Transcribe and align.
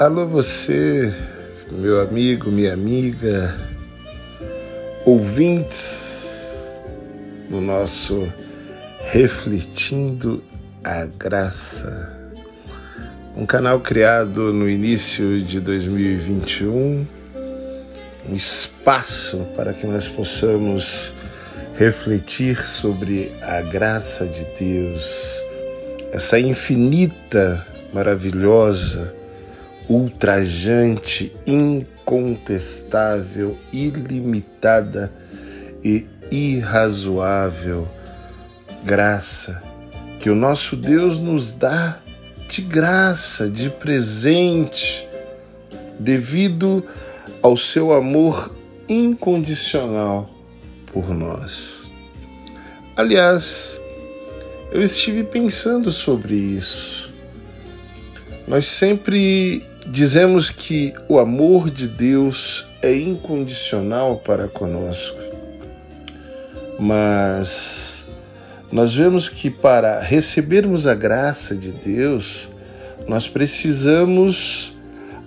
Alô, 0.00 0.26
você, 0.26 1.12
meu 1.70 2.00
amigo, 2.00 2.50
minha 2.50 2.72
amiga, 2.72 3.54
ouvintes 5.04 6.72
do 7.50 7.60
nosso 7.60 8.26
Refletindo 9.10 10.42
a 10.82 11.04
Graça, 11.04 12.18
um 13.36 13.44
canal 13.44 13.78
criado 13.80 14.54
no 14.54 14.70
início 14.70 15.38
de 15.42 15.60
2021, 15.60 17.06
um 18.26 18.34
espaço 18.34 19.46
para 19.54 19.74
que 19.74 19.86
nós 19.86 20.08
possamos 20.08 21.12
refletir 21.76 22.64
sobre 22.64 23.30
a 23.42 23.60
graça 23.60 24.26
de 24.26 24.46
Deus, 24.58 25.42
essa 26.10 26.40
infinita, 26.40 27.66
maravilhosa, 27.92 29.19
ultrajante, 29.90 31.32
incontestável, 31.44 33.56
ilimitada 33.72 35.12
e 35.82 36.06
irrazoável 36.30 37.88
graça 38.84 39.60
que 40.20 40.30
o 40.30 40.34
nosso 40.34 40.76
Deus 40.76 41.18
nos 41.18 41.54
dá 41.54 41.98
de 42.48 42.62
graça, 42.62 43.50
de 43.50 43.70
presente, 43.70 45.08
devido 45.98 46.84
ao 47.42 47.56
seu 47.56 47.92
amor 47.92 48.54
incondicional 48.88 50.30
por 50.86 51.10
nós. 51.10 51.82
Aliás, 52.96 53.80
eu 54.70 54.82
estive 54.82 55.24
pensando 55.24 55.90
sobre 55.90 56.34
isso. 56.34 57.10
Nós 58.46 58.66
sempre 58.66 59.64
dizemos 59.86 60.50
que 60.50 60.94
o 61.08 61.18
amor 61.18 61.70
de 61.70 61.86
Deus 61.86 62.66
é 62.82 62.94
incondicional 62.94 64.16
para 64.16 64.48
conosco, 64.48 65.18
mas 66.78 68.04
nós 68.72 68.94
vemos 68.94 69.28
que 69.28 69.50
para 69.50 70.00
recebermos 70.00 70.86
a 70.86 70.94
graça 70.94 71.56
de 71.56 71.72
Deus, 71.72 72.48
nós 73.08 73.26
precisamos 73.26 74.74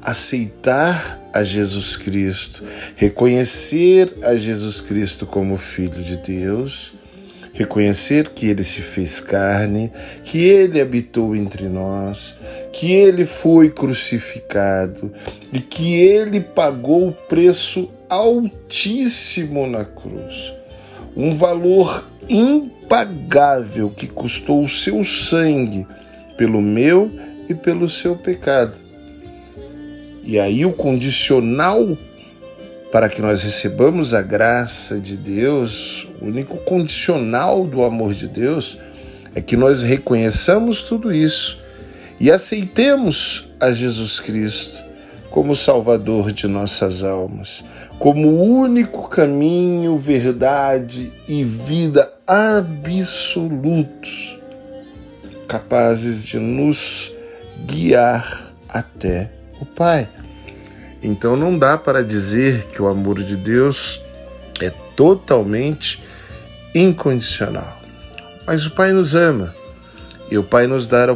aceitar 0.01 1.19
a 1.33 1.43
Jesus 1.43 1.97
Cristo, 1.97 2.63
reconhecer 2.95 4.13
a 4.23 4.35
Jesus 4.35 4.79
Cristo 4.79 5.25
como 5.25 5.57
Filho 5.57 6.03
de 6.03 6.17
Deus, 6.17 6.93
reconhecer 7.53 8.29
que 8.29 8.47
ele 8.47 8.63
se 8.63 8.81
fez 8.81 9.21
carne, 9.21 9.91
que 10.23 10.43
ele 10.43 10.81
habitou 10.81 11.35
entre 11.35 11.69
nós, 11.69 12.35
que 12.73 12.91
ele 12.91 13.25
foi 13.25 13.69
crucificado 13.69 15.13
e 15.53 15.59
que 15.59 15.95
ele 15.95 16.41
pagou 16.41 17.07
o 17.07 17.13
preço 17.13 17.89
altíssimo 18.09 19.67
na 19.67 19.85
cruz. 19.85 20.53
Um 21.15 21.35
valor 21.35 22.07
impagável 22.27 23.91
que 23.91 24.07
custou 24.07 24.63
o 24.63 24.69
seu 24.69 25.03
sangue 25.03 25.85
pelo 26.35 26.59
meu 26.59 27.11
e 27.47 27.53
pelo 27.53 27.87
seu 27.87 28.15
pecado. 28.15 28.73
E 30.23 30.39
aí 30.39 30.65
o 30.65 30.73
condicional 30.73 31.95
para 32.93 33.09
que 33.09 33.21
nós 33.23 33.41
recebamos 33.41 34.13
a 34.13 34.21
graça 34.21 34.99
de 34.99 35.17
Deus, 35.17 36.07
o 36.21 36.27
único 36.27 36.57
condicional 36.57 37.65
do 37.65 37.83
amor 37.83 38.13
de 38.13 38.27
Deus 38.27 38.77
é 39.33 39.41
que 39.41 39.57
nós 39.57 39.81
reconheçamos 39.81 40.83
tudo 40.83 41.11
isso 41.11 41.59
e 42.19 42.29
aceitemos 42.29 43.47
a 43.59 43.73
Jesus 43.73 44.19
Cristo 44.19 44.83
como 45.31 45.55
Salvador 45.55 46.31
de 46.31 46.47
nossas 46.47 47.03
almas, 47.03 47.65
como 47.97 48.27
o 48.27 48.43
único 48.59 49.09
caminho, 49.09 49.97
verdade 49.97 51.11
e 51.27 51.43
vida 51.43 52.13
absolutos, 52.27 53.17
capazes 55.47 56.23
de 56.23 56.37
nos 56.37 57.11
guiar 57.65 58.53
até 58.69 59.31
o 59.59 59.65
Pai. 59.65 60.07
Então 61.03 61.35
não 61.35 61.57
dá 61.57 61.77
para 61.77 62.01
dizer 62.01 62.67
que 62.67 62.81
o 62.81 62.87
amor 62.87 63.21
de 63.21 63.35
Deus 63.35 64.01
é 64.61 64.71
totalmente 64.95 66.01
incondicional. 66.73 67.77
Mas 68.47 68.65
o 68.65 68.71
Pai 68.71 68.93
nos 68.93 69.13
ama 69.13 69.53
e 70.31 70.37
o 70.37 70.43
Pai 70.43 70.65
nos 70.65 70.87
dá, 70.87 71.15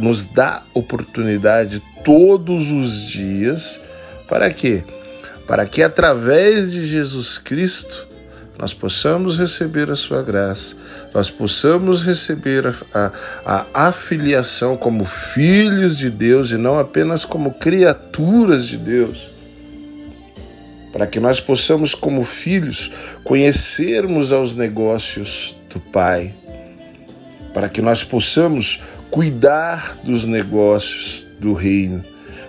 nos 0.00 0.26
dá 0.26 0.62
oportunidade 0.74 1.80
todos 2.04 2.72
os 2.72 3.06
dias 3.06 3.80
para 4.26 4.52
quê? 4.52 4.82
Para 5.46 5.64
que 5.66 5.82
através 5.82 6.72
de 6.72 6.86
Jesus 6.86 7.38
Cristo 7.38 8.07
nós 8.58 8.74
possamos 8.74 9.38
receber 9.38 9.88
a 9.88 9.94
sua 9.94 10.20
graça, 10.20 10.74
nós 11.14 11.30
possamos 11.30 12.02
receber 12.02 12.66
a, 12.66 13.12
a, 13.46 13.66
a, 13.72 13.86
afiliação 13.86 14.76
como 14.76 15.04
filhos 15.04 15.96
de 15.96 16.10
Deus 16.10 16.50
e 16.50 16.56
não 16.56 16.76
apenas 16.76 17.24
como 17.24 17.54
criaturas 17.54 18.66
de 18.66 18.76
Deus. 18.76 19.28
Para 20.92 21.06
que 21.06 21.20
nós 21.20 21.38
possamos, 21.38 21.94
como 21.94 22.24
filhos, 22.24 22.90
conhecermos 23.22 24.32
aos 24.32 24.56
negócios 24.56 25.54
do 25.70 25.78
Pai, 25.78 26.34
para 27.54 27.68
que 27.68 27.80
nós 27.80 28.02
possamos 28.02 28.82
cuidar 29.08 29.98
dos 30.02 30.24
negócios 30.24 31.24
do 31.38 31.52
reino, 31.52 32.04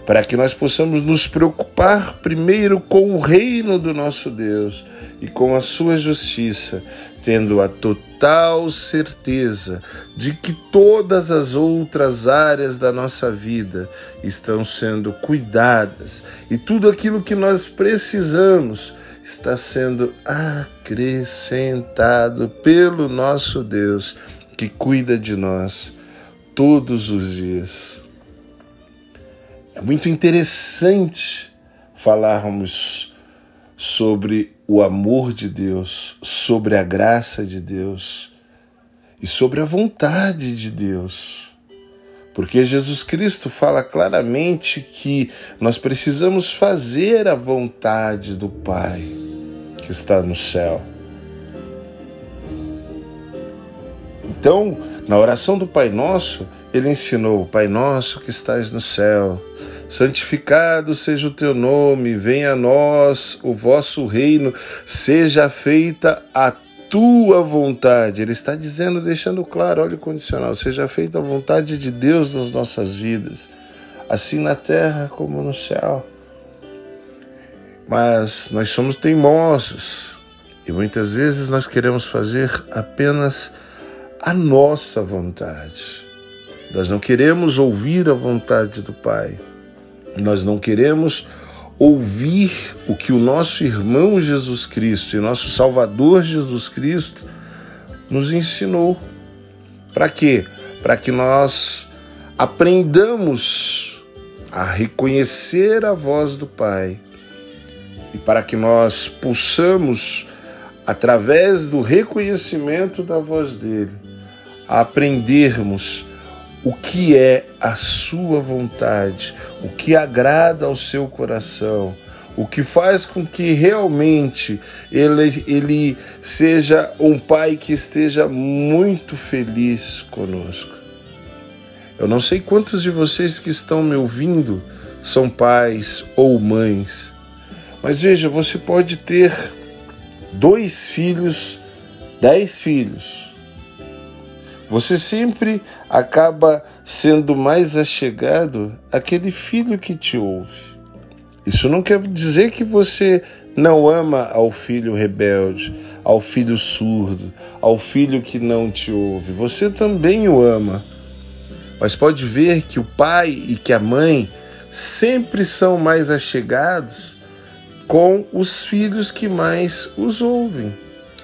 para 0.08 0.24
que 0.24 0.36
nós 0.36 0.56
possamos 0.56 1.03
nos 1.03 1.28
preocupar 1.28 2.14
primeiro 2.14 2.80
com 2.80 3.14
o 3.14 3.19
reino 3.19 3.78
do 3.78 3.94
nosso 3.94 4.31
Deus 4.31 4.84
e 5.22 5.28
com 5.28 5.56
a 5.56 5.62
sua 5.62 5.97
justiça, 5.97 6.81
tendo 7.24 7.62
a 7.62 7.68
total 7.68 8.69
certeza 8.69 9.81
de 10.16 10.34
que 10.34 10.53
todas 10.72 11.31
as 11.31 11.56
outras 11.56 12.28
áreas 12.28 12.80
da 12.80 12.91
nossa 12.91 13.31
vida 13.31 13.90
estão 14.24 14.63
sendo 14.63 15.12
cuidadas 15.13 16.24
e 16.50 16.57
tudo 16.57 16.90
aquilo 16.90 17.22
que 17.22 17.35
nós 17.35 17.68
precisamos 17.68 18.94
está 19.24 19.56
sendo 19.56 20.13
acrescentado 20.25 22.50
pelo 22.50 23.07
nosso 23.07 23.63
Deus 23.63 24.18
que 24.57 24.68
cuida 24.68 25.18
de 25.18 25.36
nós 25.36 25.94
todos 26.56 27.09
os 27.09 27.36
dias. 27.36 28.01
É 29.75 29.81
muito 29.81 30.09
interessante 30.09 31.53
falarmos 31.96 33.16
sobre 33.78 34.59
o 34.69 34.84
amor 34.84 35.34
de 35.34 35.50
Deus, 35.50 36.16
sobre 36.22 36.78
a 36.78 36.84
graça 36.84 37.44
de 37.44 37.59
Deus 37.59 38.31
e 39.19 39.25
sobre 39.25 39.59
a 39.62 39.66
vontade 39.66 40.56
de 40.56 40.69
Deus. 40.69 41.50
Porque 42.35 42.63
Jesus 42.63 43.02
Cristo 43.02 43.50
fala 43.50 43.84
claramente 43.84 44.80
que 44.81 45.31
nós 45.59 45.80
precisamos 45.80 46.53
fazer 46.53 47.28
a 47.28 47.34
vontade 47.34 48.35
do 48.35 48.47
Pai 48.47 49.02
que 49.81 49.91
está 49.91 50.22
no 50.22 50.35
céu. 50.35 50.80
Então, 54.24 54.78
na 55.07 55.18
oração 55.18 55.57
do 55.57 55.66
Pai 55.66 55.90
Nosso, 55.90 56.46
ele 56.72 56.91
ensinou: 56.91 57.47
Pai 57.47 57.68
Nosso 57.68 58.19
que 58.19 58.30
estás 58.30 58.72
no 58.72 58.80
céu, 58.80 59.41
santificado 59.90 60.94
seja 60.94 61.28
o 61.28 61.32
teu 61.32 61.54
nome, 61.56 62.14
venha 62.14 62.52
a 62.52 62.56
nós 62.56 63.40
o 63.42 63.54
vosso 63.54 64.06
reino, 64.06 64.54
seja 64.86 65.50
feita 65.50 66.22
a 66.34 66.54
tua 66.90 67.42
vontade. 67.42 68.22
Ele 68.22 68.31
está 68.31 68.56
dizendo, 68.56 69.02
deixando 69.02 69.44
claro, 69.44 69.81
olha 69.81 69.96
o 69.96 70.00
condicional: 70.00 70.54
seja 70.54 70.88
feita 70.88 71.18
a 71.18 71.22
vontade 71.22 71.78
de 71.78 71.90
Deus 71.90 72.36
nas 72.36 72.54
nossas 72.54 72.96
vidas, 72.96 73.50
assim 74.08 74.40
na 74.40 74.56
terra 74.56 75.10
como 75.10 75.42
no 75.42 75.54
céu. 75.54 76.06
Mas 77.88 78.50
nós 78.52 78.69
somos 78.69 78.96
teimosos 78.96 80.12
e 80.68 80.72
muitas 80.72 81.12
vezes 81.12 81.50
nós 81.50 81.66
queremos 81.66 82.06
fazer 82.06 82.52
apenas 82.69 83.52
a 84.22 84.31
nossa 84.31 85.02
vontade. 85.02 86.08
Nós 86.72 86.92
não 86.92 87.00
queremos 87.00 87.58
ouvir 87.58 88.08
a 88.08 88.13
vontade 88.13 88.84
do 88.84 88.94
Pai. 88.94 89.49
Nós 90.18 90.44
não 90.44 90.58
queremos 90.58 91.28
ouvir 91.78 92.52
o 92.88 92.96
que 92.96 93.14
o 93.14 93.18
nosso 93.18 93.64
irmão 93.64 94.20
Jesus 94.20 94.66
Cristo 94.66 95.16
e 95.16 95.20
nosso 95.20 95.50
Salvador 95.50 96.24
Jesus 96.24 96.68
Cristo 96.68 97.26
nos 98.10 98.34
ensinou. 98.34 99.00
Para 99.94 100.10
quê? 100.10 100.46
Para 100.82 100.98
que 100.98 101.12
nós 101.12 101.88
aprendamos 102.38 104.04
a 104.52 104.64
reconhecer 104.64 105.86
a 105.86 105.94
voz 105.94 106.36
do 106.36 106.48
Pai 106.48 107.00
e 108.14 108.18
para 108.18 108.42
que 108.42 108.56
nós 108.56 109.08
possamos, 109.08 110.28
através 110.86 111.70
do 111.70 111.82
reconhecimento 111.82 113.04
da 113.04 113.20
voz 113.20 113.56
dele, 113.56 113.92
aprendermos 114.68 116.06
o 116.64 116.74
que 116.74 117.16
é 117.16 117.46
a 117.60 117.76
sua 117.76 118.40
vontade, 118.42 119.34
o 119.64 119.70
que 119.70 119.96
agrada 119.96 120.66
ao 120.66 120.76
seu 120.76 121.08
coração, 121.08 121.96
o 122.36 122.46
que 122.46 122.64
faz 122.64 123.06
com 123.06 123.26
que 123.26 123.54
realmente 123.54 124.60
ele, 124.92 125.44
ele 125.48 125.98
seja 126.22 126.92
um 127.00 127.18
pai 127.18 127.58
que 127.58 127.74
esteja 127.74 128.28
muito 128.28 129.16
feliz 129.16 130.06
conosco. 130.10 130.78
Eu 131.98 132.08
não 132.08 132.20
sei 132.20 132.40
quantos 132.40 132.82
de 132.82 132.90
vocês 132.90 133.40
que 133.40 133.50
estão 133.50 133.84
me 133.84 133.96
ouvindo 133.96 134.64
são 135.04 135.30
pais 135.30 136.04
ou 136.16 136.40
mães, 136.40 137.12
mas 137.82 138.02
veja, 138.02 138.30
você 138.30 138.58
pode 138.58 138.98
ter 138.98 139.34
dois 140.34 140.90
filhos, 140.90 141.60
dez 142.22 142.60
filhos. 142.60 143.30
Você 144.70 144.98
sempre 144.98 145.62
acaba 145.89 146.63
sendo 146.86 147.36
mais 147.36 147.75
achegado 147.75 148.77
àquele 148.91 149.31
filho 149.31 149.80
que 149.80 149.95
te 149.95 150.18
ouve. 150.18 150.77
Isso 151.45 151.68
não 151.68 151.81
quer 151.81 152.00
dizer 152.00 152.51
que 152.51 152.63
você 152.63 153.24
não 153.56 153.89
ama 153.89 154.30
ao 154.31 154.51
filho 154.51 154.94
rebelde, 154.94 155.74
ao 156.03 156.19
filho 156.19 156.57
surdo, 156.57 157.33
ao 157.59 157.77
filho 157.77 158.21
que 158.21 158.38
não 158.38 158.69
te 158.69 158.91
ouve. 158.91 159.31
Você 159.31 159.69
também 159.69 160.30
o 160.30 160.41
ama. 160.41 160.83
Mas 161.80 161.95
pode 161.95 162.24
ver 162.25 162.62
que 162.62 162.80
o 162.80 162.83
pai 162.83 163.30
e 163.30 163.56
que 163.56 163.74
a 163.74 163.80
mãe 163.80 164.30
sempre 164.71 165.44
são 165.44 165.77
mais 165.77 166.12
achegados 166.12 167.15
com 167.88 168.24
os 168.31 168.68
filhos 168.68 169.09
que 169.09 169.27
mais 169.27 169.89
os 169.97 170.21
ouvem. 170.21 170.71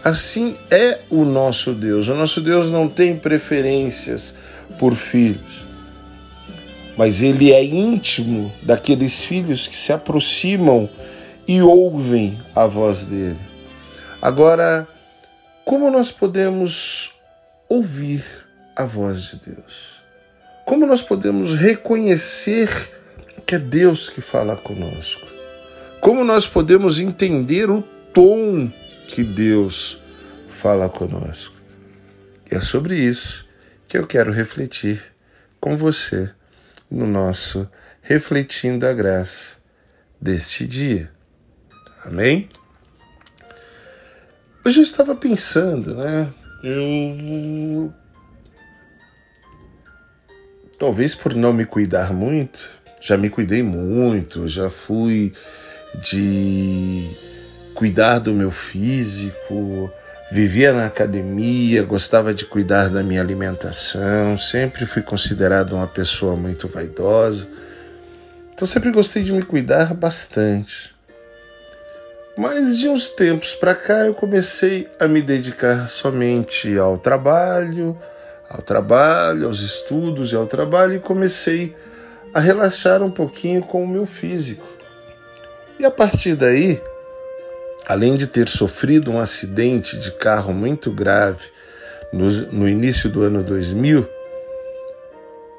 Assim 0.03 0.55
é 0.71 0.99
o 1.09 1.23
nosso 1.23 1.73
Deus. 1.73 2.07
O 2.07 2.15
nosso 2.15 2.41
Deus 2.41 2.69
não 2.71 2.87
tem 2.87 3.15
preferências 3.15 4.35
por 4.77 4.95
filhos, 4.95 5.65
mas 6.97 7.21
ele 7.21 7.51
é 7.51 7.63
íntimo 7.63 8.51
daqueles 8.61 9.25
filhos 9.25 9.67
que 9.67 9.75
se 9.75 9.91
aproximam 9.91 10.89
e 11.47 11.61
ouvem 11.61 12.39
a 12.55 12.65
voz 12.65 13.05
dele. 13.05 13.37
Agora, 14.21 14.87
como 15.63 15.91
nós 15.91 16.11
podemos 16.11 17.15
ouvir 17.67 18.23
a 18.75 18.85
voz 18.85 19.23
de 19.23 19.51
Deus? 19.51 20.01
Como 20.65 20.85
nós 20.85 21.01
podemos 21.01 21.53
reconhecer 21.53 22.69
que 23.45 23.55
é 23.55 23.59
Deus 23.59 24.09
que 24.09 24.21
fala 24.21 24.55
conosco? 24.55 25.27
Como 25.99 26.23
nós 26.23 26.47
podemos 26.47 26.99
entender 26.99 27.69
o 27.69 27.81
tom 28.13 28.71
que 29.07 29.23
Deus 29.23 29.99
fala 30.47 30.89
conosco? 30.89 31.55
E 32.51 32.55
é 32.55 32.61
sobre 32.61 32.95
isso 32.95 33.44
que 33.87 33.97
eu 33.97 34.05
quero 34.05 34.31
refletir 34.31 35.01
com 35.59 35.75
você 35.77 36.31
no 36.89 37.05
nosso 37.05 37.69
Refletindo 38.01 38.85
a 38.85 38.93
Graça 38.93 39.57
deste 40.21 40.65
dia. 40.67 41.11
Amém? 42.03 42.49
Hoje 44.63 44.79
eu 44.79 44.83
estava 44.83 45.15
pensando, 45.15 45.95
né? 45.95 46.31
Eu. 46.63 47.93
Talvez 50.77 51.15
por 51.15 51.33
não 51.35 51.53
me 51.53 51.65
cuidar 51.65 52.13
muito, 52.13 52.67
já 53.01 53.17
me 53.17 53.29
cuidei 53.29 53.63
muito, 53.63 54.47
já 54.47 54.69
fui 54.69 55.33
de 56.01 57.07
cuidar 57.73 58.19
do 58.19 58.33
meu 58.33 58.51
físico, 58.51 59.91
vivia 60.31 60.73
na 60.73 60.87
academia, 60.87 61.83
gostava 61.83 62.33
de 62.33 62.45
cuidar 62.45 62.89
da 62.89 63.03
minha 63.03 63.21
alimentação, 63.21 64.37
sempre 64.37 64.85
fui 64.85 65.01
considerado 65.01 65.73
uma 65.73 65.87
pessoa 65.87 66.35
muito 66.35 66.67
vaidosa. 66.67 67.47
Então 68.53 68.67
sempre 68.67 68.91
gostei 68.91 69.21
de 69.23 69.33
me 69.33 69.43
cuidar 69.43 69.93
bastante. 69.93 70.95
Mas 72.37 72.77
de 72.77 72.89
uns 72.89 73.09
tempos 73.09 73.55
para 73.55 73.73
cá 73.75 74.05
eu 74.05 74.13
comecei 74.13 74.89
a 74.99 75.07
me 75.07 75.21
dedicar 75.21 75.87
somente 75.87 76.77
ao 76.77 76.97
trabalho, 76.97 77.97
ao 78.49 78.61
trabalho, 78.61 79.47
aos 79.47 79.61
estudos 79.61 80.31
e 80.31 80.35
ao 80.35 80.45
trabalho 80.45 80.95
e 80.95 80.99
comecei 80.99 81.75
a 82.33 82.39
relaxar 82.39 83.01
um 83.01 83.11
pouquinho 83.11 83.61
com 83.61 83.83
o 83.83 83.87
meu 83.87 84.05
físico. 84.05 84.67
E 85.79 85.85
a 85.85 85.91
partir 85.91 86.35
daí, 86.35 86.81
além 87.87 88.15
de 88.15 88.27
ter 88.27 88.49
sofrido 88.49 89.11
um 89.11 89.19
acidente 89.19 89.97
de 89.99 90.11
carro 90.11 90.53
muito 90.53 90.91
grave 90.91 91.47
no, 92.11 92.29
no 92.51 92.69
início 92.69 93.09
do 93.09 93.21
ano 93.21 93.43
2000, 93.43 94.07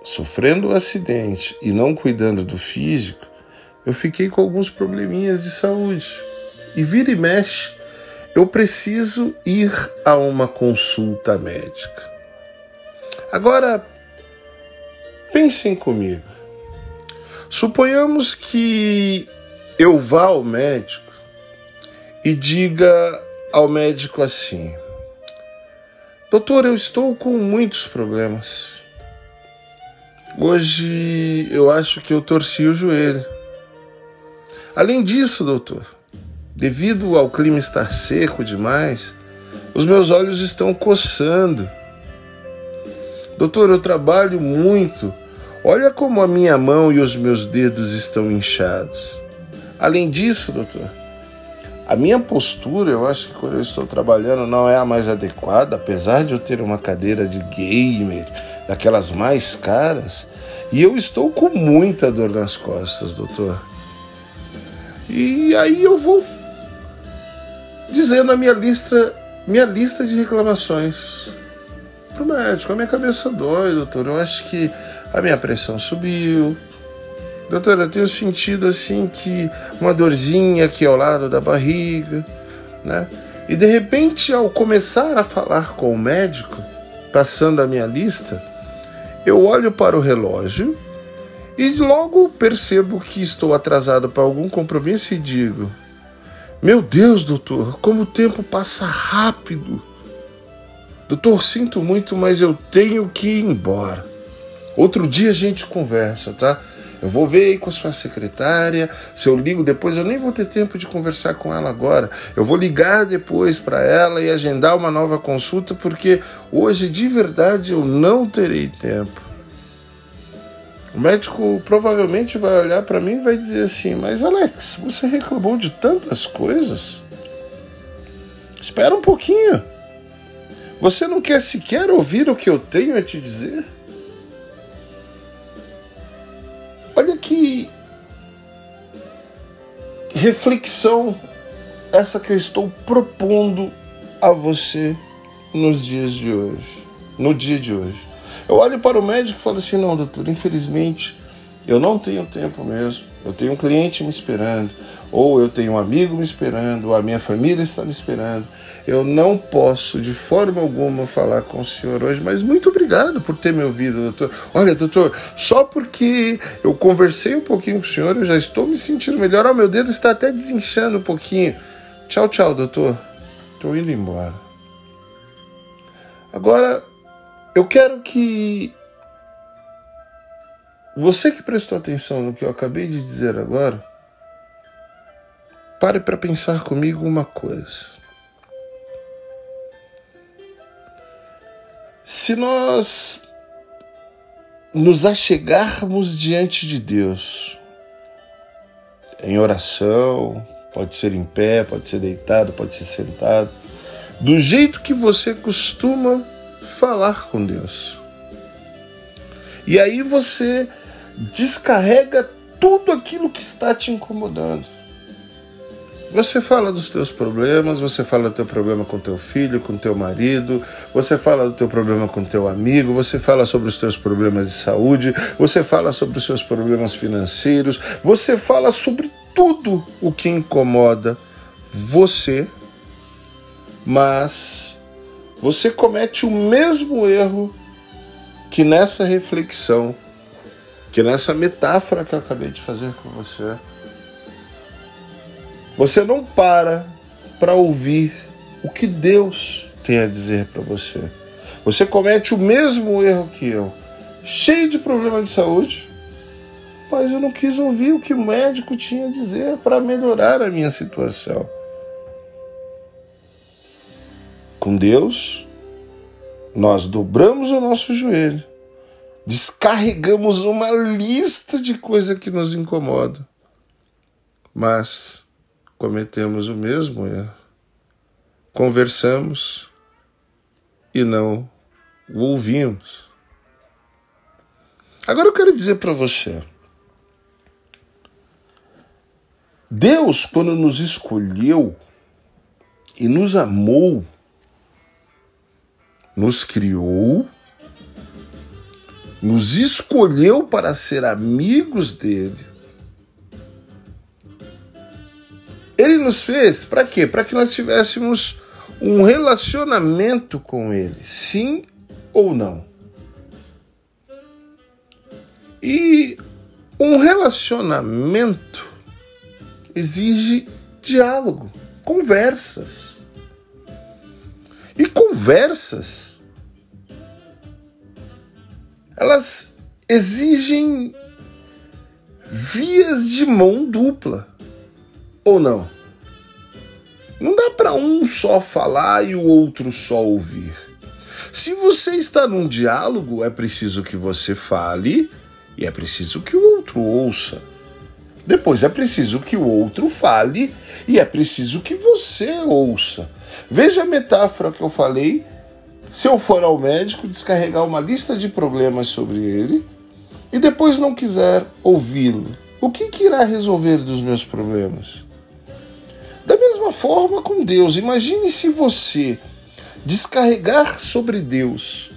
sofrendo 0.03 0.69
o 0.69 0.71
um 0.71 0.75
acidente 0.75 1.57
e 1.63 1.73
não 1.73 1.95
cuidando 1.95 2.45
do 2.45 2.59
físico, 2.59 3.27
eu 3.85 3.93
fiquei 3.93 4.29
com 4.29 4.41
alguns 4.41 4.69
probleminhas 4.69 5.45
de 5.45 5.51
saúde. 5.51 6.09
E 6.75 6.83
vira 6.83 7.11
e 7.11 7.17
mexe, 7.17 7.71
eu 8.35 8.47
preciso 8.47 9.35
ir 9.45 9.73
a 10.05 10.17
uma 10.17 10.49
consulta 10.49 11.39
médica. 11.39 12.11
Agora, 13.33 13.87
pensem 15.33 15.75
comigo. 15.75 16.23
Suponhamos 17.49 18.35
que 18.35 19.29
eu 19.79 19.99
vá 19.99 20.25
ao 20.25 20.43
médico 20.43 21.06
e 22.27 22.35
diga 22.35 23.23
ao 23.53 23.69
médico 23.69 24.21
assim: 24.21 24.75
Doutor, 26.29 26.65
eu 26.65 26.75
estou 26.75 27.15
com 27.15 27.39
muitos 27.39 27.87
problemas. 27.87 28.83
Hoje 30.37 31.47
eu 31.53 31.71
acho 31.71 32.01
que 32.01 32.13
eu 32.13 32.21
torci 32.21 32.67
o 32.67 32.75
joelho. 32.75 33.25
Além 34.75 35.05
disso, 35.05 35.45
doutor, 35.45 35.87
devido 36.57 37.17
ao 37.17 37.31
clima 37.31 37.59
estar 37.59 37.93
seco 37.93 38.43
demais, 38.43 39.15
os 39.73 39.85
meus 39.85 40.11
olhos 40.11 40.41
estão 40.41 40.75
coçando. 40.75 41.71
Doutor, 43.39 43.71
eu 43.71 43.79
trabalho 43.79 44.41
muito. 44.41 45.15
Olha 45.63 45.93
como 45.93 46.21
a 46.21 46.27
minha 46.27 46.59
mão 46.59 46.93
e 46.93 46.99
os 46.99 47.15
meus 47.15 47.47
dedos 47.47 47.93
estão 47.93 48.33
inchados. 48.33 49.17
Além 49.79 50.11
disso, 50.11 50.51
doutor, 50.51 50.91
a 51.87 51.95
minha 51.95 52.19
postura, 52.19 52.91
eu 52.91 53.07
acho 53.07 53.29
que 53.29 53.35
quando 53.35 53.55
eu 53.55 53.63
estou 53.63 53.87
trabalhando 53.87 54.47
não 54.47 54.69
é 54.69 54.77
a 54.77 54.85
mais 54.85 55.09
adequada, 55.09 55.77
apesar 55.77 56.25
de 56.25 56.33
eu 56.33 56.39
ter 56.39 56.61
uma 56.61 56.79
cadeira 56.79 57.27
de 57.27 57.39
gamer, 57.55 58.27
daquelas 58.67 59.11
mais 59.11 59.55
caras, 59.55 60.27
e 60.73 60.83
eu 60.83 60.97
estou 60.97 61.31
com 61.31 61.49
muita 61.49 62.11
dor 62.11 62.31
nas 62.31 62.57
costas, 62.57 63.15
doutor. 63.15 63.61
E 65.09 65.55
aí 65.55 65.85
eu 65.85 65.97
vou 65.97 66.25
dizendo 67.91 68.33
a 68.33 68.37
minha 68.37 68.53
lista, 68.53 69.15
minha 69.47 69.65
lista 69.65 70.05
de 70.05 70.17
reclamações 70.17 71.29
pro 72.15 72.25
médico. 72.25 72.73
A 72.73 72.77
minha 72.77 72.89
cabeça 72.89 73.31
dói, 73.31 73.75
doutor. 73.75 74.07
Eu 74.07 74.19
acho 74.19 74.45
que 74.51 74.71
a 75.13 75.23
minha 75.23 75.37
pressão 75.37 75.79
subiu, 75.79 76.57
Doutora, 77.49 77.85
eu 77.85 77.91
tenho 77.91 78.09
sentido 78.09 78.67
assim 78.67 79.07
que 79.07 79.49
uma 79.81 79.95
dorzinha 79.95 80.65
aqui 80.65 80.85
ao 80.85 80.97
lado 80.97 81.29
da 81.29 81.41
barriga, 81.41 82.25
né? 82.85 83.07
E 83.49 83.55
de 83.55 83.67
repente, 83.67 84.33
ao 84.33 84.51
começar 84.51 85.17
a 85.17 85.23
falar 85.23 85.75
com 85.77 85.93
o 85.93 85.99
médico, 85.99 86.57
passando 87.13 87.63
a 87.63 87.67
minha 87.67 87.87
lista, 87.87 88.43
eu 89.25 89.45
olho 89.45 89.71
para 89.71 89.97
o 89.97 90.01
relógio 90.01 90.77
e 91.57 91.75
logo 91.75 92.29
percebo 92.29 92.99
que 93.01 93.23
estou 93.23 93.55
atrasado 93.55 94.09
para 94.09 94.25
algum 94.25 94.49
compromisso 94.49 95.15
e 95.15 95.19
digo: 95.19 95.71
Meu 96.61 96.83
Deus, 96.83 97.23
doutor, 97.23 97.79
como 97.81 98.03
o 98.03 98.07
tempo 98.07 98.43
passa 98.43 98.85
rápido. 98.85 99.81
Doutor, 101.09 101.45
sinto 101.45 101.81
muito, 101.81 102.17
mas 102.17 102.41
eu 102.41 102.59
tenho 102.71 103.09
que 103.09 103.29
ir 103.29 103.45
embora. 103.45 104.05
Outro 104.77 105.07
dia 105.07 105.31
a 105.31 105.33
gente 105.33 105.65
conversa, 105.65 106.33
tá? 106.33 106.61
Eu 107.07 107.11
vou 107.11 107.25
ver 107.25 107.51
aí 107.51 107.59
com 107.59 107.69
a 107.69 107.73
sua 107.73 107.93
secretária. 107.93 108.91
Se 109.15 109.29
eu 109.29 109.37
ligo 109.37 109.63
depois, 109.63 109.97
eu 109.97 110.03
nem 110.03 110.19
vou 110.19 110.33
ter 110.33 110.45
tempo 110.45 110.77
de 110.77 110.89
conversar 110.89 111.35
com 111.35 111.55
ela 111.55 111.71
agora. 111.71 112.11
Eu 112.35 112.45
vou 112.45 112.57
ligar 112.57 113.07
depois 113.07 113.61
para 113.61 113.81
ela 113.81 114.21
e 114.21 114.29
agendar 114.29 114.77
uma 114.77 114.91
nova 114.91 115.17
consulta, 115.17 115.73
porque 115.73 116.21
hoje 116.51 116.89
de 116.89 117.07
verdade 117.07 117.71
eu 117.71 117.85
não 117.85 118.29
terei 118.29 118.67
tempo. 118.67 119.23
O 120.93 120.99
médico 120.99 121.63
provavelmente 121.65 122.39
vai 122.39 122.59
olhar 122.59 122.83
para 122.83 122.99
mim 122.99 123.21
e 123.21 123.23
vai 123.23 123.37
dizer 123.37 123.63
assim: 123.63 123.95
Mas 123.95 124.25
Alex, 124.25 124.77
você 124.83 125.07
reclamou 125.07 125.57
de 125.57 125.71
tantas 125.71 126.27
coisas? 126.27 127.05
Espera 128.61 128.93
um 128.93 129.01
pouquinho. 129.01 129.63
Você 130.81 131.07
não 131.07 131.21
quer 131.21 131.41
sequer 131.41 131.89
ouvir 131.89 132.29
o 132.29 132.35
que 132.35 132.51
eu 132.51 132.59
tenho 132.59 132.99
a 132.99 133.03
te 133.03 133.21
dizer? 133.21 133.76
Olha 136.97 137.15
que 137.15 137.69
reflexão 140.15 141.15
essa 141.93 142.19
que 142.19 142.33
eu 142.33 142.37
estou 142.39 142.73
propondo 142.87 143.71
a 144.21 144.33
você 144.33 144.97
nos 145.53 145.85
dias 145.85 146.13
de 146.13 146.33
hoje, 146.33 146.83
no 147.19 147.35
dia 147.35 147.59
de 147.59 147.75
hoje. 147.75 148.01
Eu 148.49 148.57
olho 148.57 148.79
para 148.79 148.99
o 148.99 149.03
médico 149.03 149.39
e 149.39 149.43
falo 149.43 149.59
assim: 149.59 149.77
não, 149.77 149.95
doutor, 149.95 150.27
infelizmente 150.27 151.15
eu 151.69 151.79
não 151.79 151.99
tenho 151.99 152.25
tempo 152.25 152.65
mesmo. 152.65 153.05
Eu 153.25 153.33
tenho 153.33 153.53
um 153.53 153.57
cliente 153.57 154.03
me 154.03 154.09
esperando, 154.09 154.71
ou 155.13 155.39
eu 155.39 155.51
tenho 155.51 155.73
um 155.73 155.79
amigo 155.79 156.17
me 156.17 156.25
esperando, 156.25 156.89
ou 156.89 156.95
a 156.95 157.03
minha 157.03 157.21
família 157.21 157.63
está 157.63 157.85
me 157.85 157.91
esperando. 157.91 158.47
Eu 158.87 159.03
não 159.03 159.37
posso 159.37 160.01
de 160.01 160.15
forma 160.15 160.61
alguma 160.61 161.07
falar 161.07 161.43
com 161.43 161.61
o 161.61 161.65
senhor 161.65 162.05
hoje, 162.05 162.21
mas 162.21 162.41
muito 162.41 162.69
obrigado 162.69 163.21
por 163.21 163.37
ter 163.37 163.53
me 163.53 163.65
ouvido, 163.65 164.01
doutor. 164.01 164.31
Olha, 164.55 164.77
doutor, 164.77 165.13
só 165.37 165.65
porque 165.65 166.39
eu 166.63 166.73
conversei 166.73 167.35
um 167.35 167.41
pouquinho 167.41 167.81
com 167.81 167.87
o 167.87 167.89
senhor, 167.89 168.17
eu 168.17 168.25
já 168.25 168.37
estou 168.37 168.65
me 168.65 168.77
sentindo 168.77 169.19
melhor. 169.19 169.45
Ó, 169.45 169.51
oh, 169.51 169.55
meu 169.55 169.67
dedo 169.67 169.91
está 169.91 170.13
até 170.13 170.31
desinchando 170.31 170.99
um 170.99 171.03
pouquinho. 171.03 171.57
Tchau, 172.09 172.29
tchau, 172.29 172.55
doutor. 172.55 172.97
Estou 173.55 173.77
indo 173.77 173.91
embora. 173.91 174.35
Agora, 176.33 176.85
eu 177.57 177.67
quero 177.67 178.01
que 178.03 178.73
você 180.97 181.33
que 181.33 181.43
prestou 181.43 181.77
atenção 181.77 182.23
no 182.23 182.33
que 182.33 182.45
eu 182.45 182.51
acabei 182.51 182.87
de 182.87 183.01
dizer 183.01 183.37
agora, 183.37 183.85
pare 185.81 185.99
para 185.99 186.17
pensar 186.17 186.63
comigo 186.63 187.05
uma 187.05 187.25
coisa. 187.25 187.96
Se 192.09 192.37
nós 192.37 193.25
nos 194.73 195.05
achegarmos 195.05 196.17
diante 196.17 196.65
de 196.65 196.79
Deus, 196.79 197.59
em 199.21 199.37
oração, 199.41 200.47
pode 200.73 200.95
ser 200.95 201.13
em 201.13 201.25
pé, 201.25 201.65
pode 201.65 201.89
ser 201.89 201.99
deitado, 201.99 202.53
pode 202.53 202.77
ser 202.77 202.85
sentado, 202.85 203.51
do 204.21 204.39
jeito 204.39 204.83
que 204.83 204.95
você 204.95 205.35
costuma 205.35 206.23
falar 206.79 207.27
com 207.29 207.45
Deus. 207.45 207.99
E 209.67 209.81
aí 209.81 210.01
você 210.01 210.69
descarrega 211.17 212.31
tudo 212.61 212.93
aquilo 212.93 213.29
que 213.29 213.43
está 213.43 213.75
te 213.75 213.91
incomodando. 213.91 214.76
Você 216.13 216.41
fala 216.41 216.73
dos 216.73 216.89
teus 216.89 217.11
problemas, 217.11 217.81
você 217.81 218.05
fala 218.05 218.31
do 218.31 218.35
teu 218.35 218.47
problema 218.47 218.85
com 218.85 218.99
teu 218.99 219.19
filho, 219.19 219.61
com 219.61 219.77
teu 219.77 219.95
marido, 219.95 220.63
você 220.95 221.19
fala 221.19 221.49
do 221.49 221.53
teu 221.53 221.69
problema 221.69 222.07
com 222.07 222.25
teu 222.25 222.47
amigo, 222.49 222.95
você 222.95 223.19
fala 223.19 223.45
sobre 223.45 223.69
os 223.69 223.77
teus 223.77 223.97
problemas 223.97 224.47
de 224.47 224.55
saúde, 224.55 225.13
você 225.39 225.65
fala 225.65 225.93
sobre 225.93 226.19
os 226.19 226.25
seus 226.25 226.43
problemas 226.43 226.95
financeiros, 226.95 227.81
você 228.03 228.39
fala 228.39 228.71
sobre 228.71 229.11
tudo 229.35 229.85
o 230.01 230.13
que 230.13 230.29
incomoda 230.29 231.19
você, 231.73 232.47
mas 233.85 234.77
você 235.43 235.71
comete 235.71 236.25
o 236.25 236.31
mesmo 236.31 237.07
erro 237.07 237.55
que 238.51 238.63
nessa 238.63 239.05
reflexão, 239.05 239.95
que 240.93 241.03
nessa 241.03 241.35
metáfora 241.35 242.05
que 242.05 242.15
eu 242.15 242.21
acabei 242.21 242.49
de 242.49 242.63
fazer 242.63 242.93
com 243.03 243.11
você 243.11 243.57
você 245.77 246.03
não 246.05 246.25
para 246.25 246.87
para 247.39 247.55
ouvir 247.55 248.15
o 248.63 248.71
que 248.71 248.87
Deus 248.87 249.67
tem 249.85 249.99
a 249.99 250.07
dizer 250.07 250.47
para 250.47 250.63
você. 250.63 251.01
Você 251.65 251.85
comete 251.85 252.35
o 252.35 252.39
mesmo 252.39 253.03
erro 253.03 253.29
que 253.29 253.47
eu, 253.47 253.73
cheio 254.25 254.69
de 254.69 254.79
problema 254.79 255.23
de 255.23 255.29
saúde, 255.29 255.89
mas 256.91 257.13
eu 257.13 257.21
não 257.21 257.31
quis 257.31 257.59
ouvir 257.59 257.93
o 257.93 258.01
que 258.01 258.15
o 258.15 258.25
médico 258.25 258.77
tinha 258.77 259.09
a 259.09 259.11
dizer 259.11 259.59
para 259.59 259.81
melhorar 259.81 260.41
a 260.41 260.51
minha 260.51 260.71
situação. 260.71 261.49
Com 264.59 264.77
Deus, 264.77 265.47
nós 266.55 266.87
dobramos 266.87 267.51
o 267.51 267.61
nosso 267.61 267.95
joelho, 267.95 268.43
descarregamos 269.27 270.41
uma 270.43 270.71
lista 270.71 271.61
de 271.61 271.75
coisas 271.75 272.19
que 272.19 272.31
nos 272.31 272.55
incomodam, 272.55 273.27
mas 274.55 275.26
cometemos 275.79 276.49
o 276.49 276.55
mesmo 276.55 277.07
erro. 277.07 277.35
Conversamos 278.53 279.71
e 280.95 281.05
não 281.05 281.49
o 282.09 282.21
ouvimos. 282.21 283.07
Agora 285.07 285.29
eu 285.29 285.33
quero 285.33 285.55
dizer 285.55 285.77
para 285.77 285.93
você: 285.93 286.43
Deus, 289.71 290.25
quando 290.25 290.55
nos 290.55 290.81
escolheu 290.81 291.77
e 292.99 293.09
nos 293.09 293.37
amou, 293.37 294.05
nos 296.17 296.45
criou, 296.45 297.29
nos 299.21 299.59
escolheu 299.59 300.47
para 300.47 300.75
ser 300.75 301.05
amigos 301.05 301.93
dele 301.93 302.46
Ele 305.77 305.99
nos 305.99 306.23
fez 306.23 306.65
para 306.65 306.85
quê? 306.85 307.07
Para 307.07 307.25
que 307.25 307.35
nós 307.35 307.53
tivéssemos 307.53 308.41
um 308.81 309.03
relacionamento 309.03 310.41
com 310.41 310.73
Ele, 310.73 310.97
sim 311.05 311.63
ou 312.13 312.35
não. 312.35 312.65
E 315.63 316.19
um 316.79 316.99
relacionamento 316.99 318.67
exige 319.75 320.49
diálogo, 320.81 321.51
conversas. 321.85 322.97
E 324.79 324.87
conversas, 324.87 326.21
elas 328.97 329.57
exigem 329.89 330.95
vias 332.27 333.09
de 333.09 333.25
mão 333.25 333.71
dupla 333.71 334.36
ou 335.27 335.41
não? 335.41 335.69
Não 337.21 337.35
dá 337.35 337.51
para 337.51 337.75
um 337.75 338.07
só 338.07 338.41
falar 338.41 339.03
e 339.03 339.17
o 339.17 339.25
outro 339.25 339.73
só 339.73 339.97
ouvir. 340.05 340.55
Se 341.33 341.53
você 341.55 341.97
está 341.97 342.29
num 342.29 342.47
diálogo, 342.47 343.25
é 343.25 343.29
preciso 343.29 343.83
que 343.83 343.97
você 343.97 344.37
fale 344.37 345.11
e 345.59 345.67
é 345.67 345.71
preciso 345.73 346.21
que 346.21 346.37
o 346.37 346.57
outro 346.57 346.81
ouça. 346.81 347.43
Depois 348.25 348.63
é 348.63 348.69
preciso 348.69 349.19
que 349.19 349.37
o 349.37 349.45
outro 349.45 349.89
fale 349.89 350.55
e 350.87 351.01
é 351.01 351.05
preciso 351.05 351.61
que 351.61 351.75
você 351.75 352.31
ouça. 352.47 353.11
Veja 353.51 353.83
a 353.83 353.87
metáfora 353.87 354.53
que 354.53 354.61
eu 354.61 354.69
falei. 354.69 355.25
Se 355.93 356.07
eu 356.07 356.19
for 356.19 356.45
ao 356.45 356.57
médico 356.57 357.09
descarregar 357.09 357.65
uma 357.65 357.81
lista 357.81 358.17
de 358.17 358.29
problemas 358.29 358.89
sobre 358.89 359.19
ele 359.19 359.67
e 360.33 360.39
depois 360.39 360.79
não 360.79 360.95
quiser 360.95 361.45
ouvi-lo, 361.65 362.37
o 362.61 362.71
que, 362.71 362.89
que 362.89 363.05
irá 363.05 363.25
resolver 363.25 363.79
dos 363.79 364.01
meus 364.01 364.25
problemas? 364.25 365.06
Da 366.27 366.37
mesma 366.37 366.73
forma 366.73 367.23
com 367.23 367.45
Deus, 367.45 367.77
imagine 367.77 368.33
se 368.33 368.49
você 368.49 369.17
descarregar 369.85 370.81
sobre 370.81 371.21
Deus 371.21 371.93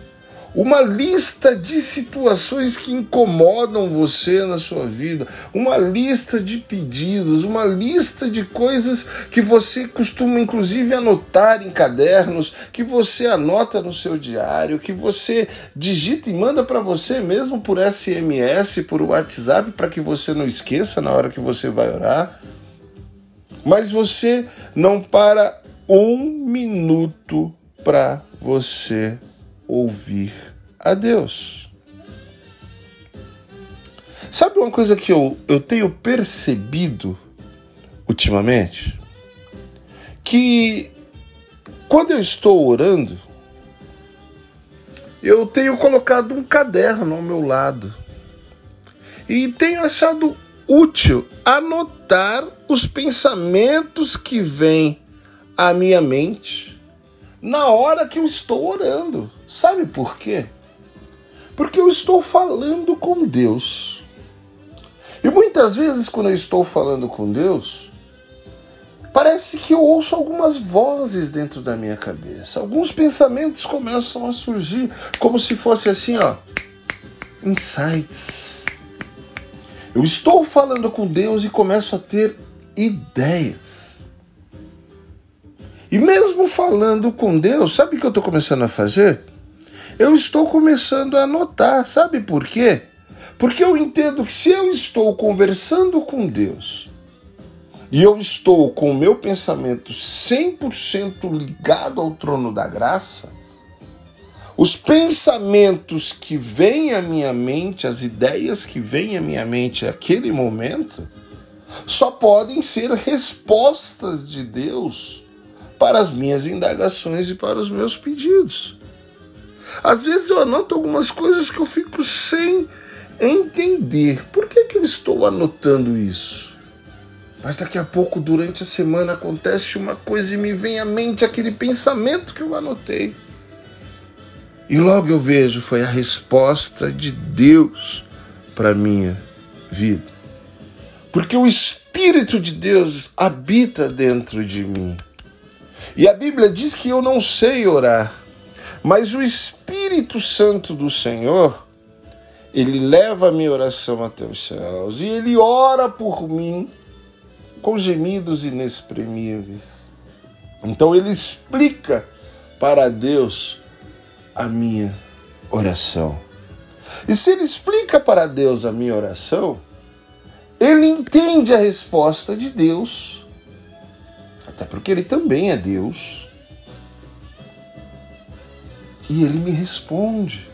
uma 0.53 0.81
lista 0.81 1.55
de 1.55 1.79
situações 1.79 2.77
que 2.77 2.91
incomodam 2.91 3.89
você 3.89 4.43
na 4.43 4.57
sua 4.57 4.86
vida, 4.86 5.27
uma 5.53 5.77
lista 5.77 6.39
de 6.39 6.57
pedidos, 6.57 7.43
uma 7.43 7.65
lista 7.65 8.29
de 8.29 8.43
coisas 8.43 9.07
que 9.31 9.41
você 9.41 9.88
costuma 9.88 10.39
inclusive 10.39 10.93
anotar 10.93 11.65
em 11.65 11.69
cadernos, 11.69 12.53
que 12.71 12.83
você 12.83 13.27
anota 13.27 13.81
no 13.81 13.93
seu 13.93 14.17
diário, 14.17 14.79
que 14.79 14.91
você 14.91 15.48
digita 15.75 16.29
e 16.29 16.33
manda 16.33 16.63
para 16.63 16.79
você 16.79 17.19
mesmo 17.19 17.62
por 17.62 17.77
SMS, 17.79 18.83
por 18.88 19.01
WhatsApp, 19.01 19.71
para 19.71 19.89
que 19.89 20.01
você 20.01 20.33
não 20.33 20.45
esqueça 20.45 21.01
na 21.01 21.12
hora 21.12 21.29
que 21.29 21.39
você 21.39 21.69
vai 21.69 21.93
orar 21.93 22.39
mas 23.65 23.91
você 23.91 24.47
não 24.75 25.01
para 25.01 25.61
um 25.87 26.17
minuto 26.45 27.53
para 27.83 28.21
você 28.39 29.17
ouvir 29.67 30.31
a 30.79 30.93
Deus. 30.93 31.69
Sabe 34.31 34.59
uma 34.59 34.69
coisa 34.69 34.95
que 34.95 35.11
eu, 35.11 35.37
eu 35.47 35.59
tenho 35.59 35.89
percebido 35.89 37.17
ultimamente? 38.07 38.99
Que 40.23 40.91
quando 41.87 42.11
eu 42.11 42.19
estou 42.19 42.67
orando, 42.67 43.17
eu 45.23 45.47
tenho 45.47 45.75
colocado 45.77 46.33
um 46.33 46.43
caderno 46.43 47.15
ao 47.15 47.21
meu 47.21 47.41
lado 47.41 47.93
e 49.27 49.47
tenho 49.47 49.83
achado 49.83 50.37
útil 50.69 51.27
anotar 51.43 52.47
os 52.67 52.85
pensamentos 52.85 54.15
que 54.15 54.39
vêm 54.39 55.01
à 55.57 55.73
minha 55.73 55.99
mente 55.99 56.79
na 57.41 57.65
hora 57.67 58.07
que 58.07 58.19
eu 58.19 58.25
estou 58.25 58.69
orando. 58.69 59.31
Sabe 59.47 59.88
por 59.88 60.17
quê? 60.17 60.45
Porque 61.55 61.79
eu 61.79 61.88
estou 61.88 62.21
falando 62.21 62.95
com 62.95 63.25
Deus. 63.25 64.03
E 65.23 65.29
muitas 65.29 65.75
vezes, 65.75 66.07
quando 66.07 66.29
eu 66.29 66.35
estou 66.35 66.63
falando 66.63 67.07
com 67.07 67.31
Deus, 67.31 67.89
parece 69.11 69.57
que 69.57 69.73
eu 69.73 69.81
ouço 69.81 70.15
algumas 70.15 70.55
vozes 70.55 71.29
dentro 71.29 71.61
da 71.61 71.75
minha 71.75 71.97
cabeça. 71.97 72.59
Alguns 72.59 72.91
pensamentos 72.91 73.65
começam 73.65 74.29
a 74.29 74.31
surgir 74.31 74.89
como 75.17 75.39
se 75.39 75.55
fosse 75.55 75.89
assim, 75.89 76.17
ó, 76.17 76.35
insights. 77.43 78.68
Eu 79.93 80.03
estou 80.03 80.43
falando 80.43 80.91
com 80.91 81.08
Deus 81.08 81.43
e 81.43 81.50
começo 81.50 81.96
a 81.96 82.00
ter 82.00 82.38
ideias. 82.75 84.12
E 85.91 85.98
mesmo 85.98 86.46
falando 86.46 87.12
com 87.12 87.39
Deus, 87.39 87.74
sabe 87.74 87.96
o 87.96 88.00
que 88.00 88.05
eu 88.05 88.10
estou 88.10 88.24
começando 88.24 88.62
a 88.63 88.67
fazer? 88.67 89.22
Eu 89.98 90.13
estou 90.13 90.48
começando 90.48 91.17
a 91.17 91.24
anotar. 91.24 91.86
Sabe 91.86 92.19
por 92.19 92.46
quê? 92.46 92.84
Porque 93.38 93.63
eu 93.63 93.75
entendo 93.75 94.24
que 94.24 94.31
se 94.31 94.51
eu 94.51 94.69
estou 94.69 95.15
conversando 95.15 96.01
com 96.01 96.27
Deus 96.27 96.89
e 97.91 98.03
eu 98.03 98.17
estou 98.17 98.72
com 98.72 98.91
o 98.91 98.96
meu 98.96 99.15
pensamento 99.15 99.91
100% 99.91 101.36
ligado 101.36 102.00
ao 102.00 102.12
trono 102.12 102.53
da 102.53 102.67
graça, 102.67 103.31
os 104.59 104.75
pensamentos 104.75 106.11
que 106.11 106.35
vêm 106.35 106.93
à 106.93 107.01
minha 107.01 107.31
mente, 107.31 107.87
as 107.87 108.03
ideias 108.03 108.65
que 108.65 108.77
vêm 108.77 109.17
à 109.17 109.21
minha 109.21 109.45
mente 109.45 109.85
naquele 109.85 110.33
momento, 110.33 111.07
só 111.87 112.11
podem 112.11 112.61
ser 112.61 112.91
respostas 112.91 114.29
de 114.29 114.43
Deus 114.43 115.23
para 115.79 115.97
as 115.97 116.11
minhas 116.11 116.45
indagações 116.45 117.29
e 117.29 117.35
para 117.35 117.57
os 117.57 117.69
meus 117.69 117.95
pedidos. 117.95 118.77
Às 119.81 120.03
vezes 120.03 120.29
eu 120.29 120.41
anoto 120.41 120.75
algumas 120.75 121.09
coisas 121.09 121.49
que 121.49 121.59
eu 121.59 121.65
fico 121.65 122.03
sem 122.03 122.67
entender. 123.17 124.25
Por 124.25 124.45
que, 124.45 124.65
que 124.65 124.77
eu 124.77 124.83
estou 124.83 125.25
anotando 125.25 125.97
isso? 125.97 126.53
Mas 127.41 127.55
daqui 127.55 127.77
a 127.77 127.85
pouco, 127.85 128.19
durante 128.19 128.63
a 128.63 128.65
semana, 128.65 129.13
acontece 129.13 129.77
uma 129.77 129.95
coisa 129.95 130.33
e 130.33 130.37
me 130.37 130.51
vem 130.51 130.81
à 130.81 130.83
mente 130.83 131.23
aquele 131.23 131.51
pensamento 131.51 132.33
que 132.33 132.41
eu 132.41 132.53
anotei. 132.53 133.15
E 134.69 134.77
logo 134.77 135.07
eu 135.07 135.19
vejo, 135.19 135.61
foi 135.61 135.81
a 135.81 135.88
resposta 135.88 136.91
de 136.91 137.11
Deus 137.11 138.05
para 138.53 138.75
minha 138.75 139.19
vida. 139.71 140.03
Porque 141.11 141.35
o 141.35 141.47
Espírito 141.47 142.39
de 142.39 142.51
Deus 142.51 143.11
habita 143.17 143.89
dentro 143.89 144.45
de 144.45 144.63
mim. 144.63 144.95
E 145.97 146.07
a 146.07 146.13
Bíblia 146.13 146.49
diz 146.49 146.75
que 146.75 146.88
eu 146.88 147.01
não 147.01 147.19
sei 147.19 147.65
orar, 147.65 148.13
mas 148.83 149.15
o 149.15 149.23
Espírito 149.23 150.21
Santo 150.21 150.75
do 150.75 150.89
Senhor, 150.89 151.67
ele 152.53 152.79
leva 152.79 153.29
a 153.29 153.31
minha 153.31 153.51
oração 153.51 154.03
até 154.03 154.23
os 154.23 154.47
céus 154.47 155.01
e 155.01 155.07
ele 155.07 155.35
ora 155.35 155.89
por 155.89 156.29
mim 156.29 156.69
com 157.59 157.75
gemidos 157.75 158.45
inexprimíveis. 158.45 159.89
Então 160.63 160.95
ele 160.95 161.09
explica 161.09 162.05
para 162.59 162.88
Deus 162.88 163.59
a 164.39 164.48
minha 164.48 164.98
oração. 165.51 166.17
E 167.05 167.13
se 167.13 167.31
ele 167.31 167.43
explica 167.43 168.00
para 168.00 168.25
Deus 168.25 168.63
a 168.63 168.72
minha 168.72 168.96
oração, 168.96 169.60
ele 170.58 170.88
entende 170.88 171.53
a 171.53 171.58
resposta 171.58 172.38
de 172.38 172.50
Deus, 172.50 173.27
até 174.48 174.63
porque 174.63 174.91
ele 174.91 175.03
também 175.03 175.51
é 175.51 175.58
Deus, 175.58 176.25
e 179.10 179.25
ele 179.25 179.39
me 179.39 179.51
responde. 179.51 180.48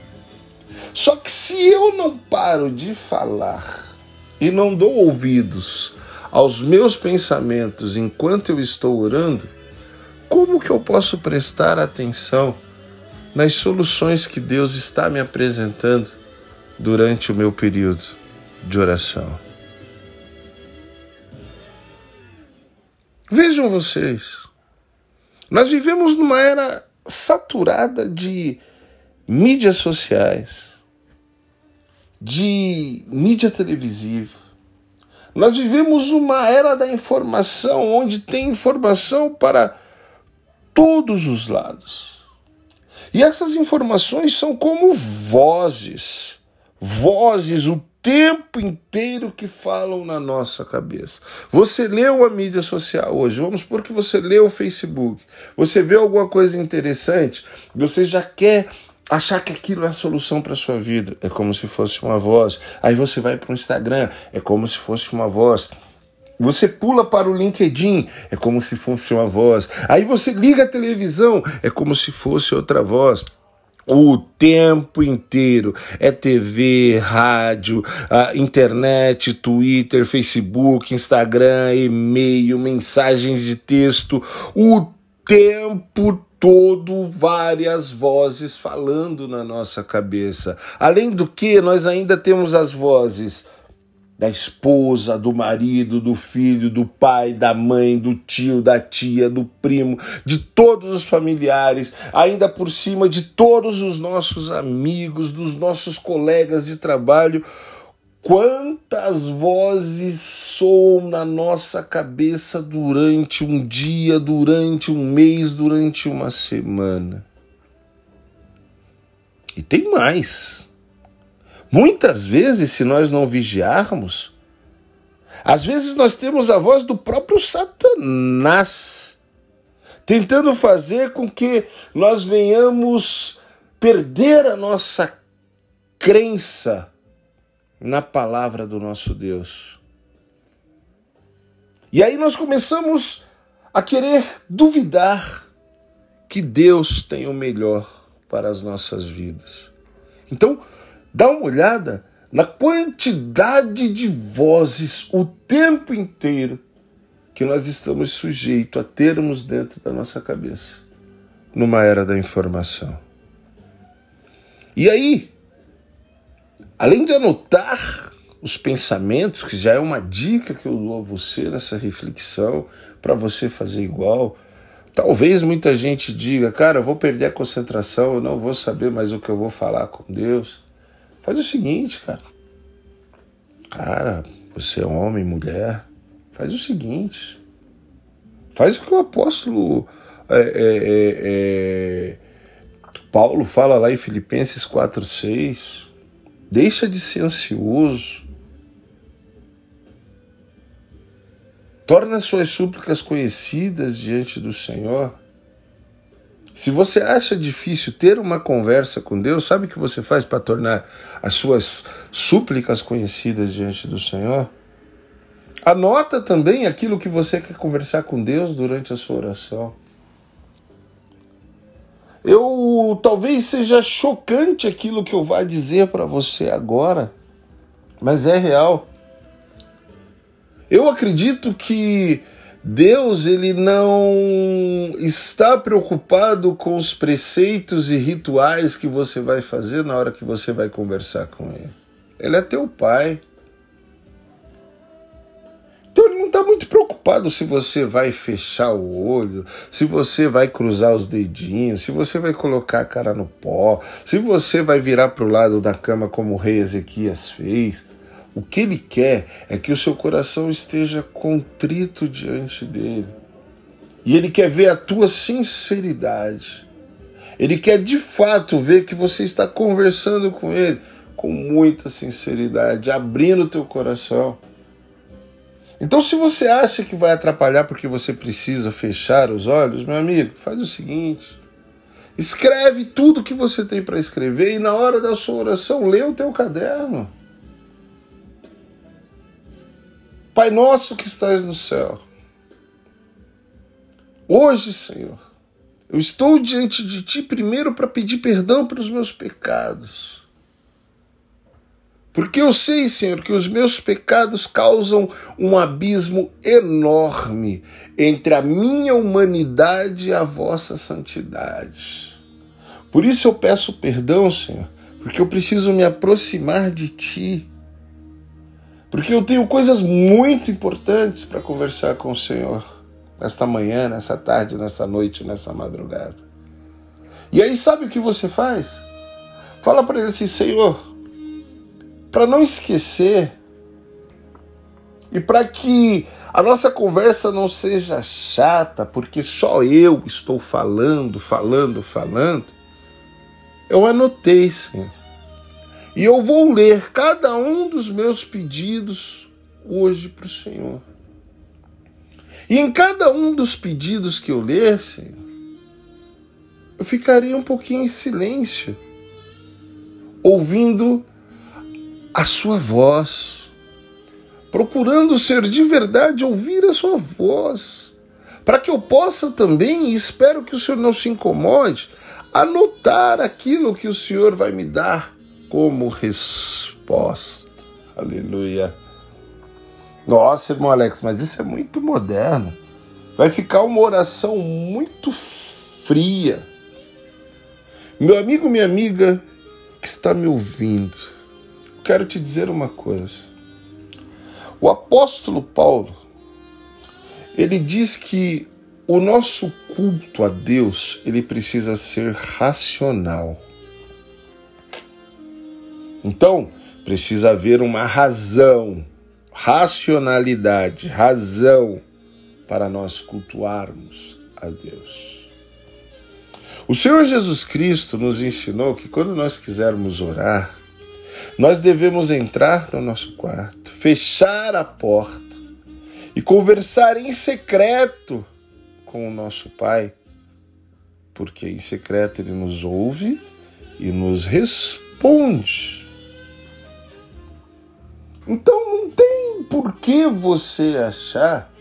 Só 0.92 1.16
que 1.16 1.32
se 1.32 1.62
eu 1.68 1.96
não 1.96 2.18
paro 2.18 2.72
de 2.72 2.96
falar 2.96 3.96
e 4.42 4.50
não 4.50 4.74
dou 4.74 4.96
ouvidos 4.96 5.94
aos 6.32 6.60
meus 6.60 6.96
pensamentos 6.96 7.96
enquanto 7.96 8.50
eu 8.50 8.60
estou 8.60 9.00
orando, 9.00 9.48
como 10.28 10.60
que 10.60 10.72
eu 10.72 10.80
posso 10.80 11.20
prestar 11.20 11.78
atenção 11.78 12.65
nas 13.36 13.54
soluções 13.56 14.26
que 14.26 14.40
Deus 14.40 14.76
está 14.76 15.10
me 15.10 15.20
apresentando 15.20 16.10
durante 16.80 17.34
o 17.34 17.36
meu 17.36 17.52
período 17.52 18.16
de 18.64 18.80
oração. 18.80 19.38
Vejam 23.30 23.70
vocês, 23.70 24.38
nós 25.52 25.70
vivemos 25.70 26.16
numa 26.16 26.40
era 26.40 26.86
saturada 27.06 28.08
de 28.08 28.60
mídias 29.28 29.78
sociais, 29.78 30.74
de 32.22 33.04
mídia 33.08 33.52
televisiva. 33.52 34.40
Nós 35.34 35.58
vivemos 35.58 36.12
uma 36.12 36.48
era 36.48 36.76
da 36.76 36.88
informação 36.88 37.94
onde 37.94 38.20
tem 38.20 38.50
informação 38.50 39.34
para 39.34 39.78
todos 40.74 41.28
os 41.28 41.50
lados. 41.50 42.15
E 43.16 43.24
essas 43.24 43.56
informações 43.56 44.36
são 44.36 44.58
como 44.58 44.94
vozes, 44.94 46.40
vozes 46.82 47.66
o 47.66 47.82
tempo 48.02 48.60
inteiro 48.60 49.32
que 49.32 49.48
falam 49.48 50.04
na 50.04 50.20
nossa 50.20 50.66
cabeça. 50.66 51.22
Você 51.50 51.88
leu 51.88 52.26
a 52.26 52.30
mídia 52.30 52.62
social 52.62 53.16
hoje, 53.16 53.40
vamos 53.40 53.62
supor 53.62 53.84
que 53.84 53.94
você 53.94 54.20
leu 54.20 54.48
o 54.48 54.50
Facebook, 54.50 55.24
você 55.56 55.82
vê 55.82 55.96
alguma 55.96 56.28
coisa 56.28 56.62
interessante, 56.62 57.46
você 57.74 58.04
já 58.04 58.22
quer 58.22 58.68
achar 59.10 59.40
que 59.40 59.54
aquilo 59.54 59.86
é 59.86 59.88
a 59.88 59.94
solução 59.94 60.42
para 60.42 60.54
sua 60.54 60.78
vida, 60.78 61.16
é 61.22 61.30
como 61.30 61.54
se 61.54 61.68
fosse 61.68 62.04
uma 62.04 62.20
voz. 62.20 62.60
Aí 62.84 62.96
você 62.96 63.22
vai 63.22 63.38
para 63.38 63.50
o 63.50 63.56
Instagram, 63.56 64.10
é 64.34 64.42
como 64.42 64.68
se 64.68 64.78
fosse 64.78 65.14
uma 65.14 65.30
voz. 65.30 65.70
Você 66.40 66.68
pula 66.68 67.06
para 67.06 67.30
o 67.30 67.36
LinkedIn, 67.36 68.08
é 68.30 68.36
como 68.36 68.62
se 68.62 68.76
fosse 68.76 69.14
uma 69.14 69.26
voz. 69.26 69.70
Aí 69.88 70.04
você 70.04 70.32
liga 70.32 70.64
a 70.64 70.68
televisão, 70.68 71.42
é 71.64 71.70
como 71.70 71.96
se 71.96 72.12
fosse 72.12 72.54
outra 72.54 72.84
voz. 72.84 73.26
O 73.88 74.18
tempo 74.18 75.04
inteiro 75.04 75.76
é 76.00 76.12
TV, 76.12 76.98
rádio, 76.98 77.84
internet, 78.34 79.34
Twitter, 79.36 80.06
Facebook, 80.06 80.94
Instagram, 80.94 81.76
e-mail, 81.76 82.58
mensagens 82.58 83.42
de 83.42 83.56
texto. 83.56 84.24
O 84.56 84.88
tempo 85.24 86.26
todo 86.40 87.10
várias 87.10 87.92
vozes 87.92 88.58
falando 88.58 89.28
na 89.28 89.44
nossa 89.44 89.84
cabeça. 89.84 90.58
Além 90.80 91.12
do 91.12 91.28
que, 91.28 91.62
nós 91.62 91.86
ainda 91.86 92.18
temos 92.18 92.56
as 92.56 92.72
vozes 92.72 93.46
da 94.18 94.30
esposa, 94.30 95.18
do 95.18 95.34
marido, 95.34 96.00
do 96.00 96.16
filho, 96.16 96.70
do 96.70 96.86
pai, 96.86 97.34
da 97.34 97.54
mãe, 97.54 97.98
do 97.98 98.16
tio, 98.16 98.62
da 98.62 98.80
tia, 98.80 99.30
do 99.30 99.44
primo, 99.62 100.00
de 100.24 100.38
todos 100.38 100.90
os 100.90 101.04
familiares, 101.04 101.94
ainda 102.14 102.48
por 102.48 102.72
cima 102.72 103.10
de 103.10 103.24
todos 103.24 103.82
os 103.82 104.00
nossos 104.00 104.50
amigos, 104.50 105.34
dos 105.34 105.56
nossos 105.58 105.98
colegas 105.98 106.66
de 106.66 106.78
trabalho. 106.78 107.44
Quantas 108.22 109.28
vozes 109.28 110.20
soam 110.20 111.10
na 111.10 111.24
nossa 111.26 111.84
cabeça 111.84 112.62
durante 112.62 113.44
um 113.44 113.68
dia, 113.68 114.20
durante 114.20 114.92
um 114.92 115.12
mês, 115.12 115.54
durante 115.56 116.10
uma 116.10 116.32
semana? 116.32 117.24
E 119.56 119.62
tem 119.62 119.92
mais. 119.92 120.70
Muitas 121.72 122.26
vezes, 122.26 122.72
se 122.72 122.84
nós 122.84 123.10
não 123.10 123.28
vigiarmos, 123.28 124.34
às 125.44 125.64
vezes 125.66 125.96
nós 125.96 126.16
temos 126.16 126.50
a 126.50 126.58
voz 126.58 126.84
do 126.84 126.96
próprio 126.96 127.40
Satanás 127.40 129.16
tentando 130.06 130.54
fazer 130.54 131.14
com 131.14 131.30
que 131.30 131.66
nós 131.94 132.24
venhamos 132.24 133.40
perder 133.80 134.46
a 134.46 134.56
nossa 134.56 135.20
crença 135.98 136.92
na 137.80 138.02
palavra 138.02 138.66
do 138.68 138.80
nosso 138.80 139.14
Deus. 139.14 139.80
E 141.92 142.04
aí 142.04 142.18
nós 142.18 142.36
começamos 142.36 143.24
a 143.74 143.82
querer 143.82 144.24
duvidar 144.50 145.46
que 146.30 146.42
Deus 146.42 147.02
tem 147.02 147.28
o 147.28 147.34
melhor 147.34 148.06
para 148.30 148.50
as 148.50 148.62
nossas 148.62 149.08
vidas. 149.08 149.72
Então, 150.32 150.62
Dá 151.16 151.30
uma 151.30 151.46
olhada 151.46 152.04
na 152.30 152.44
quantidade 152.44 153.94
de 153.94 154.10
vozes 154.10 155.08
o 155.14 155.24
tempo 155.24 155.94
inteiro 155.94 156.60
que 157.34 157.46
nós 157.46 157.68
estamos 157.68 158.12
sujeitos 158.12 158.82
a 158.82 158.84
termos 158.84 159.46
dentro 159.46 159.80
da 159.80 159.94
nossa 159.94 160.20
cabeça 160.20 160.80
numa 161.56 161.86
era 161.86 162.06
da 162.06 162.18
informação. 162.20 163.00
E 164.76 164.90
aí, 164.90 165.32
além 166.78 167.06
de 167.06 167.14
anotar 167.14 168.12
os 168.42 168.58
pensamentos, 168.58 169.42
que 169.46 169.56
já 169.56 169.72
é 169.72 169.80
uma 169.80 170.02
dica 170.02 170.54
que 170.54 170.66
eu 170.66 170.76
dou 170.76 170.98
a 171.00 171.02
você 171.02 171.44
nessa 171.44 171.78
reflexão, 171.78 172.66
para 173.02 173.16
você 173.16 173.48
fazer 173.48 173.84
igual. 173.84 174.38
Talvez 174.94 175.42
muita 175.42 175.74
gente 175.76 176.14
diga, 176.14 176.52
cara, 176.52 176.80
eu 176.80 176.84
vou 176.84 176.98
perder 176.98 177.28
a 177.28 177.32
concentração, 177.32 178.16
eu 178.16 178.22
não 178.22 178.38
vou 178.38 178.54
saber 178.54 178.92
mais 178.92 179.14
o 179.14 179.20
que 179.20 179.30
eu 179.30 179.38
vou 179.38 179.50
falar 179.50 179.88
com 179.88 180.04
Deus. 180.12 180.65
Faz 181.26 181.40
o 181.40 181.44
seguinte, 181.44 182.00
cara. 182.06 182.22
Cara, 183.72 184.24
você 184.54 184.82
é 184.82 184.86
homem, 184.86 185.24
mulher, 185.24 185.84
faz 186.32 186.54
o 186.54 186.58
seguinte. 186.60 187.44
Faz 188.52 188.78
o 188.78 188.82
que 188.82 188.94
o 188.94 189.00
apóstolo 189.00 189.88
é, 190.30 190.40
é, 190.40 190.44
é, 190.46 191.16
é 191.24 192.18
Paulo 193.12 193.44
fala 193.44 193.78
lá 193.78 193.92
em 193.92 193.98
Filipenses 193.98 194.66
4,6. 194.66 195.88
Deixa 196.52 196.88
de 196.88 197.00
ser 197.00 197.24
ansioso. 197.24 198.24
Torna 201.88 202.20
suas 202.20 202.50
súplicas 202.50 203.02
conhecidas 203.02 203.98
diante 203.98 204.40
do 204.40 204.54
Senhor. 204.54 205.25
Se 206.56 206.72
você 206.72 207.02
acha 207.02 207.36
difícil 207.36 207.92
ter 207.92 208.18
uma 208.18 208.40
conversa 208.40 209.02
com 209.02 209.22
Deus, 209.22 209.44
sabe 209.44 209.66
o 209.66 209.68
que 209.68 209.78
você 209.78 210.02
faz 210.02 210.24
para 210.24 210.40
tornar 210.40 210.90
as 211.22 211.34
suas 211.34 211.86
súplicas 212.14 212.82
conhecidas 212.82 213.54
diante 213.54 213.90
do 213.90 214.00
Senhor? 214.00 214.50
Anota 215.66 216.22
também 216.22 216.66
aquilo 216.66 216.98
que 216.98 217.10
você 217.10 217.42
quer 217.42 217.58
conversar 217.58 218.04
com 218.04 218.24
Deus 218.24 218.56
durante 218.56 218.94
a 218.94 218.96
sua 218.96 219.18
oração. 219.18 219.74
Eu 222.24 222.98
talvez 223.04 223.46
seja 223.46 223.82
chocante 223.82 224.66
aquilo 224.66 225.04
que 225.04 225.14
eu 225.14 225.26
vá 225.26 225.44
dizer 225.44 225.88
para 225.88 226.06
você 226.06 226.50
agora, 226.50 227.12
mas 228.00 228.26
é 228.26 228.38
real. 228.38 228.88
Eu 230.72 230.90
acredito 230.90 231.54
que 231.54 232.24
Deus 232.68 233.28
ele 233.28 233.54
não 233.54 234.12
está 234.98 235.56
preocupado 235.56 236.56
com 236.56 236.76
os 236.76 236.96
preceitos 236.96 237.92
e 237.92 237.98
rituais 237.98 238.76
que 238.76 238.88
você 238.88 239.20
vai 239.20 239.40
fazer 239.40 239.84
na 239.84 239.96
hora 239.96 240.12
que 240.12 240.26
você 240.26 240.52
vai 240.52 240.68
conversar 240.68 241.28
com 241.28 241.52
ele. 241.52 241.70
Ele 242.20 242.36
é 242.36 242.42
teu 242.42 242.68
pai. 242.68 243.22
Então 245.92 246.08
ele 246.08 246.16
não 246.16 246.26
está 246.26 246.42
muito 246.42 246.66
preocupado 246.66 247.30
se 247.30 247.44
você 247.44 247.86
vai 247.86 248.12
fechar 248.12 248.74
o 248.74 249.08
olho, 249.08 249.46
se 249.70 249.86
você 249.86 250.28
vai 250.28 250.48
cruzar 250.48 250.96
os 250.96 251.06
dedinhos, 251.06 251.84
se 251.84 251.92
você 251.92 252.18
vai 252.18 252.34
colocar 252.34 252.80
a 252.80 252.86
cara 252.86 253.14
no 253.14 253.28
pó, 253.28 253.80
se 254.04 254.18
você 254.18 254.64
vai 254.64 254.80
virar 254.80 255.10
para 255.10 255.24
o 255.24 255.30
lado 255.30 255.62
da 255.62 255.76
cama 255.76 256.10
como 256.10 256.34
o 256.34 256.38
rei 256.38 256.58
Ezequias 256.58 257.30
fez. 257.30 257.86
O 258.36 258.42
que 258.42 258.60
ele 258.60 258.78
quer 258.78 259.46
é 259.50 259.58
que 259.58 259.72
o 259.72 259.78
seu 259.78 259.96
coração 259.96 260.50
esteja 260.50 261.02
contrito 261.02 262.08
diante 262.08 262.66
dele. 262.66 263.08
E 264.04 264.16
ele 264.16 264.30
quer 264.30 264.50
ver 264.50 264.68
a 264.68 264.76
tua 264.76 265.08
sinceridade. 265.08 266.68
Ele 267.40 267.58
quer 267.58 267.82
de 267.82 267.98
fato 267.98 268.60
ver 268.60 268.84
que 268.84 268.94
você 268.94 269.24
está 269.24 269.48
conversando 269.48 270.32
com 270.32 270.52
ele 270.52 270.82
com 271.16 271.32
muita 271.32 271.90
sinceridade, 271.90 272.92
abrindo 272.92 273.46
o 273.46 273.50
teu 273.50 273.64
coração. 273.66 274.38
Então, 275.80 276.02
se 276.02 276.16
você 276.16 276.48
acha 276.48 276.84
que 276.84 276.96
vai 276.96 277.14
atrapalhar 277.14 277.64
porque 277.64 277.88
você 277.88 278.14
precisa 278.14 278.72
fechar 278.72 279.32
os 279.32 279.48
olhos, 279.48 279.86
meu 279.86 279.96
amigo, 279.96 280.36
faz 280.36 280.62
o 280.62 280.68
seguinte: 280.68 281.40
escreve 282.18 282.86
tudo 282.86 283.24
que 283.24 283.34
você 283.34 283.66
tem 283.66 283.82
para 283.82 283.98
escrever 283.98 284.56
e 284.56 284.60
na 284.60 284.74
hora 284.74 285.02
da 285.02 285.16
sua 285.16 285.36
oração 285.36 285.88
lê 285.88 286.04
o 286.04 286.14
teu 286.14 286.32
caderno. 286.32 287.10
Pai 290.36 290.52
nosso 290.52 290.98
que 290.98 291.08
estás 291.08 291.46
no 291.46 291.54
céu, 291.54 291.98
hoje, 294.28 294.74
Senhor, 294.74 295.18
eu 295.90 295.98
estou 295.98 296.38
diante 296.40 296.86
de 296.86 297.04
Ti 297.04 297.22
primeiro 297.22 297.74
para 297.74 297.88
pedir 297.88 298.18
perdão 298.18 298.68
pelos 298.68 298.90
meus 298.90 299.14
pecados. 299.14 300.28
Porque 302.12 302.42
eu 302.42 302.52
sei, 302.52 302.90
Senhor, 302.90 303.22
que 303.22 303.32
os 303.32 303.48
meus 303.48 303.80
pecados 303.80 304.46
causam 304.46 305.10
um 305.40 305.58
abismo 305.58 306.30
enorme 306.44 307.64
entre 307.98 308.34
a 308.34 308.42
minha 308.42 308.94
humanidade 308.94 310.10
e 310.10 310.14
a 310.14 310.26
vossa 310.26 310.76
santidade. 310.76 312.14
Por 312.92 313.06
isso 313.06 313.30
eu 313.30 313.36
peço 313.36 313.72
perdão, 313.72 314.30
Senhor, 314.30 314.68
porque 315.00 315.22
eu 315.22 315.28
preciso 315.28 315.72
me 315.72 315.86
aproximar 315.86 316.72
de 316.72 316.90
Ti 316.90 317.50
porque 318.96 319.14
eu 319.14 319.26
tenho 319.26 319.46
coisas 319.46 319.82
muito 319.82 320.50
importantes 320.50 321.26
para 321.26 321.42
conversar 321.42 321.96
com 321.96 322.14
o 322.14 322.16
Senhor 322.16 322.64
nesta 323.20 323.46
manhã, 323.46 323.90
nessa 323.90 324.16
tarde, 324.16 324.58
nessa 324.58 324.88
noite, 324.88 325.22
nessa 325.26 325.52
madrugada. 325.52 326.16
E 327.30 327.42
aí, 327.42 327.58
sabe 327.58 327.84
o 327.84 327.90
que 327.90 328.00
você 328.00 328.30
faz? 328.30 328.82
Fala 329.62 329.84
para 329.84 330.00
ele 330.00 330.08
assim: 330.08 330.28
Senhor, 330.28 330.80
para 332.10 332.26
não 332.26 332.42
esquecer 332.42 333.34
e 335.12 335.20
para 335.20 335.44
que 335.44 336.08
a 336.34 336.42
nossa 336.42 336.72
conversa 336.72 337.34
não 337.34 337.50
seja 337.50 338.02
chata, 338.02 338.86
porque 338.86 339.22
só 339.22 339.62
eu 339.62 340.04
estou 340.06 340.40
falando, 340.40 341.20
falando, 341.20 341.82
falando, 341.82 342.46
eu 343.70 343.86
anotei, 343.86 344.50
Senhor 344.50 345.05
e 345.96 346.04
eu 346.04 346.22
vou 346.22 346.52
ler 346.52 346.92
cada 346.92 347.36
um 347.38 347.70
dos 347.70 347.90
meus 347.90 348.26
pedidos 348.26 349.30
hoje 349.66 350.10
para 350.10 350.26
o 350.26 350.30
Senhor. 350.30 350.82
E 352.50 352.60
em 352.60 352.70
cada 352.72 353.12
um 353.12 353.34
dos 353.34 353.56
pedidos 353.56 354.20
que 354.20 354.32
eu 354.32 354.42
ler, 354.42 354.82
Senhor, 354.82 355.26
eu 356.78 356.84
ficarei 356.84 357.34
um 357.34 357.42
pouquinho 357.42 357.84
em 357.84 357.88
silêncio, 357.88 358.76
ouvindo 360.22 361.06
a 362.14 362.26
Sua 362.26 362.58
voz, 362.58 363.50
procurando 364.52 365.18
ser 365.18 365.44
de 365.44 365.64
verdade 365.64 366.26
ouvir 366.26 366.66
a 366.66 366.74
Sua 366.74 366.98
voz, 366.98 367.94
para 368.44 368.60
que 368.60 368.70
eu 368.70 368.80
possa 368.80 369.32
também, 369.32 369.92
e 369.92 369.96
espero 369.96 370.44
que 370.44 370.56
o 370.56 370.60
Senhor 370.60 370.78
não 370.78 370.92
se 370.92 371.08
incomode, 371.08 371.90
anotar 372.34 373.22
aquilo 373.22 373.74
que 373.74 373.88
o 373.88 373.94
Senhor 373.94 374.36
vai 374.36 374.52
me 374.52 374.66
dar 374.66 375.15
como 375.50 375.88
resposta. 375.88 377.52
Aleluia. 377.96 378.74
Nossa, 380.08 380.54
irmão 380.54 380.72
Alex, 380.72 381.02
mas 381.02 381.20
isso 381.20 381.42
é 381.42 381.44
muito 381.44 381.82
moderno. 381.82 382.56
Vai 383.18 383.30
ficar 383.30 383.62
uma 383.62 383.80
oração 383.80 384.38
muito 384.38 385.12
fria. 385.12 386.46
Meu 388.00 388.18
amigo, 388.18 388.50
minha 388.50 388.66
amiga 388.66 389.22
que 389.82 389.88
está 389.88 390.14
me 390.14 390.28
ouvindo, 390.28 390.98
quero 391.84 392.06
te 392.06 392.20
dizer 392.20 392.50
uma 392.50 392.68
coisa. 392.68 393.20
O 394.60 394.70
apóstolo 394.70 395.42
Paulo, 395.42 395.96
ele 397.38 397.58
diz 397.58 397.96
que 397.96 398.48
o 398.88 399.00
nosso 399.00 399.52
culto 399.76 400.24
a 400.24 400.30
Deus, 400.30 401.02
ele 401.06 401.22
precisa 401.22 401.76
ser 401.76 402.14
racional. 402.14 403.40
Então, 406.06 406.50
precisa 406.84 407.32
haver 407.32 407.64
uma 407.64 407.84
razão, 407.84 408.86
racionalidade, 409.34 410.88
razão 410.88 411.82
para 412.48 412.70
nós 412.70 413.02
cultuarmos 413.02 414.16
a 414.38 414.48
Deus. 414.48 415.28
O 416.68 416.76
Senhor 416.76 417.06
Jesus 417.06 417.44
Cristo 417.44 417.98
nos 417.98 418.22
ensinou 418.22 418.76
que 418.76 418.88
quando 418.88 419.16
nós 419.16 419.36
quisermos 419.36 420.00
orar, 420.00 420.56
nós 421.40 421.58
devemos 421.58 422.12
entrar 422.12 422.70
no 422.72 422.82
nosso 422.82 423.14
quarto, 423.14 423.72
fechar 423.72 424.56
a 424.56 424.64
porta 424.64 425.36
e 426.16 426.22
conversar 426.22 426.98
em 426.98 427.12
secreto 427.12 428.24
com 428.86 429.08
o 429.08 429.12
nosso 429.12 429.50
Pai, 429.50 429.92
porque 431.16 431.50
em 431.50 431.58
secreto 431.58 432.22
ele 432.22 432.32
nos 432.32 432.64
ouve 432.64 433.20
e 433.80 433.88
nos 433.88 434.26
responde. 434.26 435.85
Então 438.28 438.66
não 438.66 438.90
tem 438.90 439.44
por 439.50 439.74
que 439.74 440.08
você 440.08 440.78
achar 440.78 441.52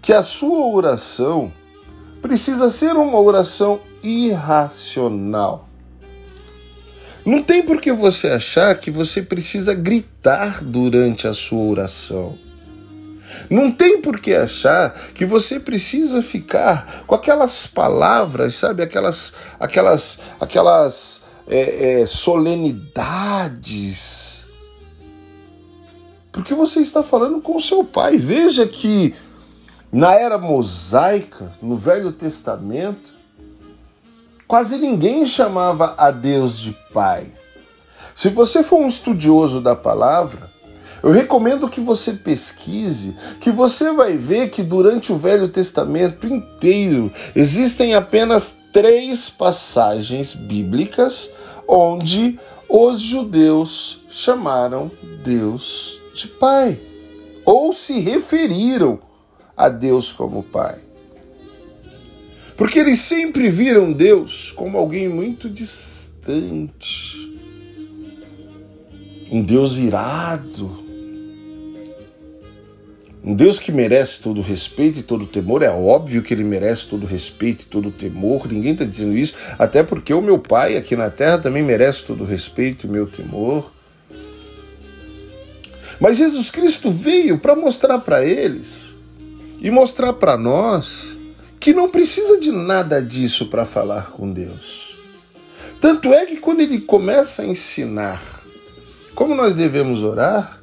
que 0.00 0.12
a 0.12 0.22
sua 0.22 0.68
oração 0.68 1.52
precisa 2.22 2.70
ser 2.70 2.96
uma 2.96 3.18
oração 3.18 3.80
irracional. 4.02 5.68
Não 7.24 7.42
tem 7.42 7.62
por 7.62 7.80
que 7.80 7.92
você 7.92 8.28
achar 8.28 8.74
que 8.76 8.90
você 8.90 9.22
precisa 9.22 9.74
gritar 9.74 10.62
durante 10.64 11.26
a 11.26 11.34
sua 11.34 11.62
oração. 11.62 12.38
Não 13.48 13.70
tem 13.70 14.00
por 14.00 14.18
que 14.20 14.34
achar 14.34 14.92
que 15.14 15.24
você 15.24 15.60
precisa 15.60 16.20
ficar 16.22 17.04
com 17.06 17.14
aquelas 17.14 17.66
palavras, 17.66 18.54
sabe, 18.54 18.82
aquelas, 18.82 19.34
aquelas, 19.58 20.20
aquelas 20.40 21.22
é, 21.48 22.00
é, 22.00 22.06
solenidades 22.06 24.39
porque 26.32 26.54
você 26.54 26.80
está 26.80 27.02
falando 27.02 27.40
com 27.40 27.58
seu 27.60 27.84
pai. 27.84 28.16
Veja 28.16 28.66
que 28.66 29.14
na 29.92 30.14
era 30.14 30.38
mosaica, 30.38 31.50
no 31.60 31.76
Velho 31.76 32.12
Testamento, 32.12 33.12
quase 34.46 34.78
ninguém 34.78 35.26
chamava 35.26 35.94
a 35.98 36.10
Deus 36.10 36.58
de 36.58 36.76
pai. 36.92 37.32
Se 38.14 38.28
você 38.28 38.62
for 38.62 38.80
um 38.80 38.88
estudioso 38.88 39.60
da 39.60 39.74
palavra, 39.74 40.50
Eu 41.02 41.10
recomendo 41.10 41.68
que 41.68 41.80
você 41.80 42.12
pesquise, 42.12 43.16
que 43.40 43.50
você 43.50 43.90
vai 43.92 44.16
ver 44.16 44.50
que 44.50 44.62
durante 44.62 45.12
o 45.12 45.16
Velho 45.16 45.48
Testamento 45.48 46.26
inteiro 46.26 47.10
existem 47.34 47.94
apenas 47.94 48.58
três 48.72 49.30
passagens 49.30 50.34
bíblicas 50.34 51.30
onde 51.66 52.38
os 52.68 53.00
judeus 53.00 54.02
chamaram 54.10 54.90
Deus 55.24 55.99
de 56.14 56.28
Pai, 56.28 56.78
ou 57.44 57.72
se 57.72 58.00
referiram 58.00 59.00
a 59.56 59.68
Deus 59.68 60.12
como 60.12 60.42
Pai. 60.42 60.78
Porque 62.56 62.78
eles 62.78 62.98
sempre 62.98 63.48
viram 63.48 63.92
Deus 63.92 64.52
como 64.52 64.76
alguém 64.76 65.08
muito 65.08 65.48
distante, 65.48 67.16
um 69.30 69.42
Deus 69.42 69.78
irado, 69.78 70.80
um 73.22 73.34
Deus 73.34 73.58
que 73.58 73.70
merece 73.70 74.22
todo 74.22 74.40
respeito 74.40 74.98
e 74.98 75.02
todo 75.02 75.26
temor, 75.26 75.62
é 75.62 75.70
óbvio 75.70 76.22
que 76.22 76.32
ele 76.32 76.42
merece 76.42 76.86
todo 76.86 77.04
respeito 77.06 77.62
e 77.62 77.66
todo 77.66 77.90
temor, 77.90 78.50
ninguém 78.50 78.72
está 78.72 78.84
dizendo 78.84 79.16
isso, 79.16 79.34
até 79.58 79.82
porque 79.82 80.12
o 80.14 80.22
meu 80.22 80.38
pai 80.38 80.76
aqui 80.76 80.96
na 80.96 81.10
terra 81.10 81.38
também 81.38 81.62
merece 81.62 82.04
todo 82.04 82.24
respeito 82.24 82.86
e 82.86 82.90
meu 82.90 83.06
temor. 83.06 83.70
Mas 86.00 86.16
Jesus 86.16 86.50
Cristo 86.50 86.90
veio 86.90 87.38
para 87.38 87.54
mostrar 87.54 87.98
para 87.98 88.24
eles 88.24 88.94
e 89.60 89.70
mostrar 89.70 90.14
para 90.14 90.36
nós 90.36 91.18
que 91.58 91.74
não 91.74 91.90
precisa 91.90 92.40
de 92.40 92.50
nada 92.50 93.02
disso 93.02 93.46
para 93.46 93.66
falar 93.66 94.12
com 94.12 94.32
Deus. 94.32 94.96
Tanto 95.80 96.12
é 96.12 96.24
que 96.24 96.36
quando 96.36 96.60
ele 96.60 96.80
começa 96.80 97.42
a 97.42 97.46
ensinar 97.46 98.40
como 99.14 99.34
nós 99.34 99.54
devemos 99.54 100.02
orar, 100.02 100.62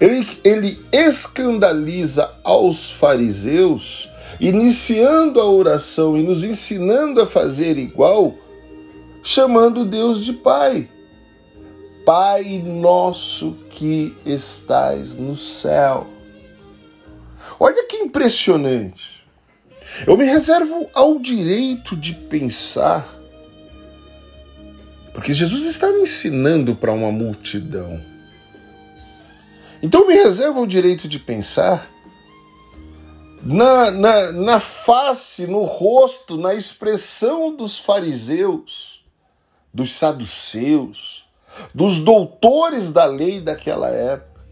ele, 0.00 0.26
ele 0.42 0.80
escandaliza 0.90 2.30
aos 2.42 2.90
fariseus, 2.90 4.08
iniciando 4.40 5.38
a 5.38 5.44
oração 5.44 6.16
e 6.16 6.22
nos 6.22 6.44
ensinando 6.44 7.20
a 7.20 7.26
fazer 7.26 7.76
igual, 7.76 8.34
chamando 9.22 9.84
Deus 9.84 10.24
de 10.24 10.32
Pai. 10.32 10.88
Pai 12.04 12.62
nosso 12.64 13.52
que 13.70 14.16
estais 14.26 15.16
no 15.16 15.36
céu. 15.36 16.06
Olha 17.60 17.86
que 17.86 17.96
impressionante. 17.96 19.24
Eu 20.06 20.16
me 20.16 20.24
reservo 20.24 20.88
ao 20.94 21.18
direito 21.18 21.96
de 21.96 22.14
pensar, 22.14 23.06
porque 25.12 25.32
Jesus 25.32 25.66
estava 25.66 25.98
ensinando 25.98 26.74
para 26.74 26.92
uma 26.92 27.12
multidão. 27.12 28.02
Então 29.82 30.06
me 30.06 30.14
reservo 30.14 30.62
o 30.62 30.66
direito 30.66 31.06
de 31.06 31.18
pensar 31.18 31.88
na, 33.42 33.90
na, 33.90 34.32
na 34.32 34.60
face, 34.60 35.46
no 35.46 35.62
rosto, 35.62 36.36
na 36.36 36.54
expressão 36.54 37.54
dos 37.54 37.78
fariseus, 37.78 39.04
dos 39.74 39.92
saduceus, 39.92 41.21
dos 41.74 42.00
doutores 42.00 42.92
da 42.92 43.04
lei 43.04 43.40
daquela 43.40 43.88
época, 43.88 44.42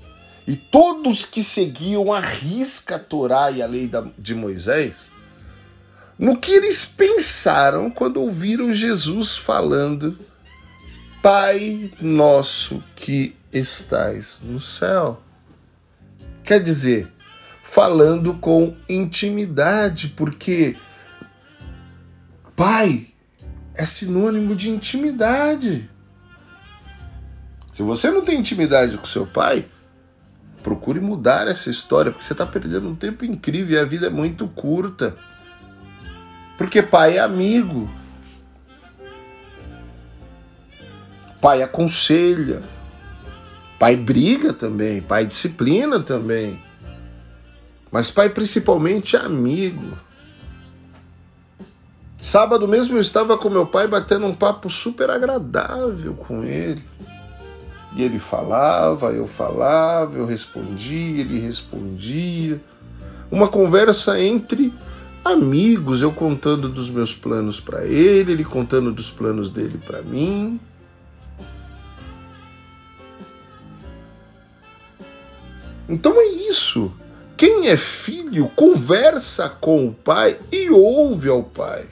e 0.47 0.57
todos 0.57 1.25
que 1.25 1.43
seguiam 1.43 2.13
a 2.13 2.21
risca 2.21 2.97
a 2.97 2.99
Torá 2.99 3.51
e 3.51 3.63
a 3.63 3.67
lei 3.67 3.91
de 4.19 4.35
Moisés, 4.35 5.11
no 6.19 6.37
que 6.37 6.53
eles 6.53 6.85
pensaram 6.85 7.91
quando 7.91 8.21
ouviram 8.21 8.73
Jesus 8.73 9.37
falando: 9.37 10.19
Pai 11.23 11.91
nosso 12.01 12.83
que 12.95 13.37
estais 13.53 14.41
no 14.43 14.61
céu. 14.61 15.23
Quer 16.45 16.61
dizer, 16.61 17.11
falando 17.63 18.35
com 18.35 18.75
intimidade, 18.89 20.09
porque 20.09 20.77
pai 22.57 23.09
é 23.75 23.87
sinônimo 23.87 24.55
de 24.55 24.69
intimidade. 24.69 25.90
Se 27.73 27.83
você 27.83 28.11
não 28.11 28.23
tem 28.23 28.39
intimidade 28.39 28.99
com 28.99 29.05
seu 29.05 29.27
pai, 29.27 29.67
procure 30.63 31.01
mudar 31.01 31.47
essa 31.47 31.71
história, 31.71 32.11
porque 32.11 32.25
você 32.25 32.33
está 32.33 32.45
perdendo 32.45 32.89
um 32.89 32.95
tempo 32.95 33.25
incrível 33.25 33.77
e 33.77 33.81
a 33.81 33.85
vida 33.85 34.09
é 34.09 34.11
muito 34.11 34.47
curta. 34.49 35.17
Porque 36.59 36.83
pai 36.83 37.17
é 37.17 37.21
amigo. 37.21 37.89
Pai 41.41 41.63
aconselha. 41.63 42.63
Pai 43.79 43.97
briga 43.97 44.53
também, 44.53 45.01
pai 45.01 45.25
disciplina 45.25 46.01
também. 46.01 46.63
Mas 47.91 48.11
pai 48.11 48.29
principalmente 48.29 49.17
é 49.17 49.21
amigo. 49.21 49.97
Sábado 52.21 52.69
mesmo 52.69 52.99
eu 52.99 53.01
estava 53.01 53.39
com 53.39 53.49
meu 53.49 53.67
pai 53.67 53.89
batendo 53.89 54.27
um 54.27 54.35
papo 54.35 54.69
super 54.69 55.09
agradável 55.09 56.13
com 56.13 56.45
ele. 56.45 56.85
E 57.95 58.03
ele 58.03 58.19
falava, 58.19 59.13
eu 59.13 59.27
falava, 59.27 60.17
eu 60.17 60.25
respondia, 60.25 61.21
ele 61.21 61.39
respondia. 61.41 62.61
Uma 63.31 63.49
conversa 63.49 64.21
entre 64.21 64.73
amigos, 65.25 66.01
eu 66.01 66.13
contando 66.13 66.69
dos 66.69 66.89
meus 66.89 67.15
planos 67.15 67.61
para 67.61 67.85
ele, 67.85 68.33
ele 68.33 68.45
contando 68.45 68.93
dos 68.93 69.11
planos 69.11 69.51
dele 69.51 69.79
para 69.85 70.03
mim. 70.03 70.61
Então 75.89 76.21
é 76.21 76.27
isso. 76.27 76.93
Quem 77.37 77.69
é 77.69 77.77
filho 77.77 78.49
conversa 78.55 79.49
com 79.49 79.89
o 79.89 79.93
pai 79.93 80.39
e 80.53 80.71
ouve 80.71 81.29
ao 81.29 81.43
pai. 81.43 81.85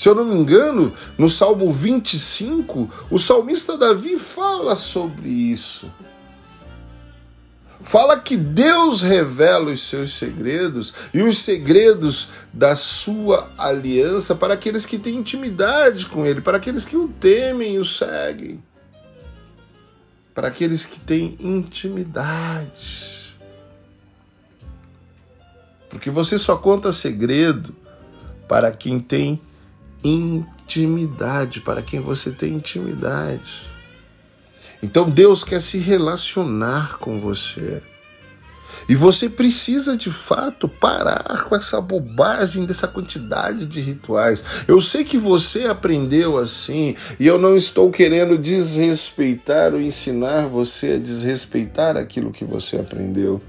Se 0.00 0.08
eu 0.08 0.14
não 0.14 0.24
me 0.24 0.34
engano, 0.34 0.94
no 1.18 1.28
Salmo 1.28 1.70
25, 1.70 2.88
o 3.10 3.18
salmista 3.18 3.76
Davi 3.76 4.16
fala 4.16 4.74
sobre 4.74 5.28
isso. 5.28 5.92
Fala 7.80 8.18
que 8.18 8.34
Deus 8.34 9.02
revela 9.02 9.70
os 9.70 9.82
seus 9.82 10.14
segredos 10.14 10.94
e 11.12 11.20
os 11.20 11.40
segredos 11.40 12.30
da 12.50 12.74
sua 12.76 13.50
aliança 13.58 14.34
para 14.34 14.54
aqueles 14.54 14.86
que 14.86 14.98
têm 14.98 15.16
intimidade 15.16 16.06
com 16.06 16.24
Ele, 16.24 16.40
para 16.40 16.56
aqueles 16.56 16.86
que 16.86 16.96
o 16.96 17.06
temem 17.06 17.74
e 17.74 17.78
o 17.78 17.84
seguem 17.84 18.58
para 20.32 20.48
aqueles 20.48 20.86
que 20.86 20.98
têm 20.98 21.36
intimidade. 21.38 23.36
Porque 25.90 26.08
você 26.08 26.38
só 26.38 26.56
conta 26.56 26.90
segredo 26.90 27.76
para 28.48 28.72
quem 28.72 28.98
tem 28.98 29.38
intimidade, 30.02 31.60
para 31.60 31.82
quem 31.82 32.00
você 32.00 32.30
tem 32.30 32.54
intimidade. 32.54 33.68
Então 34.82 35.08
Deus 35.08 35.44
quer 35.44 35.60
se 35.60 35.78
relacionar 35.78 36.98
com 36.98 37.20
você. 37.20 37.82
E 38.88 38.94
você 38.94 39.28
precisa 39.28 39.96
de 39.96 40.10
fato 40.10 40.68
parar 40.68 41.44
com 41.44 41.54
essa 41.54 41.80
bobagem 41.80 42.64
dessa 42.64 42.88
quantidade 42.88 43.66
de 43.66 43.80
rituais. 43.80 44.42
Eu 44.66 44.80
sei 44.80 45.04
que 45.04 45.18
você 45.18 45.66
aprendeu 45.66 46.38
assim, 46.38 46.96
e 47.18 47.26
eu 47.26 47.38
não 47.38 47.54
estou 47.54 47.90
querendo 47.90 48.38
desrespeitar 48.38 49.74
ou 49.74 49.80
ensinar 49.80 50.46
você 50.46 50.94
a 50.94 50.98
desrespeitar 50.98 51.96
aquilo 51.96 52.32
que 52.32 52.44
você 52.44 52.78
aprendeu. 52.78 53.40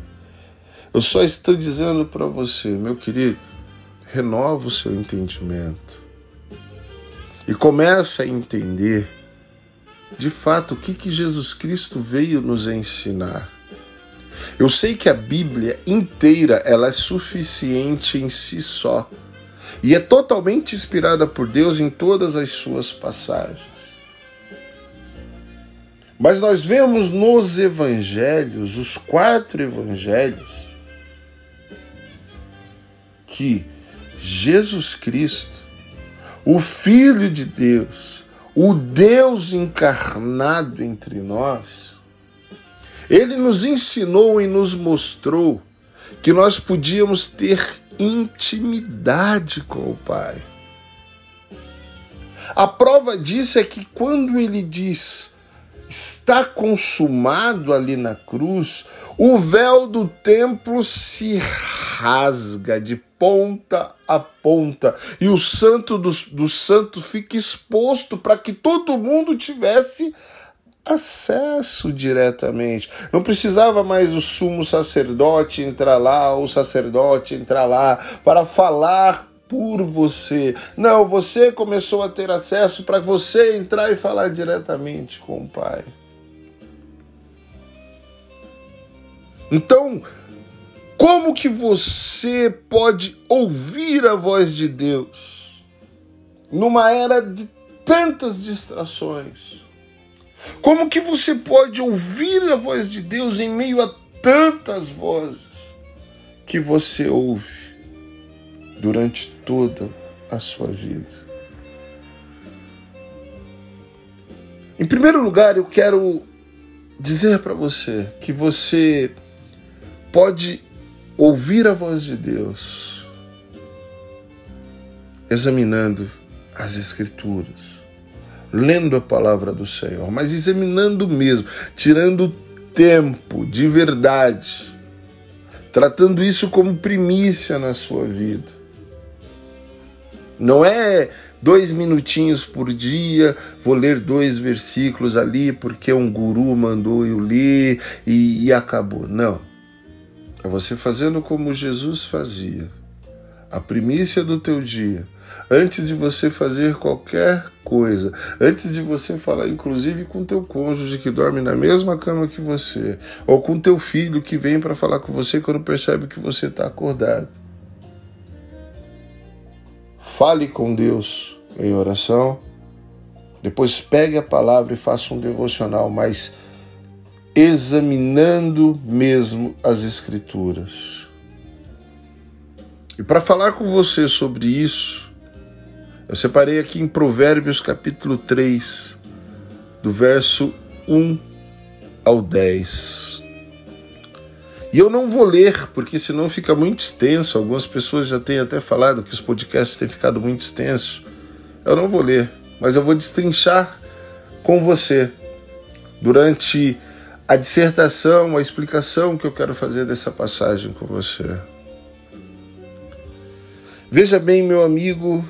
Eu 0.93 1.01
só 1.01 1.23
estou 1.23 1.55
dizendo 1.55 2.05
para 2.05 2.25
você, 2.25 2.67
meu 2.67 2.95
querido, 2.95 3.37
renova 4.11 4.67
o 4.67 4.71
seu 4.71 4.93
entendimento. 4.93 6.00
E 7.47 7.54
começa 7.54 8.23
a 8.23 8.27
entender 8.27 9.08
de 10.17 10.30
fato 10.30 10.73
o 10.73 10.77
que, 10.77 10.93
que 10.93 11.12
Jesus 11.12 11.54
Cristo 11.54 11.99
veio 11.99 12.41
nos 12.41 12.67
ensinar. 12.67 13.49
Eu 14.60 14.69
sei 14.69 14.95
que 14.95 15.10
a 15.10 15.13
Bíblia 15.13 15.80
inteira 15.86 16.62
ela 16.65 16.88
é 16.88 16.91
suficiente 16.91 18.17
em 18.17 18.30
si 18.30 18.62
só 18.62 19.10
e 19.84 19.95
é 19.95 19.99
totalmente 19.99 20.75
inspirada 20.75 21.25
por 21.25 21.47
Deus 21.47 21.80
em 21.80 21.89
todas 21.89 22.36
as 22.36 22.51
suas 22.51 22.91
passagens. 22.91 23.91
Mas 26.19 26.39
nós 26.39 26.63
vemos 26.63 27.10
nos 27.10 27.58
evangelhos, 27.58 28.77
os 28.77 28.95
quatro 28.95 29.63
evangelhos, 29.63 30.67
que 33.25 33.65
Jesus 34.19 34.93
Cristo, 34.93 35.63
o 36.45 36.60
Filho 36.60 37.30
de 37.30 37.45
Deus, 37.45 38.23
o 38.56 38.73
Deus 38.73 39.54
encarnado 39.54 40.84
entre 40.84 41.19
nós, 41.19 41.91
ele 43.10 43.36
nos 43.36 43.65
ensinou 43.65 44.41
e 44.41 44.47
nos 44.47 44.73
mostrou 44.73 45.62
que 46.21 46.32
nós 46.32 46.60
podíamos 46.60 47.27
ter 47.27 47.82
intimidade 47.99 49.62
com 49.62 49.91
o 49.91 49.97
Pai. 50.06 50.41
A 52.56 52.67
prova 52.67 53.17
disso 53.17 53.60
é 53.60 53.63
que 53.63 53.86
quando 53.86 54.38
ele 54.38 54.62
diz: 54.62 55.36
está 55.91 56.45
consumado 56.45 57.73
ali 57.73 57.97
na 57.97 58.15
cruz, 58.15 58.86
o 59.17 59.38
véu 59.38 59.86
do 59.88 60.08
templo 60.08 60.82
se 60.84 61.36
rasga 61.36 62.80
de 62.80 62.95
ponta 62.95 63.91
a 64.08 64.17
ponta 64.17 64.95
e 65.19 65.27
o 65.27 65.38
santo 65.38 65.97
do, 65.97 66.10
do 66.32 66.47
santo 66.47 67.01
fica 67.01 67.36
exposto 67.36 68.17
para 68.17 68.38
que 68.38 68.54
todo 68.54 68.97
mundo 68.97 69.36
tivesse 69.36 70.15
acesso 70.86 71.91
diretamente. 71.91 72.89
Não 73.12 73.21
precisava 73.21 73.84
mais 73.84 74.13
o 74.13 74.21
sumo 74.21 74.63
sacerdote 74.63 75.62
entrar 75.62 75.97
lá, 75.97 76.34
o 76.36 76.47
sacerdote 76.47 77.36
entrar 77.36 77.65
lá 77.65 77.97
para 78.23 78.45
falar 78.45 79.30
por 79.51 79.83
você. 79.83 80.55
Não, 80.77 81.05
você 81.05 81.51
começou 81.51 82.01
a 82.01 82.07
ter 82.07 82.31
acesso 82.31 82.83
para 82.83 82.99
você 82.99 83.57
entrar 83.57 83.91
e 83.91 83.97
falar 83.97 84.29
diretamente 84.29 85.19
com 85.19 85.43
o 85.43 85.49
Pai. 85.49 85.83
Então, 89.51 90.01
como 90.97 91.33
que 91.33 91.49
você 91.49 92.49
pode 92.49 93.17
ouvir 93.27 94.07
a 94.07 94.15
voz 94.15 94.55
de 94.55 94.69
Deus 94.69 95.65
numa 96.49 96.89
era 96.89 97.19
de 97.19 97.45
tantas 97.83 98.45
distrações? 98.45 99.61
Como 100.61 100.89
que 100.89 101.01
você 101.01 101.35
pode 101.35 101.81
ouvir 101.81 102.41
a 102.49 102.55
voz 102.55 102.89
de 102.89 103.01
Deus 103.01 103.37
em 103.37 103.49
meio 103.49 103.81
a 103.81 103.93
tantas 104.21 104.87
vozes 104.87 105.41
que 106.45 106.57
você 106.57 107.09
ouve? 107.09 107.70
Durante 108.81 109.27
toda 109.45 109.87
a 110.29 110.39
sua 110.39 110.67
vida. 110.67 111.07
Em 114.79 114.85
primeiro 114.85 115.21
lugar, 115.21 115.57
eu 115.57 115.65
quero 115.65 116.23
dizer 116.99 117.39
para 117.39 117.53
você 117.53 118.07
que 118.19 118.33
você 118.33 119.11
pode 120.11 120.63
ouvir 121.15 121.67
a 121.67 121.73
voz 121.73 122.01
de 122.01 122.15
Deus 122.15 123.05
examinando 125.29 126.09
as 126.55 126.75
Escrituras, 126.75 127.79
lendo 128.51 128.95
a 128.95 129.01
palavra 129.01 129.53
do 129.53 129.65
Senhor, 129.65 130.09
mas 130.11 130.33
examinando 130.33 131.07
mesmo, 131.07 131.47
tirando 131.75 132.29
tempo 132.73 133.45
de 133.45 133.67
verdade, 133.67 134.75
tratando 135.71 136.23
isso 136.23 136.49
como 136.49 136.75
primícia 136.77 137.59
na 137.59 137.73
sua 137.73 138.05
vida. 138.05 138.61
Não 140.41 140.65
é 140.65 141.08
dois 141.39 141.71
minutinhos 141.71 142.43
por 142.43 142.73
dia, 142.73 143.38
vou 143.63 143.75
ler 143.75 143.99
dois 143.99 144.39
versículos 144.39 145.15
ali 145.15 145.51
porque 145.51 145.93
um 145.93 146.12
guru 146.12 146.56
mandou 146.56 147.06
eu 147.06 147.19
ler 147.19 147.80
e, 148.08 148.45
e 148.45 148.51
acabou. 148.51 149.08
Não. 149.08 149.39
É 150.43 150.47
você 150.47 150.75
fazendo 150.75 151.21
como 151.21 151.54
Jesus 151.54 152.06
fazia. 152.06 152.67
A 153.51 153.60
primícia 153.60 154.23
do 154.23 154.39
teu 154.39 154.60
dia. 154.60 155.06
Antes 155.47 155.88
de 155.88 155.93
você 155.93 156.32
fazer 156.32 156.73
qualquer 156.73 157.45
coisa, 157.63 158.12
antes 158.39 158.73
de 158.73 158.82
você 158.82 159.17
falar, 159.17 159.47
inclusive 159.47 160.06
com 160.06 160.25
teu 160.25 160.41
cônjuge 160.41 160.97
que 160.97 161.12
dorme 161.12 161.39
na 161.39 161.56
mesma 161.56 161.95
cama 161.99 162.27
que 162.27 162.41
você, 162.41 162.97
ou 163.27 163.43
com 163.43 163.60
teu 163.60 163.77
filho 163.77 164.23
que 164.23 164.38
vem 164.38 164.60
para 164.60 164.73
falar 164.73 164.99
com 164.99 165.13
você 165.13 165.39
quando 165.39 165.60
percebe 165.60 166.08
que 166.08 166.19
você 166.19 166.47
está 166.47 166.65
acordado 166.65 167.40
Fale 170.21 170.47
com 170.47 170.75
Deus 170.75 171.36
em 171.60 171.73
oração. 171.73 172.38
Depois 173.41 173.81
pegue 173.81 174.19
a 174.19 174.21
palavra 174.21 174.75
e 174.75 174.77
faça 174.77 175.15
um 175.15 175.19
devocional, 175.19 175.89
mas 175.89 176.36
examinando 177.34 178.79
mesmo 178.86 179.55
as 179.63 179.84
Escrituras. 179.84 181.07
E 182.99 183.01
para 183.01 183.19
falar 183.19 183.53
com 183.53 183.65
você 183.65 184.07
sobre 184.07 184.45
isso, 184.45 185.12
eu 186.07 186.15
separei 186.15 186.60
aqui 186.60 186.79
em 186.79 186.88
Provérbios 186.88 187.60
capítulo 187.60 188.15
3, 188.15 188.95
do 189.81 189.89
verso 189.89 190.53
1 190.88 191.17
ao 192.05 192.21
10. 192.21 193.20
E 194.73 194.79
eu 194.79 194.89
não 194.89 195.10
vou 195.10 195.25
ler, 195.25 195.67
porque 195.73 195.99
senão 195.99 196.29
fica 196.29 196.55
muito 196.55 196.79
extenso. 196.79 197.38
Algumas 197.38 197.65
pessoas 197.65 198.07
já 198.07 198.19
têm 198.19 198.39
até 198.39 198.62
falado 198.62 199.03
que 199.03 199.13
os 199.13 199.19
podcasts 199.19 199.77
têm 199.77 199.88
ficado 199.88 200.21
muito 200.21 200.41
extensos. 200.41 201.03
Eu 201.65 201.75
não 201.75 201.89
vou 201.89 202.01
ler, 202.01 202.29
mas 202.60 202.75
eu 202.75 202.84
vou 202.84 202.95
destrinchar 202.95 203.77
com 204.43 204.63
você 204.63 205.12
durante 206.01 206.77
a 207.27 207.36
dissertação, 207.36 208.38
a 208.38 208.41
explicação 208.41 209.17
que 209.17 209.25
eu 209.25 209.31
quero 209.31 209.53
fazer 209.53 209.86
dessa 209.86 210.10
passagem 210.10 210.71
com 210.71 210.86
você. 210.86 211.38
Veja 213.89 214.19
bem, 214.19 214.41
meu 214.41 214.63
amigo, 214.63 215.23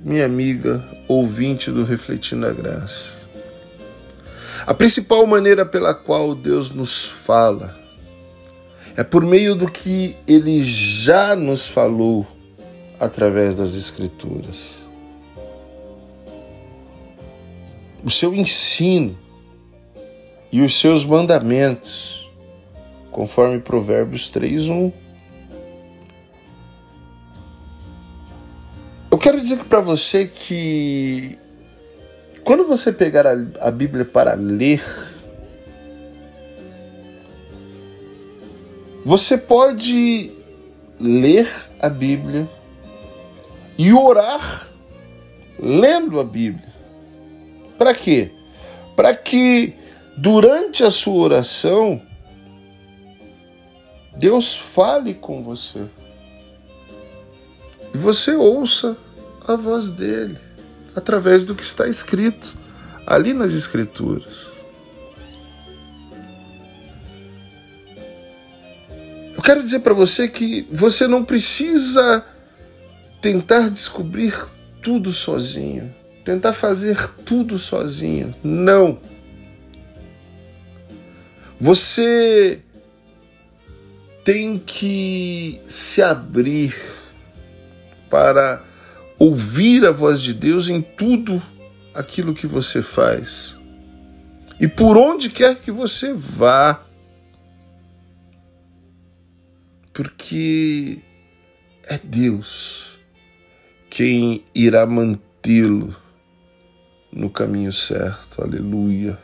minha 0.00 0.24
amiga, 0.24 0.82
ouvinte 1.08 1.72
do 1.72 1.84
Refletindo 1.84 2.46
a 2.46 2.52
Graça. 2.52 3.14
A 4.64 4.72
principal 4.72 5.26
maneira 5.26 5.66
pela 5.66 5.92
qual 5.92 6.36
Deus 6.36 6.70
nos 6.70 7.04
fala 7.04 7.83
é 8.96 9.02
por 9.02 9.24
meio 9.24 9.54
do 9.54 9.70
que 9.70 10.16
ele 10.26 10.62
já 10.62 11.34
nos 11.34 11.66
falou 11.66 12.26
através 12.98 13.56
das 13.56 13.74
Escrituras. 13.74 14.74
O 18.04 18.10
seu 18.10 18.34
ensino 18.34 19.16
e 20.52 20.62
os 20.62 20.78
seus 20.78 21.04
mandamentos, 21.04 22.30
conforme 23.10 23.58
Provérbios 23.58 24.30
3:1. 24.30 24.92
Eu 29.10 29.18
quero 29.18 29.40
dizer 29.40 29.58
para 29.64 29.80
você 29.80 30.26
que 30.26 31.38
quando 32.44 32.64
você 32.64 32.92
pegar 32.92 33.26
a, 33.26 33.32
a 33.60 33.70
Bíblia 33.70 34.04
para 34.04 34.34
ler, 34.34 34.84
Você 39.04 39.36
pode 39.36 40.32
ler 40.98 41.46
a 41.78 41.90
Bíblia 41.90 42.48
e 43.76 43.92
orar 43.92 44.66
lendo 45.58 46.18
a 46.18 46.24
Bíblia. 46.24 46.72
Para 47.76 47.94
quê? 47.94 48.30
Para 48.96 49.14
que 49.14 49.74
durante 50.16 50.82
a 50.82 50.90
sua 50.90 51.22
oração 51.22 52.00
Deus 54.16 54.56
fale 54.56 55.12
com 55.12 55.42
você. 55.42 55.84
E 57.92 57.98
você 57.98 58.34
ouça 58.34 58.96
a 59.46 59.54
voz 59.54 59.90
dele 59.90 60.38
através 60.96 61.44
do 61.44 61.54
que 61.54 61.62
está 61.62 61.86
escrito 61.86 62.54
ali 63.06 63.34
nas 63.34 63.52
Escrituras. 63.52 64.46
Quero 69.44 69.62
dizer 69.62 69.80
para 69.80 69.92
você 69.92 70.26
que 70.26 70.66
você 70.72 71.06
não 71.06 71.22
precisa 71.22 72.24
tentar 73.20 73.68
descobrir 73.68 74.34
tudo 74.82 75.12
sozinho, 75.12 75.94
tentar 76.24 76.54
fazer 76.54 77.10
tudo 77.26 77.58
sozinho. 77.58 78.34
Não. 78.42 78.98
Você 81.60 82.62
tem 84.24 84.58
que 84.58 85.60
se 85.68 86.02
abrir 86.02 86.74
para 88.08 88.62
ouvir 89.18 89.84
a 89.84 89.90
voz 89.90 90.22
de 90.22 90.32
Deus 90.32 90.68
em 90.68 90.80
tudo 90.80 91.42
aquilo 91.94 92.34
que 92.34 92.46
você 92.46 92.80
faz. 92.80 93.54
E 94.58 94.66
por 94.66 94.96
onde 94.96 95.28
quer 95.28 95.56
que 95.56 95.70
você 95.70 96.14
vá, 96.14 96.83
porque 99.94 100.98
é 101.84 101.96
Deus 101.96 102.98
quem 103.88 104.44
irá 104.52 104.84
mantê-lo 104.84 105.96
no 107.12 107.30
caminho 107.30 107.72
certo. 107.72 108.42
Aleluia. 108.42 109.16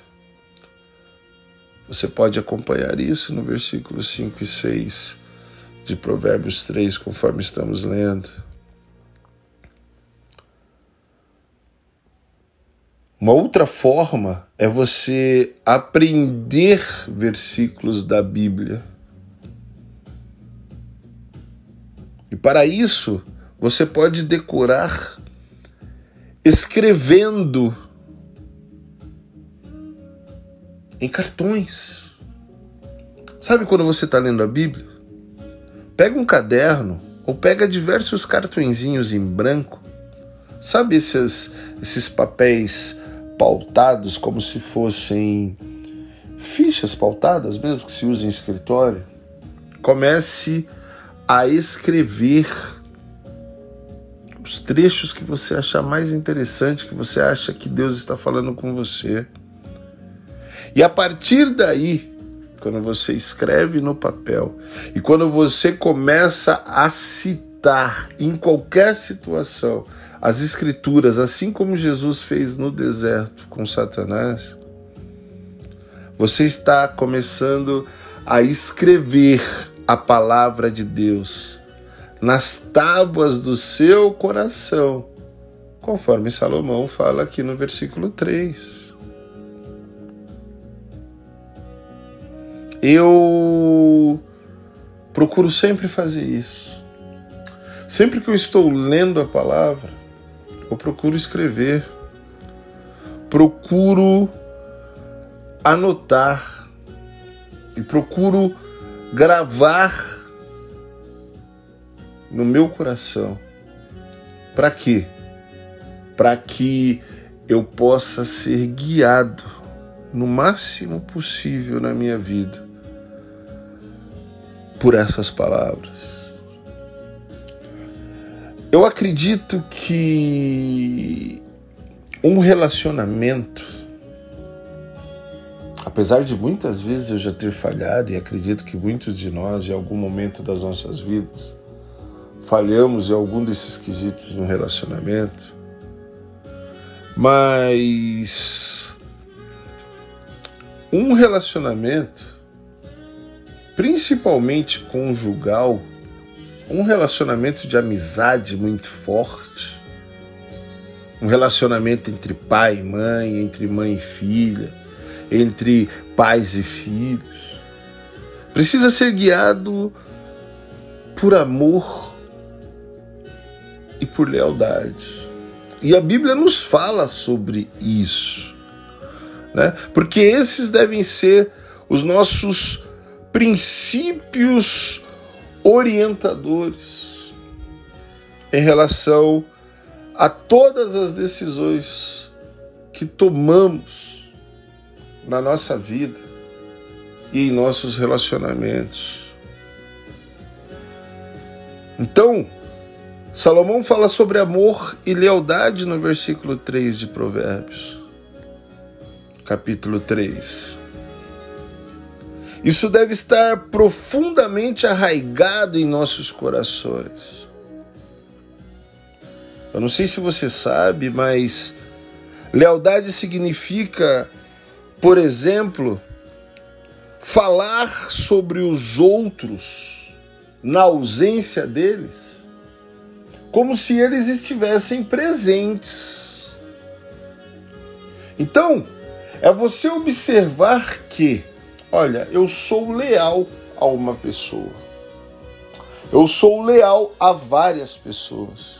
Você 1.88 2.06
pode 2.06 2.38
acompanhar 2.38 3.00
isso 3.00 3.34
no 3.34 3.42
versículo 3.42 4.00
5 4.00 4.44
e 4.44 4.46
6 4.46 5.16
de 5.84 5.96
Provérbios 5.96 6.62
3, 6.62 6.96
conforme 6.98 7.42
estamos 7.42 7.82
lendo. 7.82 8.30
Uma 13.20 13.32
outra 13.32 13.66
forma 13.66 14.46
é 14.56 14.68
você 14.68 15.52
aprender 15.66 16.80
versículos 17.08 18.04
da 18.04 18.22
Bíblia 18.22 18.89
E 22.30 22.36
para 22.36 22.64
isso, 22.64 23.22
você 23.58 23.84
pode 23.84 24.22
decorar 24.22 25.18
escrevendo 26.44 27.76
em 31.00 31.08
cartões. 31.08 32.10
Sabe 33.40 33.64
quando 33.64 33.84
você 33.84 34.04
está 34.04 34.18
lendo 34.18 34.42
a 34.42 34.46
Bíblia? 34.46 34.86
Pega 35.96 36.18
um 36.18 36.24
caderno 36.24 37.00
ou 37.26 37.34
pega 37.34 37.68
diversos 37.68 38.24
cartõezinhos 38.24 39.12
em 39.12 39.20
branco. 39.20 39.82
Sabe 40.60 40.96
esses, 40.96 41.54
esses 41.80 42.08
papéis 42.08 43.00
pautados 43.38 44.18
como 44.18 44.40
se 44.40 44.60
fossem 44.60 45.56
fichas 46.38 46.94
pautadas, 46.94 47.58
mesmo 47.58 47.86
que 47.86 47.92
se 47.92 48.04
use 48.04 48.26
em 48.26 48.28
escritório? 48.28 49.02
Comece 49.80 50.66
a 50.68 50.79
escrever 51.46 52.46
os 54.42 54.58
trechos 54.58 55.12
que 55.12 55.22
você 55.22 55.54
achar 55.54 55.82
mais 55.82 56.12
interessante, 56.12 56.86
que 56.86 56.94
você 56.94 57.20
acha 57.20 57.52
que 57.52 57.68
Deus 57.68 57.96
está 57.96 58.16
falando 58.16 58.54
com 58.54 58.74
você. 58.74 59.26
E 60.74 60.82
a 60.82 60.88
partir 60.88 61.54
daí, 61.54 62.12
quando 62.60 62.80
você 62.82 63.12
escreve 63.12 63.80
no 63.80 63.94
papel 63.94 64.58
e 64.94 65.00
quando 65.00 65.30
você 65.30 65.72
começa 65.72 66.62
a 66.66 66.90
citar 66.90 68.10
em 68.18 68.36
qualquer 68.36 68.96
situação 68.96 69.86
as 70.20 70.42
Escrituras, 70.42 71.18
assim 71.18 71.50
como 71.52 71.76
Jesus 71.76 72.22
fez 72.22 72.58
no 72.58 72.70
deserto 72.70 73.46
com 73.48 73.64
Satanás, 73.64 74.56
você 76.18 76.44
está 76.44 76.86
começando 76.88 77.86
a 78.26 78.42
escrever 78.42 79.40
a 79.90 79.96
palavra 79.96 80.70
de 80.70 80.84
Deus 80.84 81.58
nas 82.20 82.58
tábuas 82.72 83.40
do 83.40 83.56
seu 83.56 84.12
coração, 84.12 85.04
conforme 85.80 86.30
Salomão 86.30 86.86
fala 86.86 87.24
aqui 87.24 87.42
no 87.42 87.56
versículo 87.56 88.08
3. 88.08 88.94
Eu 92.80 94.20
procuro 95.12 95.50
sempre 95.50 95.88
fazer 95.88 96.22
isso. 96.22 96.80
Sempre 97.88 98.20
que 98.20 98.30
eu 98.30 98.34
estou 98.34 98.70
lendo 98.70 99.20
a 99.20 99.26
palavra, 99.26 99.90
eu 100.70 100.76
procuro 100.76 101.16
escrever, 101.16 101.84
procuro 103.28 104.30
anotar 105.64 106.68
e 107.76 107.82
procuro 107.82 108.54
gravar 109.12 110.18
no 112.30 112.44
meu 112.44 112.68
coração. 112.68 113.38
Para 114.54 114.70
quê? 114.70 115.06
Para 116.16 116.36
que 116.36 117.02
eu 117.48 117.64
possa 117.64 118.24
ser 118.24 118.66
guiado 118.68 119.42
no 120.12 120.26
máximo 120.26 121.00
possível 121.00 121.80
na 121.80 121.92
minha 121.92 122.18
vida 122.18 122.64
por 124.78 124.94
essas 124.94 125.30
palavras. 125.30 126.20
Eu 128.72 128.84
acredito 128.84 129.62
que 129.68 131.42
um 132.22 132.38
relacionamento, 132.38 133.64
apesar 135.84 136.22
de 136.22 136.34
muitas 136.34 136.80
vezes 136.80 137.10
eu 137.10 137.18
já 137.18 137.32
ter 137.32 137.50
falhado, 137.50 138.12
e 138.12 138.16
acredito 138.16 138.64
que 138.64 138.76
muitos 138.76 139.16
de 139.16 139.30
nós, 139.30 139.66
em 139.66 139.72
algum 139.72 139.96
momento 139.96 140.42
das 140.42 140.60
nossas 140.62 141.00
vidas, 141.00 141.54
falhamos 142.40 143.10
em 143.10 143.12
algum 143.12 143.44
desses 143.44 143.76
quesitos 143.76 144.36
no 144.36 144.46
relacionamento, 144.46 145.54
mas 147.16 148.92
um 150.92 151.12
relacionamento, 151.12 152.34
principalmente 153.76 154.80
conjugal, 154.80 155.80
um 156.68 156.82
relacionamento 156.82 157.66
de 157.66 157.76
amizade 157.76 158.56
muito 158.56 158.86
forte, 158.86 159.80
um 161.20 161.26
relacionamento 161.26 162.10
entre 162.10 162.32
pai 162.32 162.78
e 162.78 162.82
mãe, 162.82 163.38
entre 163.40 163.66
mãe 163.66 163.94
e 163.94 164.00
filha, 164.00 164.79
entre 165.30 165.88
pais 166.16 166.56
e 166.56 166.62
filhos, 166.62 167.60
precisa 168.52 168.90
ser 168.90 169.12
guiado 169.12 169.92
por 171.16 171.34
amor 171.34 172.14
e 174.00 174.06
por 174.06 174.28
lealdade. 174.28 175.28
E 175.82 175.94
a 175.94 176.00
Bíblia 176.00 176.34
nos 176.34 176.62
fala 176.62 177.06
sobre 177.06 177.68
isso, 177.80 178.54
né? 179.54 179.74
Porque 179.94 180.20
esses 180.20 180.70
devem 180.70 181.02
ser 181.02 181.50
os 181.88 182.02
nossos 182.02 182.84
princípios 183.32 185.02
orientadores 185.62 187.32
em 188.52 188.62
relação 188.62 189.44
a 190.14 190.28
todas 190.28 190.96
as 190.96 191.12
decisões 191.12 192.30
que 192.92 193.06
tomamos 193.06 194.09
na 195.26 195.40
nossa 195.40 195.76
vida 195.76 196.20
e 197.32 197.48
em 197.48 197.50
nossos 197.50 197.98
relacionamentos. 197.98 199.30
Então, 201.98 202.48
Salomão 203.32 203.84
fala 203.84 204.08
sobre 204.08 204.38
amor 204.38 204.96
e 205.04 205.14
lealdade 205.14 205.86
no 205.86 206.00
versículo 206.00 206.56
3 206.56 206.98
de 206.98 207.06
Provérbios, 207.06 208.00
capítulo 209.44 210.00
3. 210.00 210.78
Isso 212.62 212.88
deve 212.90 213.12
estar 213.12 213.56
profundamente 213.70 214.86
arraigado 214.86 215.78
em 215.78 215.86
nossos 215.86 216.30
corações. 216.30 217.48
Eu 219.72 219.80
não 219.80 219.88
sei 219.88 220.06
se 220.06 220.20
você 220.20 220.50
sabe, 220.50 221.08
mas 221.08 221.74
lealdade 222.52 223.12
significa, 223.12 224.28
por 225.00 225.18
exemplo, 225.18 226.00
falar 227.20 228.10
sobre 228.10 228.60
os 228.60 228.98
outros 228.98 230.14
na 230.62 230.82
ausência 230.82 231.66
deles 231.66 232.30
como 233.50 233.76
se 233.76 233.98
eles 233.98 234.28
estivessem 234.28 235.02
presentes. 235.02 236.56
Então, 238.38 238.86
é 239.42 239.52
você 239.52 239.88
observar 239.88 240.98
que, 241.10 241.44
olha, 241.90 242.28
eu 242.30 242.46
sou 242.46 242.92
leal 242.92 243.46
a 243.76 243.86
uma 243.86 244.14
pessoa. 244.14 244.70
Eu 246.12 246.26
sou 246.26 246.62
leal 246.62 247.12
a 247.18 247.32
várias 247.32 247.96
pessoas. 247.96 248.79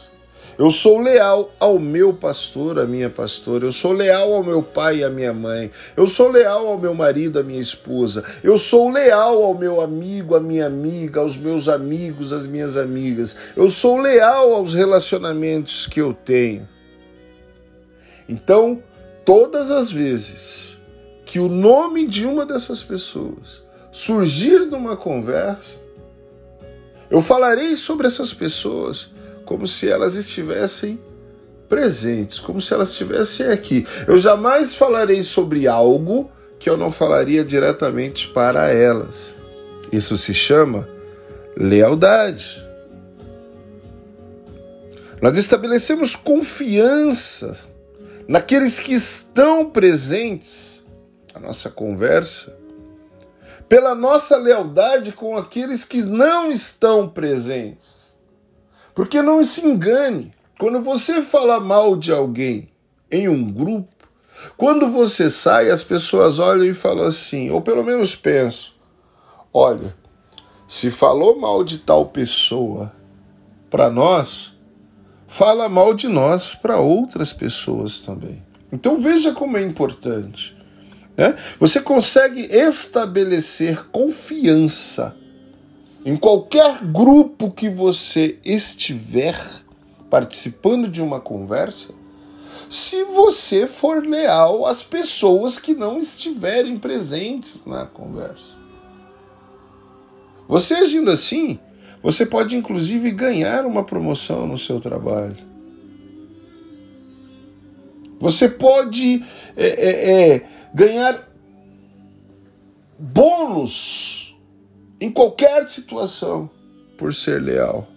Eu 0.61 0.71
sou 0.71 1.01
leal 1.01 1.51
ao 1.59 1.79
meu 1.79 2.13
pastor, 2.13 2.79
à 2.79 2.85
minha 2.85 3.09
pastora. 3.09 3.65
Eu 3.65 3.73
sou 3.73 3.95
leal 3.95 4.31
ao 4.35 4.45
meu 4.45 4.63
pai 4.63 4.99
e 4.99 5.05
à 5.05 5.09
minha 5.09 5.33
mãe. 5.33 5.71
Eu 5.97 6.07
sou 6.07 6.31
leal 6.31 6.67
ao 6.67 6.77
meu 6.77 6.93
marido, 6.93 7.39
à 7.39 7.43
minha 7.43 7.63
esposa. 7.63 8.23
Eu 8.45 8.59
sou 8.59 8.91
leal 8.91 9.43
ao 9.43 9.55
meu 9.55 9.81
amigo, 9.81 10.35
à 10.35 10.41
minha 10.41 10.67
amiga, 10.67 11.21
aos 11.21 11.39
meus 11.39 11.67
amigos, 11.67 12.31
às 12.31 12.47
minhas 12.47 12.77
amigas. 12.77 13.39
Eu 13.57 13.71
sou 13.71 13.97
leal 13.97 14.53
aos 14.53 14.75
relacionamentos 14.75 15.87
que 15.87 15.99
eu 15.99 16.13
tenho. 16.13 16.69
Então, 18.29 18.83
todas 19.25 19.71
as 19.71 19.91
vezes 19.91 20.79
que 21.25 21.39
o 21.39 21.49
nome 21.49 22.07
de 22.07 22.27
uma 22.27 22.45
dessas 22.45 22.83
pessoas 22.83 23.63
surgir 23.91 24.67
numa 24.67 24.95
conversa, 24.95 25.79
eu 27.11 27.23
falarei 27.23 27.79
sobre 27.79 28.07
essas 28.07 28.35
pessoas 28.35 29.09
como 29.51 29.67
se 29.67 29.91
elas 29.91 30.15
estivessem 30.15 30.97
presentes, 31.69 32.39
como 32.39 32.61
se 32.61 32.73
elas 32.73 32.91
estivessem 32.91 33.49
aqui. 33.49 33.85
Eu 34.07 34.21
jamais 34.21 34.77
falarei 34.77 35.25
sobre 35.25 35.67
algo 35.67 36.31
que 36.57 36.71
eu 36.71 36.77
não 36.77 36.93
falaria 36.93 37.45
diretamente 37.45 38.29
para 38.29 38.69
elas. 38.69 39.35
Isso 39.91 40.17
se 40.17 40.33
chama 40.33 40.89
lealdade. 41.57 42.65
Nós 45.21 45.37
estabelecemos 45.37 46.15
confiança 46.15 47.65
naqueles 48.29 48.79
que 48.79 48.93
estão 48.93 49.69
presentes 49.69 50.87
na 51.35 51.41
nossa 51.41 51.69
conversa, 51.69 52.57
pela 53.69 53.97
nossa 53.97 54.37
lealdade 54.37 55.11
com 55.11 55.37
aqueles 55.37 55.85
que 55.85 56.01
não 56.03 56.53
estão 56.53 57.09
presentes. 57.09 58.00
Porque 58.95 59.23
não 59.23 59.43
se 59.45 59.67
engane, 59.67 60.33
quando 60.59 60.81
você 60.81 61.23
fala 61.23 61.61
mal 61.61 61.97
de 61.97 62.13
alguém 62.13 62.71
em 63.11 63.29
um 63.29 63.51
grupo, 63.51 63.89
quando 64.57 64.89
você 64.89 65.29
sai, 65.29 65.71
as 65.71 65.83
pessoas 65.83 66.39
olham 66.39 66.65
e 66.65 66.75
falam 66.75 67.07
assim, 67.07 67.51
ou 67.51 67.61
pelo 67.61 67.85
menos 67.85 68.15
pensam: 68.15 68.73
olha, 69.53 69.95
se 70.67 70.91
falou 70.91 71.39
mal 71.39 71.65
de 71.65 71.79
tal 71.79 72.07
pessoa 72.07 72.93
para 73.69 73.91
nós, 73.91 74.53
fala 75.27 75.69
mal 75.69 75.95
de 75.95 76.09
nós 76.09 76.55
para 76.55 76.79
outras 76.79 77.33
pessoas 77.33 78.01
também. 78.01 78.43
Então 78.73 78.97
veja 78.97 79.33
como 79.33 79.57
é 79.57 79.63
importante. 79.63 80.57
Né? 81.17 81.37
Você 81.59 81.81
consegue 81.81 82.43
estabelecer 82.43 83.87
confiança 83.91 85.17
em 86.05 86.17
qualquer 86.17 86.85
grupo 86.85 87.51
que 87.51 87.69
você 87.69 88.39
estiver 88.45 89.39
participando 90.09 90.89
de 90.89 91.03
uma 91.03 91.21
conversa, 91.21 91.95
se 92.69 93.05
você 93.05 93.67
for 93.67 94.05
leal 94.05 94.67
às 94.67 94.83
pessoas 94.83 95.59
que 95.59 95.75
não 95.75 95.99
estiverem 95.99 96.79
presentes 96.79 97.67
na 97.67 97.85
conversa. 97.85 98.59
Você 100.49 100.75
agindo 100.75 101.11
assim, 101.11 101.59
você 102.03 102.25
pode 102.25 102.57
inclusive 102.57 103.11
ganhar 103.11 103.67
uma 103.67 103.85
promoção 103.85 104.47
no 104.47 104.59
seu 104.59 104.81
trabalho. 104.81 105.37
Você 108.19 108.49
pode 108.49 109.25
é, 109.57 109.67
é, 109.67 110.35
é, 110.35 110.49
ganhar 110.75 111.29
bônus 112.99 114.20
em 115.01 115.11
qualquer 115.11 115.69
situação 115.69 116.51
por 116.99 117.15
ser 117.15 117.41
leal. 117.41 117.89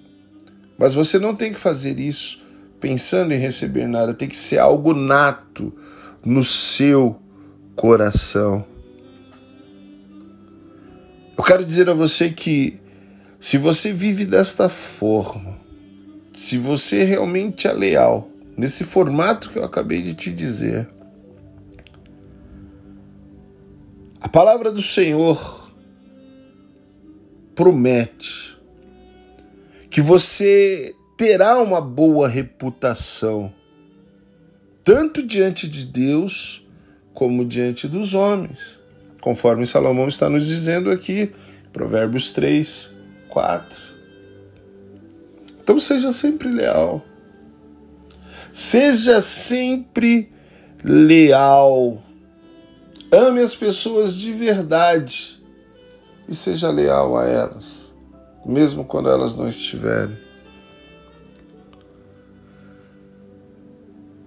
Mas 0.78 0.94
você 0.94 1.20
não 1.20 1.36
tem 1.36 1.54
que 1.54 1.60
fazer 1.60 2.00
isso 2.00 2.42
pensando 2.80 3.34
em 3.34 3.38
receber 3.38 3.88
nada, 3.88 4.14
tem 4.14 4.28
que 4.28 4.38
ser 4.38 4.60
algo 4.60 4.94
nato 4.94 5.74
no 6.26 6.44
seu 6.44 7.18
coração. 7.76 8.66
Eu 11.38 11.44
quero 11.44 11.66
dizer 11.66 11.90
a 11.90 11.94
você 11.94 12.30
que 12.30 12.80
se 13.40 13.58
você 13.58 13.92
vive 13.92 14.26
desta 14.26 14.70
forma, 14.70 15.60
se 16.32 16.58
você 16.58 17.04
realmente 17.04 17.68
é 17.68 17.74
leal, 17.74 18.30
nesse 18.58 18.84
formato 18.84 19.50
que 19.50 19.60
eu 19.60 19.64
acabei 19.64 20.02
de 20.02 20.14
te 20.14 20.32
dizer, 20.32 20.88
a 24.22 24.30
palavra 24.30 24.72
do 24.72 24.82
Senhor 24.82 25.63
promete 27.56 28.58
que 29.90 30.02
você 30.02 30.96
terá 31.16 31.60
uma 31.60 31.80
boa 31.80 32.28
reputação, 32.28 33.54
tanto 34.84 35.22
diante 35.22 35.68
de 35.68 35.86
Deus 35.86 36.66
como 37.14 37.46
diante 37.46 37.88
dos 37.88 38.14
homens, 38.14 38.80
conforme 39.22 39.68
Salomão 39.68 40.08
está 40.08 40.30
nos 40.30 40.48
dizendo 40.48 40.90
aqui, 40.90 41.32
Provérbios 41.72 42.32
3, 42.32 42.90
4. 43.30 43.78
Então 45.62 45.80
seja 45.80 46.12
sempre 46.12 46.50
leal. 46.50 47.06
Seja 48.52 49.22
sempre 49.22 50.32
leal. 50.84 52.04
Ame 53.12 53.42
as 53.42 53.56
pessoas 53.56 54.16
de 54.16 54.32
verdade 54.34 55.43
e 56.28 56.36
seja 56.36 56.70
leal 56.70 57.18
a 57.18 57.26
elas, 57.26 57.92
mesmo 58.46 58.86
quando 58.86 59.10
elas 59.10 59.36
não 59.36 59.48
estiverem. 59.48 60.18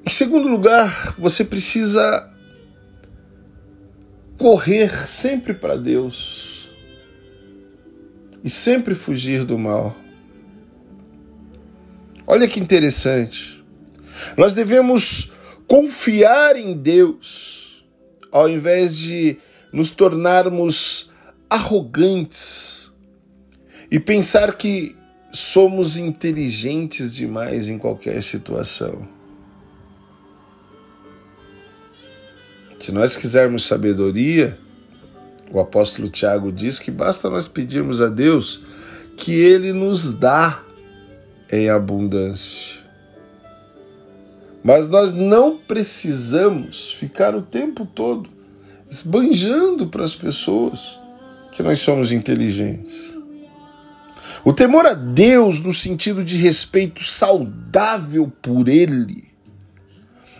Em 0.04 0.10
segundo 0.10 0.48
lugar, 0.48 1.14
você 1.18 1.44
precisa 1.44 2.30
correr 4.38 5.06
sempre 5.06 5.54
para 5.54 5.76
Deus 5.76 6.68
e 8.44 8.50
sempre 8.50 8.94
fugir 8.94 9.44
do 9.44 9.58
mal. 9.58 9.96
Olha 12.26 12.46
que 12.46 12.60
interessante. 12.60 13.64
Nós 14.36 14.54
devemos 14.54 15.32
confiar 15.66 16.56
em 16.56 16.72
Deus 16.72 17.84
ao 18.30 18.48
invés 18.48 18.96
de 18.96 19.38
nos 19.72 19.90
tornarmos 19.90 21.05
arrogantes 21.48 22.90
e 23.90 24.00
pensar 24.00 24.56
que 24.56 24.96
somos 25.32 25.96
inteligentes 25.96 27.14
demais 27.14 27.68
em 27.68 27.78
qualquer 27.78 28.22
situação. 28.22 29.06
Se 32.80 32.92
nós 32.92 33.16
quisermos 33.16 33.64
sabedoria, 33.64 34.58
o 35.50 35.60
apóstolo 35.60 36.08
Tiago 36.08 36.52
diz 36.52 36.78
que 36.78 36.90
basta 36.90 37.30
nós 37.30 37.48
pedirmos 37.48 38.00
a 38.00 38.08
Deus 38.08 38.62
que 39.16 39.32
ele 39.32 39.72
nos 39.72 40.12
dá 40.12 40.62
em 41.50 41.68
abundância. 41.68 42.84
Mas 44.62 44.88
nós 44.88 45.12
não 45.12 45.56
precisamos 45.56 46.92
ficar 46.92 47.34
o 47.34 47.42
tempo 47.42 47.86
todo 47.86 48.28
esbanjando 48.90 49.86
para 49.86 50.04
as 50.04 50.14
pessoas 50.14 50.98
que 51.56 51.62
nós 51.62 51.80
somos 51.80 52.12
inteligentes. 52.12 53.16
O 54.44 54.52
temor 54.52 54.84
a 54.84 54.92
Deus, 54.92 55.58
no 55.58 55.72
sentido 55.72 56.22
de 56.22 56.36
respeito 56.36 57.02
saudável 57.02 58.30
por 58.42 58.68
Ele, 58.68 59.24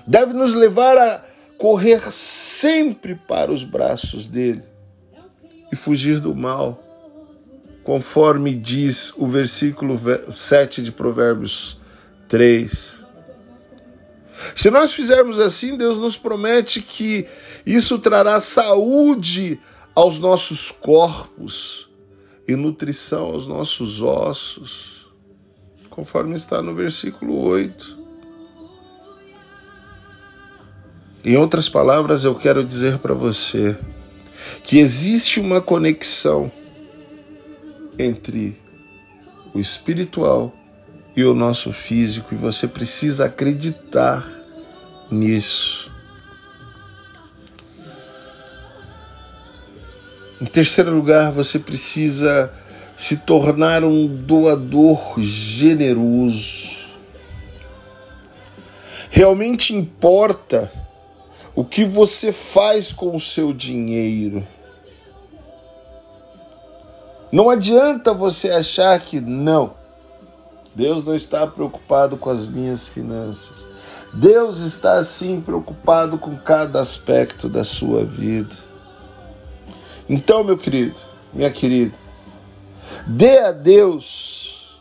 deve 0.07 0.35
nos 0.35 0.53
levar 0.53 0.99
a 0.99 1.25
correr 1.57 2.13
sempre 2.13 3.15
para 3.15 3.51
os 3.51 3.65
braços 3.65 4.29
dele 4.29 4.63
e 5.73 5.75
fugir 5.75 6.21
do 6.21 6.35
mal, 6.35 6.85
conforme 7.83 8.55
diz 8.55 9.15
o 9.17 9.27
versículo 9.27 9.99
7 10.37 10.83
de 10.83 10.93
Provérbios 10.93 11.81
3. 12.29 12.97
Se 14.55 14.71
nós 14.71 14.93
fizermos 14.93 15.41
assim, 15.41 15.79
Deus 15.79 15.99
nos 15.99 16.19
promete 16.19 16.83
que 16.83 17.27
isso 17.65 17.99
trará 17.99 18.39
saúde 18.39 19.59
aos 19.97 20.19
nossos 20.19 20.71
corpos 20.71 21.89
e 22.47 22.55
nutrição 22.55 23.25
aos 23.25 23.49
nossos 23.49 24.03
ossos, 24.03 25.07
conforme 25.89 26.37
está 26.37 26.61
no 26.61 26.75
versículo 26.75 27.41
8. 27.41 27.99
Em 31.25 31.37
outras 31.39 31.67
palavras, 31.67 32.25
eu 32.25 32.35
quero 32.35 32.63
dizer 32.63 32.99
para 32.99 33.15
você 33.15 33.77
que 34.63 34.79
existe 34.79 35.41
uma 35.41 35.63
conexão 35.63 36.53
entre 37.99 38.61
o 39.55 39.59
espiritual 39.59 40.55
e 41.17 41.25
o 41.25 41.35
nosso 41.35 41.73
físico 41.73 42.35
e 42.35 42.37
você 42.37 42.69
precisa 42.69 43.25
acreditar 43.25 44.29
nisso. 45.11 45.96
Em 50.41 50.45
terceiro 50.45 50.95
lugar, 50.95 51.33
você 51.33 51.59
precisa 51.59 52.53
se 52.97 53.19
tornar 53.19 53.85
um 53.85 54.07
doador 54.07 55.19
generoso. 55.19 56.77
Realmente 59.11 59.75
importa 59.75 60.71
o 61.55 61.65
que 61.65 61.87
você 61.87 62.33
faz 62.33 62.93
com 62.93 63.17
o 63.17 63.21
seu 63.21 63.53
dinheiro. 63.53 64.47
Não 67.33 67.49
adianta 67.49 68.13
você 68.13 68.51
achar 68.51 69.01
que 69.01 69.21
não. 69.21 69.75
Deus 70.75 71.03
não 71.03 71.15
está 71.15 71.47
preocupado 71.47 72.19
com 72.19 72.29
as 72.29 72.47
minhas 72.47 72.87
finanças. 72.87 73.65
Deus 74.13 74.61
está 74.61 75.03
sim 75.03 75.41
preocupado 75.41 76.19
com 76.19 76.37
cada 76.37 76.79
aspecto 76.79 77.49
da 77.49 77.65
sua 77.65 78.05
vida. 78.05 78.66
Então, 80.09 80.45
meu 80.45 80.57
querido, 80.57 80.97
minha 81.33 81.51
querida, 81.51 81.97
dê 83.07 83.39
a 83.39 83.53
Deus 83.53 84.79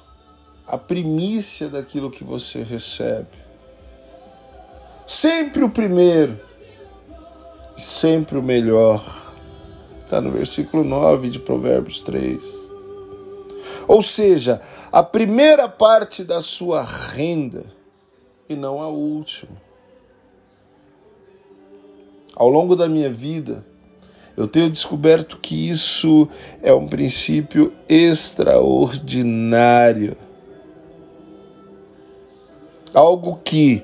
a 0.67 0.77
primícia 0.77 1.67
daquilo 1.67 2.11
que 2.11 2.23
você 2.23 2.63
recebe. 2.63 3.27
Sempre 5.07 5.63
o 5.63 5.69
primeiro 5.69 6.39
sempre 7.77 8.37
o 8.37 8.43
melhor. 8.43 9.03
Está 9.99 10.21
no 10.21 10.31
versículo 10.31 10.83
9 10.83 11.29
de 11.29 11.39
Provérbios 11.39 12.01
3. 12.01 12.65
Ou 13.87 14.01
seja, 14.01 14.61
a 14.91 15.03
primeira 15.03 15.67
parte 15.67 16.23
da 16.23 16.41
sua 16.41 16.81
renda 16.81 17.65
e 18.47 18.55
não 18.55 18.81
a 18.81 18.87
última. 18.87 19.55
Ao 22.35 22.49
longo 22.49 22.75
da 22.75 22.87
minha 22.87 23.11
vida, 23.11 23.65
eu 24.37 24.47
tenho 24.47 24.69
descoberto 24.69 25.37
que 25.37 25.69
isso 25.69 26.29
é 26.61 26.73
um 26.73 26.87
princípio 26.87 27.73
extraordinário. 27.87 30.17
Algo 32.93 33.39
que 33.43 33.83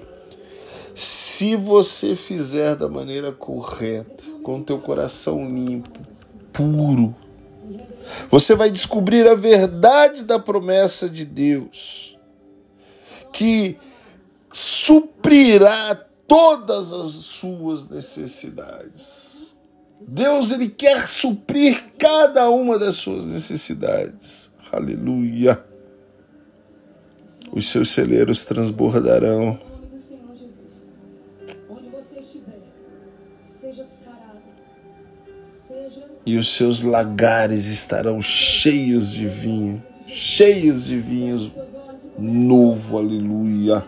se 0.94 1.56
você 1.56 2.16
fizer 2.16 2.76
da 2.76 2.90
maneira 2.90 3.32
correta, 3.32 4.24
com 4.44 4.62
teu 4.62 4.80
coração 4.80 5.46
limpo, 5.46 6.00
puro, 6.52 7.16
você 8.30 8.56
vai 8.56 8.70
descobrir 8.70 9.26
a 9.28 9.36
verdade 9.36 10.24
da 10.24 10.38
promessa 10.38 11.10
de 11.10 11.24
Deus, 11.24 12.18
que 13.32 13.78
suprirá 14.52 15.98
todas 16.28 16.92
as 16.92 17.12
suas 17.12 17.88
necessidades. 17.88 19.31
Deus 20.08 20.52
ele 20.52 20.70
quer 20.70 21.08
suprir 21.08 21.82
cada 21.98 22.50
uma 22.50 22.78
das 22.78 22.96
suas 22.96 23.26
necessidades. 23.26 24.52
Aleluia. 24.72 25.64
Os 27.52 27.70
seus 27.70 27.90
celeiros 27.90 28.44
transbordarão. 28.44 29.60
E 36.26 36.38
os 36.38 36.54
seus 36.54 36.84
lagares 36.84 37.68
estarão 37.68 38.22
cheios 38.22 39.12
de 39.12 39.28
vinho, 39.28 39.84
cheios 40.08 40.86
de 40.86 41.00
vinho 41.00 41.52
novo, 42.18 42.98
aleluia. 42.98 43.84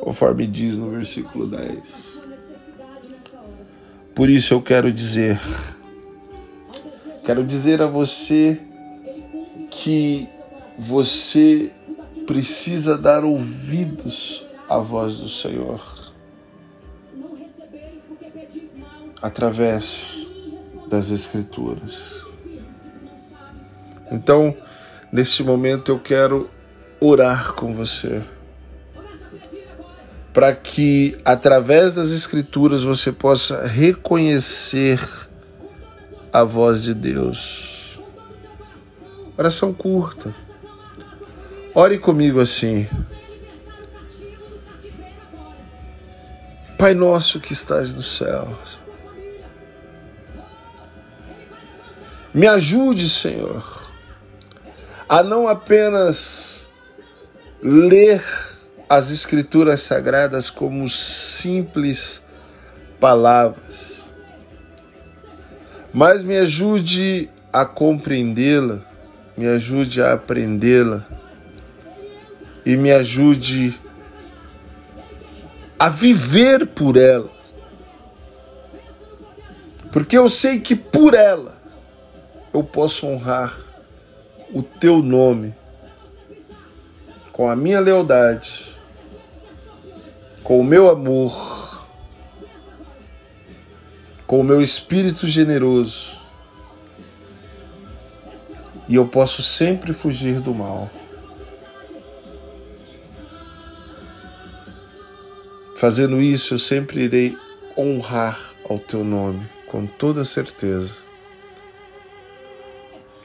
Conforme 0.00 0.46
diz 0.46 0.78
no 0.78 0.88
versículo 0.88 1.46
10. 1.46 2.11
Por 4.14 4.28
isso 4.28 4.52
eu 4.52 4.60
quero 4.60 4.92
dizer, 4.92 5.40
quero 7.24 7.42
dizer 7.42 7.80
a 7.80 7.86
você 7.86 8.60
que 9.70 10.28
você 10.78 11.72
precisa 12.26 12.96
dar 12.96 13.24
ouvidos 13.24 14.44
à 14.68 14.78
voz 14.78 15.16
do 15.16 15.28
Senhor 15.28 15.80
através 19.22 20.26
das 20.88 21.10
Escrituras. 21.10 22.26
Então, 24.10 24.54
neste 25.10 25.42
momento, 25.42 25.90
eu 25.90 25.98
quero 25.98 26.50
orar 27.00 27.54
com 27.54 27.74
você 27.74 28.22
para 30.32 30.54
que 30.54 31.18
através 31.24 31.94
das 31.94 32.10
Escrituras 32.10 32.82
você 32.82 33.12
possa 33.12 33.66
reconhecer 33.66 35.00
a 36.32 36.42
voz 36.42 36.82
de 36.82 36.94
Deus. 36.94 38.00
Oração 39.36 39.72
curta. 39.74 40.34
Ore 41.74 41.98
comigo 41.98 42.40
assim. 42.40 42.86
Pai 46.78 46.94
nosso 46.94 47.38
que 47.38 47.52
estás 47.52 47.94
nos 47.94 48.16
céus, 48.16 48.76
me 52.34 52.48
ajude, 52.48 53.08
Senhor, 53.08 53.88
a 55.08 55.22
não 55.22 55.46
apenas 55.46 56.66
ler 57.62 58.24
as 58.94 59.10
Escrituras 59.10 59.80
Sagradas 59.80 60.50
como 60.50 60.86
simples 60.86 62.22
palavras, 63.00 64.02
mas 65.94 66.22
me 66.22 66.36
ajude 66.36 67.30
a 67.50 67.64
compreendê-la, 67.64 68.80
me 69.34 69.46
ajude 69.46 70.02
a 70.02 70.12
aprendê-la 70.12 71.06
e 72.66 72.76
me 72.76 72.92
ajude 72.92 73.80
a 75.78 75.88
viver 75.88 76.66
por 76.66 76.98
ela. 76.98 77.30
Porque 79.90 80.18
eu 80.18 80.28
sei 80.28 80.60
que 80.60 80.76
por 80.76 81.14
ela 81.14 81.54
eu 82.52 82.62
posso 82.62 83.06
honrar 83.06 83.58
o 84.52 84.62
teu 84.62 85.02
nome 85.02 85.54
com 87.32 87.48
a 87.48 87.56
minha 87.56 87.80
lealdade, 87.80 88.71
com 90.42 90.60
o 90.60 90.64
meu 90.64 90.88
amor, 90.88 91.86
com 94.26 94.40
o 94.40 94.44
meu 94.44 94.60
espírito 94.60 95.26
generoso. 95.26 96.20
E 98.88 98.96
eu 98.96 99.06
posso 99.06 99.42
sempre 99.42 99.92
fugir 99.92 100.40
do 100.40 100.54
mal. 100.54 100.90
Fazendo 105.76 106.20
isso, 106.20 106.54
eu 106.54 106.58
sempre 106.58 107.04
irei 107.04 107.36
honrar 107.76 108.52
ao 108.68 108.78
teu 108.78 109.04
nome, 109.04 109.48
com 109.66 109.86
toda 109.86 110.24
certeza. 110.24 110.94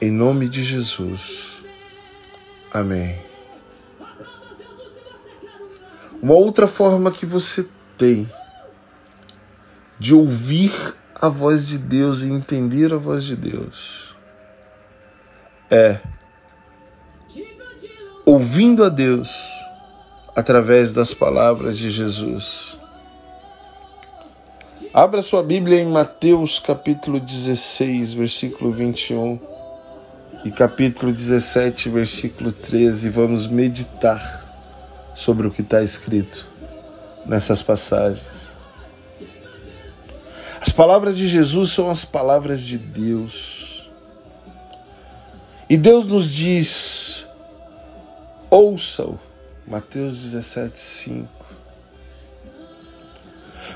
Em 0.00 0.10
nome 0.10 0.48
de 0.48 0.62
Jesus. 0.62 1.62
Amém. 2.72 3.27
Uma 6.20 6.34
outra 6.34 6.66
forma 6.66 7.10
que 7.12 7.24
você 7.24 7.66
tem 7.96 8.28
de 9.98 10.14
ouvir 10.14 10.72
a 11.20 11.28
voz 11.28 11.66
de 11.66 11.78
Deus 11.78 12.22
e 12.22 12.26
entender 12.26 12.92
a 12.92 12.96
voz 12.96 13.24
de 13.24 13.36
Deus 13.36 14.14
é 15.70 16.00
ouvindo 18.24 18.84
a 18.84 18.88
Deus 18.88 19.30
através 20.34 20.92
das 20.92 21.12
palavras 21.12 21.76
de 21.78 21.90
Jesus. 21.90 22.76
Abra 24.94 25.22
sua 25.22 25.42
Bíblia 25.42 25.80
em 25.80 25.86
Mateus 25.86 26.58
capítulo 26.58 27.20
16, 27.20 28.14
versículo 28.14 28.70
21 28.70 29.38
e 30.44 30.50
capítulo 30.50 31.12
17, 31.12 31.88
versículo 31.90 32.52
13. 32.52 33.08
Vamos 33.08 33.46
meditar 33.46 34.47
sobre 35.18 35.48
o 35.48 35.50
que 35.50 35.62
está 35.62 35.82
escrito 35.82 36.46
nessas 37.26 37.60
passagens. 37.60 38.52
As 40.60 40.70
palavras 40.70 41.16
de 41.16 41.26
Jesus 41.26 41.72
são 41.72 41.90
as 41.90 42.04
palavras 42.04 42.60
de 42.60 42.78
Deus. 42.78 43.90
E 45.68 45.76
Deus 45.76 46.06
nos 46.06 46.32
diz: 46.32 47.26
ouçam 48.48 49.18
Mateus 49.66 50.18
17, 50.18 50.78
5. 50.78 51.28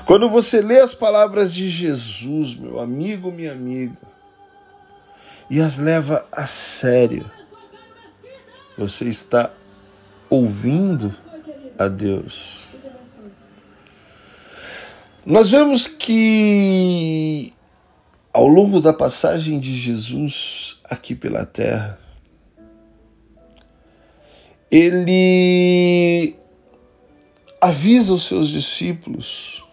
Quando 0.05 0.29
você 0.29 0.61
lê 0.61 0.79
as 0.79 0.93
palavras 0.93 1.53
de 1.53 1.69
Jesus, 1.69 2.55
meu 2.55 2.79
amigo, 2.79 3.33
minha 3.33 3.51
amiga, 3.51 3.97
e 5.49 5.59
as 5.59 5.77
leva 5.77 6.25
a 6.31 6.47
sério, 6.47 7.29
você 8.77 9.05
está 9.09 9.51
ouvindo 10.29 11.13
a 11.77 11.87
Deus. 11.87 12.67
Nós 15.25 15.49
vemos 15.49 15.87
que 15.87 17.53
ao 18.33 18.47
longo 18.47 18.81
da 18.81 18.91
passagem 18.91 19.59
de 19.59 19.77
Jesus 19.77 20.81
aqui 20.83 21.13
pela 21.13 21.45
terra, 21.45 21.99
ele 24.69 26.35
avisa 27.61 28.13
os 28.13 28.25
seus 28.25 28.49
discípulos 28.49 29.63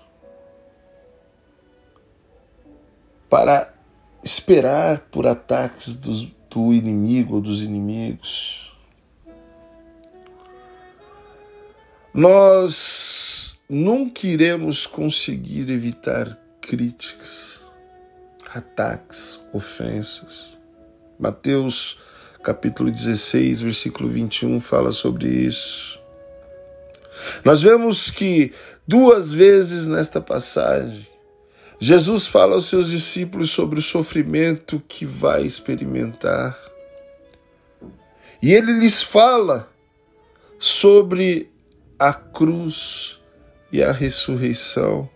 para 3.30 3.74
esperar 4.22 5.00
por 5.10 5.26
ataques 5.26 5.96
do, 5.96 6.26
do 6.50 6.74
inimigo 6.74 7.36
ou 7.36 7.40
dos 7.40 7.62
inimigos. 7.62 8.69
Nós 12.12 13.60
nunca 13.68 14.26
iremos 14.26 14.84
conseguir 14.84 15.70
evitar 15.70 16.36
críticas, 16.60 17.60
ataques, 18.52 19.46
ofensas. 19.52 20.58
Mateus 21.18 21.98
capítulo 22.42 22.90
16, 22.90 23.62
versículo 23.62 24.08
21 24.08 24.60
fala 24.60 24.90
sobre 24.90 25.28
isso. 25.28 26.00
Nós 27.44 27.62
vemos 27.62 28.10
que 28.10 28.52
duas 28.86 29.32
vezes 29.32 29.86
nesta 29.86 30.20
passagem, 30.20 31.06
Jesus 31.78 32.26
fala 32.26 32.54
aos 32.54 32.66
seus 32.66 32.90
discípulos 32.90 33.50
sobre 33.50 33.78
o 33.78 33.82
sofrimento 33.82 34.82
que 34.88 35.06
vai 35.06 35.44
experimentar. 35.44 36.58
E 38.42 38.52
ele 38.52 38.72
lhes 38.72 39.02
fala 39.02 39.70
sobre 40.58 41.49
a 42.00 42.14
cruz 42.14 43.20
e 43.70 43.82
a 43.82 43.92
ressurreição. 43.92 45.08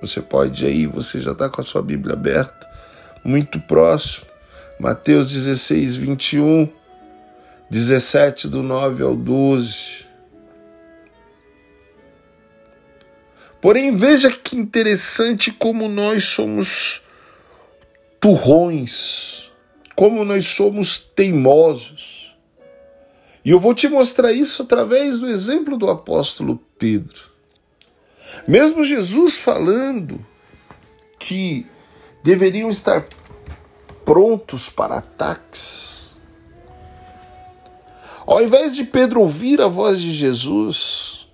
Você 0.00 0.22
pode 0.22 0.64
aí, 0.64 0.86
você 0.86 1.20
já 1.20 1.32
está 1.32 1.50
com 1.50 1.60
a 1.60 1.64
sua 1.64 1.82
Bíblia 1.82 2.14
aberta, 2.14 2.66
muito 3.22 3.60
próximo. 3.60 4.26
Mateus 4.80 5.30
16, 5.30 5.96
21, 5.96 6.72
17, 7.70 8.48
do 8.48 8.62
9 8.62 9.02
ao 9.02 9.14
12. 9.14 10.06
Porém, 13.60 13.94
veja 13.94 14.30
que 14.30 14.56
interessante 14.56 15.50
como 15.50 15.86
nós 15.86 16.24
somos 16.24 17.02
turrões, 18.18 19.52
como 19.94 20.24
nós 20.24 20.46
somos 20.46 20.98
teimosos. 20.98 22.15
E 23.46 23.50
eu 23.50 23.60
vou 23.60 23.72
te 23.72 23.86
mostrar 23.88 24.32
isso 24.32 24.64
através 24.64 25.20
do 25.20 25.28
exemplo 25.28 25.78
do 25.78 25.88
apóstolo 25.88 26.60
Pedro. 26.76 27.30
Mesmo 28.48 28.82
Jesus 28.82 29.36
falando 29.36 30.18
que 31.16 31.64
deveriam 32.24 32.68
estar 32.68 33.06
prontos 34.04 34.68
para 34.68 34.96
ataques. 34.96 36.20
Ao 38.26 38.42
invés 38.42 38.74
de 38.74 38.82
Pedro 38.82 39.20
ouvir 39.20 39.60
a 39.60 39.68
voz 39.68 40.00
de 40.00 40.12
Jesus, 40.12 41.28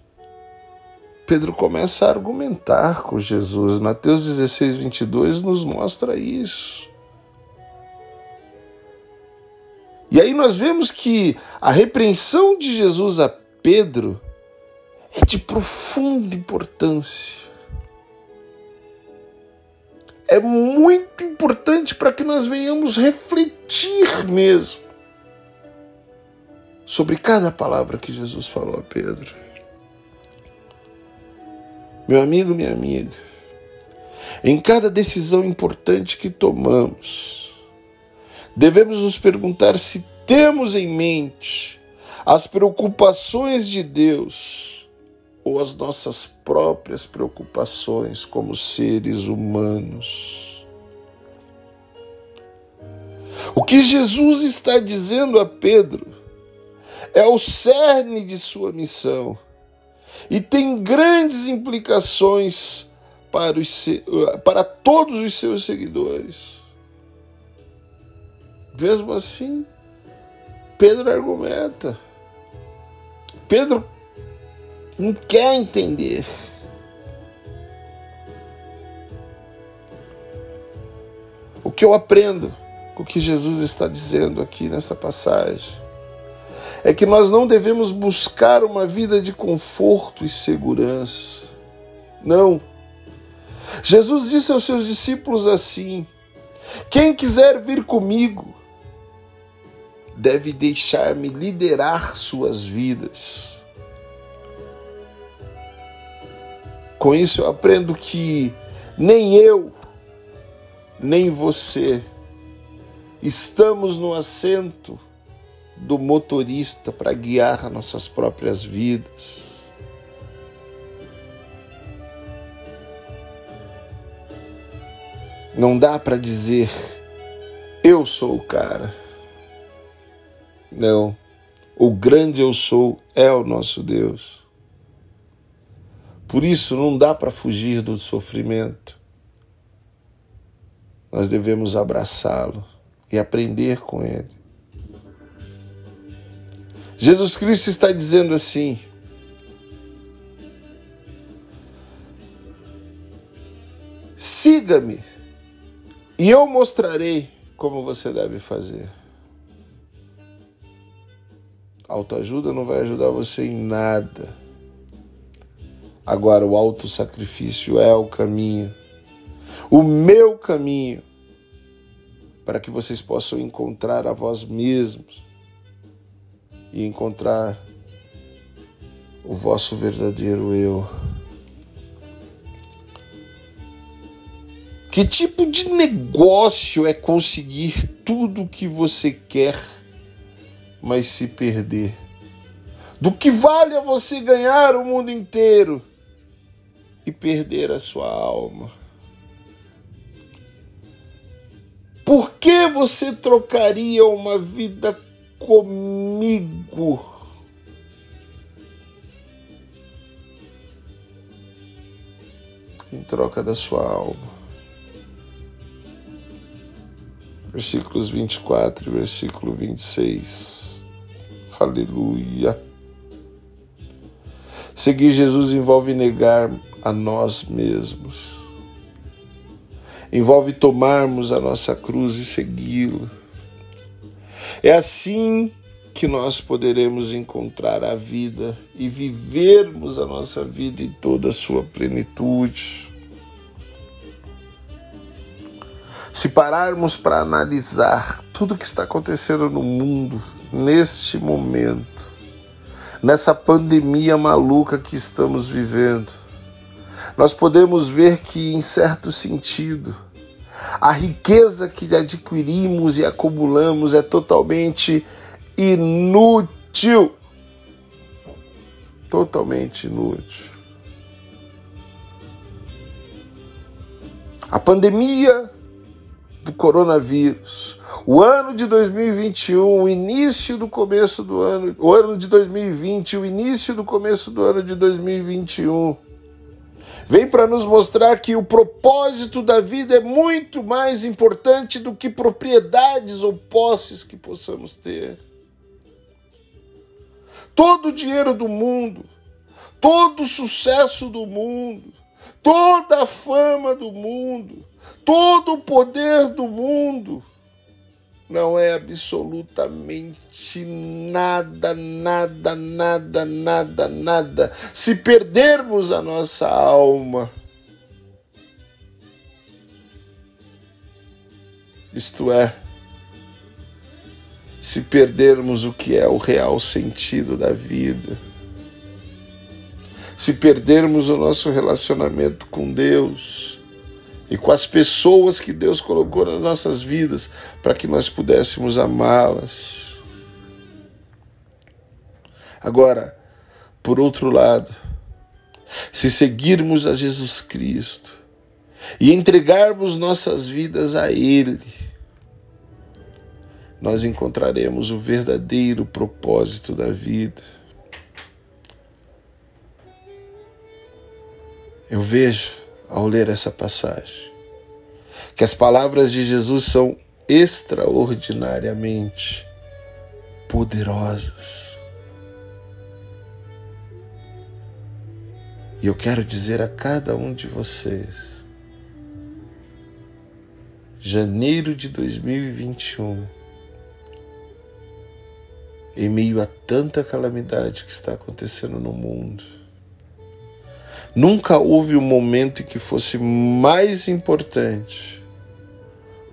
Pedro 1.26 1.54
começa 1.54 2.04
a 2.04 2.10
argumentar 2.10 3.04
com 3.04 3.18
Jesus. 3.18 3.78
Mateus 3.78 4.26
16, 4.26 4.76
22 4.76 5.42
nos 5.42 5.64
mostra 5.64 6.14
isso. 6.14 6.91
E 10.12 10.20
aí 10.20 10.34
nós 10.34 10.56
vemos 10.56 10.90
que 10.90 11.34
a 11.58 11.70
repreensão 11.70 12.58
de 12.58 12.76
Jesus 12.76 13.18
a 13.18 13.30
Pedro 13.30 14.20
é 15.16 15.24
de 15.24 15.38
profunda 15.38 16.34
importância. 16.34 17.48
É 20.28 20.38
muito 20.38 21.24
importante 21.24 21.94
para 21.94 22.12
que 22.12 22.22
nós 22.22 22.46
venhamos 22.46 22.98
refletir 22.98 24.28
mesmo 24.28 24.82
sobre 26.84 27.16
cada 27.16 27.50
palavra 27.50 27.96
que 27.96 28.12
Jesus 28.12 28.46
falou 28.46 28.80
a 28.80 28.82
Pedro. 28.82 29.32
Meu 32.06 32.20
amigo, 32.20 32.54
minha 32.54 32.72
amiga, 32.72 33.10
em 34.44 34.60
cada 34.60 34.90
decisão 34.90 35.42
importante 35.42 36.18
que 36.18 36.28
tomamos, 36.28 37.41
devemos 38.56 39.00
nos 39.00 39.18
perguntar 39.18 39.78
se 39.78 40.04
temos 40.26 40.74
em 40.74 40.88
mente 40.88 41.80
as 42.24 42.46
preocupações 42.46 43.68
de 43.68 43.82
Deus 43.82 44.88
ou 45.44 45.58
as 45.58 45.74
nossas 45.74 46.26
próprias 46.44 47.06
preocupações 47.06 48.24
como 48.24 48.54
seres 48.54 49.24
humanos. 49.26 50.64
O 53.54 53.64
que 53.64 53.82
Jesus 53.82 54.42
está 54.42 54.78
dizendo 54.78 55.38
a 55.38 55.46
Pedro 55.46 56.06
é 57.12 57.26
o 57.26 57.36
cerne 57.38 58.24
de 58.24 58.38
sua 58.38 58.72
missão 58.72 59.36
e 60.30 60.40
tem 60.40 60.82
grandes 60.82 61.48
implicações 61.48 62.86
para, 63.32 63.58
os, 63.58 63.88
para 64.44 64.62
todos 64.62 65.18
os 65.18 65.34
seus 65.34 65.64
seguidores. 65.64 66.61
Mesmo 68.78 69.12
assim, 69.12 69.66
Pedro 70.78 71.10
argumenta. 71.10 71.98
Pedro 73.48 73.84
não 74.98 75.12
quer 75.12 75.54
entender. 75.54 76.24
O 81.62 81.70
que 81.70 81.84
eu 81.84 81.94
aprendo 81.94 82.52
com 82.94 83.02
o 83.02 83.06
que 83.06 83.20
Jesus 83.20 83.60
está 83.60 83.86
dizendo 83.86 84.42
aqui 84.42 84.68
nessa 84.68 84.94
passagem 84.94 85.80
é 86.84 86.92
que 86.92 87.06
nós 87.06 87.30
não 87.30 87.46
devemos 87.46 87.92
buscar 87.92 88.64
uma 88.64 88.86
vida 88.86 89.22
de 89.22 89.32
conforto 89.32 90.24
e 90.24 90.28
segurança. 90.28 91.42
Não. 92.24 92.60
Jesus 93.82 94.30
disse 94.30 94.50
aos 94.52 94.64
seus 94.64 94.86
discípulos 94.86 95.46
assim: 95.46 96.06
Quem 96.90 97.14
quiser 97.14 97.60
vir 97.60 97.84
comigo, 97.84 98.54
deve 100.16 100.52
deixar-me 100.52 101.28
liderar 101.28 102.14
suas 102.16 102.64
vidas. 102.64 103.60
Com 106.98 107.14
isso 107.14 107.42
eu 107.42 107.50
aprendo 107.50 107.94
que 107.94 108.54
nem 108.96 109.34
eu, 109.34 109.72
nem 111.00 111.30
você 111.30 112.02
estamos 113.20 113.96
no 113.96 114.14
assento 114.14 114.98
do 115.76 115.98
motorista 115.98 116.92
para 116.92 117.12
guiar 117.12 117.68
nossas 117.70 118.06
próprias 118.06 118.64
vidas. 118.64 119.42
Não 125.54 125.76
dá 125.76 125.98
para 125.98 126.16
dizer 126.16 126.70
eu 127.82 128.06
sou 128.06 128.36
o 128.36 128.40
cara. 128.42 129.01
Não. 130.72 131.16
O 131.76 131.90
grande 131.90 132.40
eu 132.40 132.52
sou 132.52 132.98
é 133.14 133.30
o 133.30 133.44
nosso 133.44 133.82
Deus. 133.82 134.42
Por 136.26 136.44
isso 136.44 136.76
não 136.76 136.96
dá 136.96 137.14
para 137.14 137.30
fugir 137.30 137.82
do 137.82 137.96
sofrimento. 137.96 138.98
Nós 141.10 141.28
devemos 141.28 141.76
abraçá-lo 141.76 142.64
e 143.10 143.18
aprender 143.18 143.80
com 143.80 144.02
ele. 144.02 144.30
Jesus 146.96 147.36
Cristo 147.36 147.68
está 147.68 147.92
dizendo 147.92 148.32
assim: 148.32 148.78
siga-me 154.16 155.02
e 156.18 156.30
eu 156.30 156.46
mostrarei 156.46 157.28
como 157.56 157.82
você 157.82 158.12
deve 158.12 158.38
fazer. 158.38 158.88
Autoajuda 161.92 162.54
não 162.54 162.64
vai 162.64 162.80
ajudar 162.80 163.10
você 163.10 163.44
em 163.44 163.54
nada. 163.54 164.34
Agora, 166.06 166.44
o 166.46 166.56
autossacrifício 166.56 167.78
é 167.78 167.94
o 167.94 168.06
caminho, 168.06 168.72
o 169.70 169.82
meu 169.82 170.38
caminho, 170.38 171.02
para 172.46 172.58
que 172.58 172.70
vocês 172.70 173.02
possam 173.02 173.38
encontrar 173.38 174.06
a 174.06 174.12
vós 174.14 174.42
mesmos 174.42 175.22
e 176.72 176.84
encontrar 176.86 177.58
o 179.22 179.34
vosso 179.34 179.76
verdadeiro 179.76 180.54
eu. 180.54 180.88
Que 184.90 185.06
tipo 185.06 185.44
de 185.46 185.68
negócio 185.68 186.86
é 186.86 186.94
conseguir 186.94 187.86
tudo 188.02 188.42
o 188.42 188.48
que 188.48 188.66
você 188.66 189.10
quer? 189.12 189.81
Mas 190.82 191.06
se 191.06 191.28
perder. 191.28 191.94
Do 193.00 193.12
que 193.12 193.30
vale 193.30 193.76
a 193.76 193.80
você 193.80 194.20
ganhar 194.20 194.74
o 194.74 194.84
mundo 194.84 195.10
inteiro 195.10 195.80
e 197.06 197.12
perder 197.12 197.70
a 197.70 197.78
sua 197.78 198.08
alma? 198.08 198.70
Por 202.04 202.32
que 202.32 202.68
você 202.68 203.12
trocaria 203.12 204.04
uma 204.04 204.38
vida 204.38 204.98
comigo? 205.38 207.10
Em 212.92 213.02
troca 213.02 213.42
da 213.42 213.54
sua 213.54 213.84
alma. 213.84 214.32
Versículos 217.50 218.10
24 218.10 218.90
e 218.90 218.92
versículo 218.92 219.54
26. 219.54 220.71
Aleluia. 221.62 222.58
Seguir 224.74 225.12
Jesus 225.12 225.52
envolve 225.52 225.94
negar 225.94 226.50
a 226.82 226.92
nós 226.92 227.44
mesmos. 227.44 228.36
Envolve 230.12 230.52
tomarmos 230.52 231.32
a 231.32 231.40
nossa 231.40 231.74
cruz 231.74 232.16
e 232.16 232.24
segui-lo. 232.24 233.10
É 234.62 234.72
assim 234.72 235.52
que 235.94 236.08
nós 236.08 236.40
poderemos 236.40 237.12
encontrar 237.12 237.84
a 237.84 237.94
vida 237.94 238.58
e 238.74 238.88
vivermos 238.88 239.98
a 239.98 240.06
nossa 240.06 240.44
vida 240.44 240.82
em 240.82 240.90
toda 240.90 241.28
a 241.28 241.32
sua 241.32 241.62
plenitude. 241.62 242.90
Se 246.12 246.28
pararmos 246.28 246.96
para 246.96 247.20
analisar 247.20 248.22
tudo 248.32 248.54
o 248.54 248.58
que 248.58 248.66
está 248.66 248.82
acontecendo 248.82 249.48
no 249.48 249.62
mundo, 249.62 250.22
neste 250.52 251.18
momento, 251.18 252.02
nessa 253.02 253.34
pandemia 253.34 254.18
maluca 254.18 254.78
que 254.78 254.94
estamos 254.94 255.48
vivendo, 255.48 256.12
nós 257.16 257.32
podemos 257.32 257.88
ver 257.88 258.20
que, 258.20 258.54
em 258.54 258.60
certo 258.60 259.10
sentido, 259.10 259.96
a 260.80 260.92
riqueza 260.92 261.68
que 261.68 261.92
adquirimos 261.94 262.98
e 262.98 263.04
acumulamos 263.04 263.94
é 263.94 264.02
totalmente 264.02 265.04
inútil. 265.56 267.14
Totalmente 269.10 269.86
inútil. 269.86 270.52
A 274.50 274.58
pandemia 274.58 275.50
do 276.42 276.52
coronavírus 276.52 277.78
o 278.06 278.22
ano 278.22 278.54
de 278.54 278.66
2021, 278.66 279.82
o 279.82 279.88
início 279.88 280.56
do 280.56 280.68
começo 280.68 281.22
do 281.22 281.40
ano, 281.40 281.76
o 281.78 281.92
ano 281.92 282.16
de 282.16 282.26
2020, 282.26 283.16
o 283.16 283.26
início 283.26 283.74
do 283.74 283.84
começo 283.84 284.30
do 284.30 284.42
ano 284.42 284.62
de 284.62 284.74
2021, 284.74 285.96
Vem 287.06 287.26
para 287.26 287.46
nos 287.46 287.66
mostrar 287.66 288.18
que 288.20 288.36
o 288.36 288.44
propósito 288.44 289.42
da 289.42 289.60
vida 289.60 289.96
é 289.96 290.00
muito 290.00 290.62
mais 290.62 291.04
importante 291.04 291.78
do 291.78 291.94
que 291.94 292.08
propriedades 292.08 293.22
ou 293.22 293.34
posses 293.34 294.04
que 294.04 294.16
possamos 294.16 294.76
ter. 294.76 295.18
Todo 297.54 297.88
o 297.88 297.92
dinheiro 297.92 298.32
do 298.32 298.48
mundo, 298.48 299.04
todo 299.80 300.22
o 300.22 300.26
sucesso 300.26 301.10
do 301.10 301.26
mundo, 301.26 301.92
toda 302.42 303.02
a 303.02 303.06
fama 303.06 303.74
do 303.74 303.92
mundo, 303.92 304.64
todo 305.04 305.54
o 305.54 305.58
poder 305.58 306.28
do 306.28 306.46
mundo 306.46 307.22
não 308.32 308.58
é 308.58 308.72
absolutamente 308.72 310.64
nada, 310.64 311.74
nada, 311.74 312.54
nada, 312.56 313.26
nada, 313.26 313.88
nada. 313.88 314.52
Se 314.72 314.94
perdermos 314.94 315.92
a 315.92 316.00
nossa 316.00 316.48
alma, 316.48 317.30
isto 321.92 322.32
é, 322.32 322.56
se 324.62 324.80
perdermos 324.80 325.64
o 325.64 325.72
que 325.72 325.94
é 325.94 326.08
o 326.08 326.16
real 326.16 326.58
sentido 326.58 327.36
da 327.36 327.52
vida, 327.52 328.16
se 330.16 330.32
perdermos 330.32 331.10
o 331.10 331.18
nosso 331.18 331.50
relacionamento 331.50 332.46
com 332.46 332.72
Deus, 332.72 333.51
e 334.32 334.38
com 334.38 334.50
as 334.50 334.66
pessoas 334.66 335.38
que 335.38 335.52
Deus 335.52 335.78
colocou 335.78 336.24
nas 336.24 336.40
nossas 336.40 336.80
vidas 336.80 337.28
para 337.62 337.74
que 337.74 337.86
nós 337.86 338.08
pudéssemos 338.08 338.78
amá-las. 338.78 339.98
Agora, 342.58 343.14
por 343.82 344.00
outro 344.00 344.30
lado, 344.30 344.74
se 345.92 346.10
seguirmos 346.10 346.86
a 346.86 346.94
Jesus 346.94 347.42
Cristo 347.42 348.18
e 348.98 349.12
entregarmos 349.12 349.98
nossas 349.98 350.46
vidas 350.46 350.96
a 350.96 351.12
Ele, 351.12 351.60
nós 353.82 354.02
encontraremos 354.02 354.90
o 354.90 354.98
verdadeiro 354.98 355.84
propósito 355.84 356.74
da 356.74 356.90
vida. 356.90 357.42
Eu 361.90 362.00
vejo 362.00 362.61
ao 362.92 363.08
ler 363.08 363.28
essa 363.28 363.50
passagem. 363.50 364.30
Que 365.34 365.42
as 365.42 365.54
palavras 365.54 366.12
de 366.12 366.24
Jesus 366.24 366.66
são 366.66 366.96
extraordinariamente 367.28 369.44
poderosas. 370.48 371.72
E 375.82 375.86
eu 375.86 375.94
quero 375.94 376.24
dizer 376.24 376.62
a 376.62 376.68
cada 376.68 377.16
um 377.16 377.34
de 377.34 377.48
vocês, 377.48 378.06
janeiro 381.00 381.74
de 381.74 381.88
2021, 381.88 383.26
em 385.96 386.08
meio 386.08 386.40
a 386.40 386.46
tanta 386.46 387.02
calamidade 387.02 387.84
que 387.84 387.90
está 387.90 388.12
acontecendo 388.12 388.78
no 388.78 388.92
mundo, 388.92 389.42
Nunca 391.14 391.58
houve 391.58 391.94
um 391.94 392.00
momento 392.00 392.64
que 392.64 392.78
fosse 392.78 393.18
mais 393.18 394.08
importante 394.08 395.22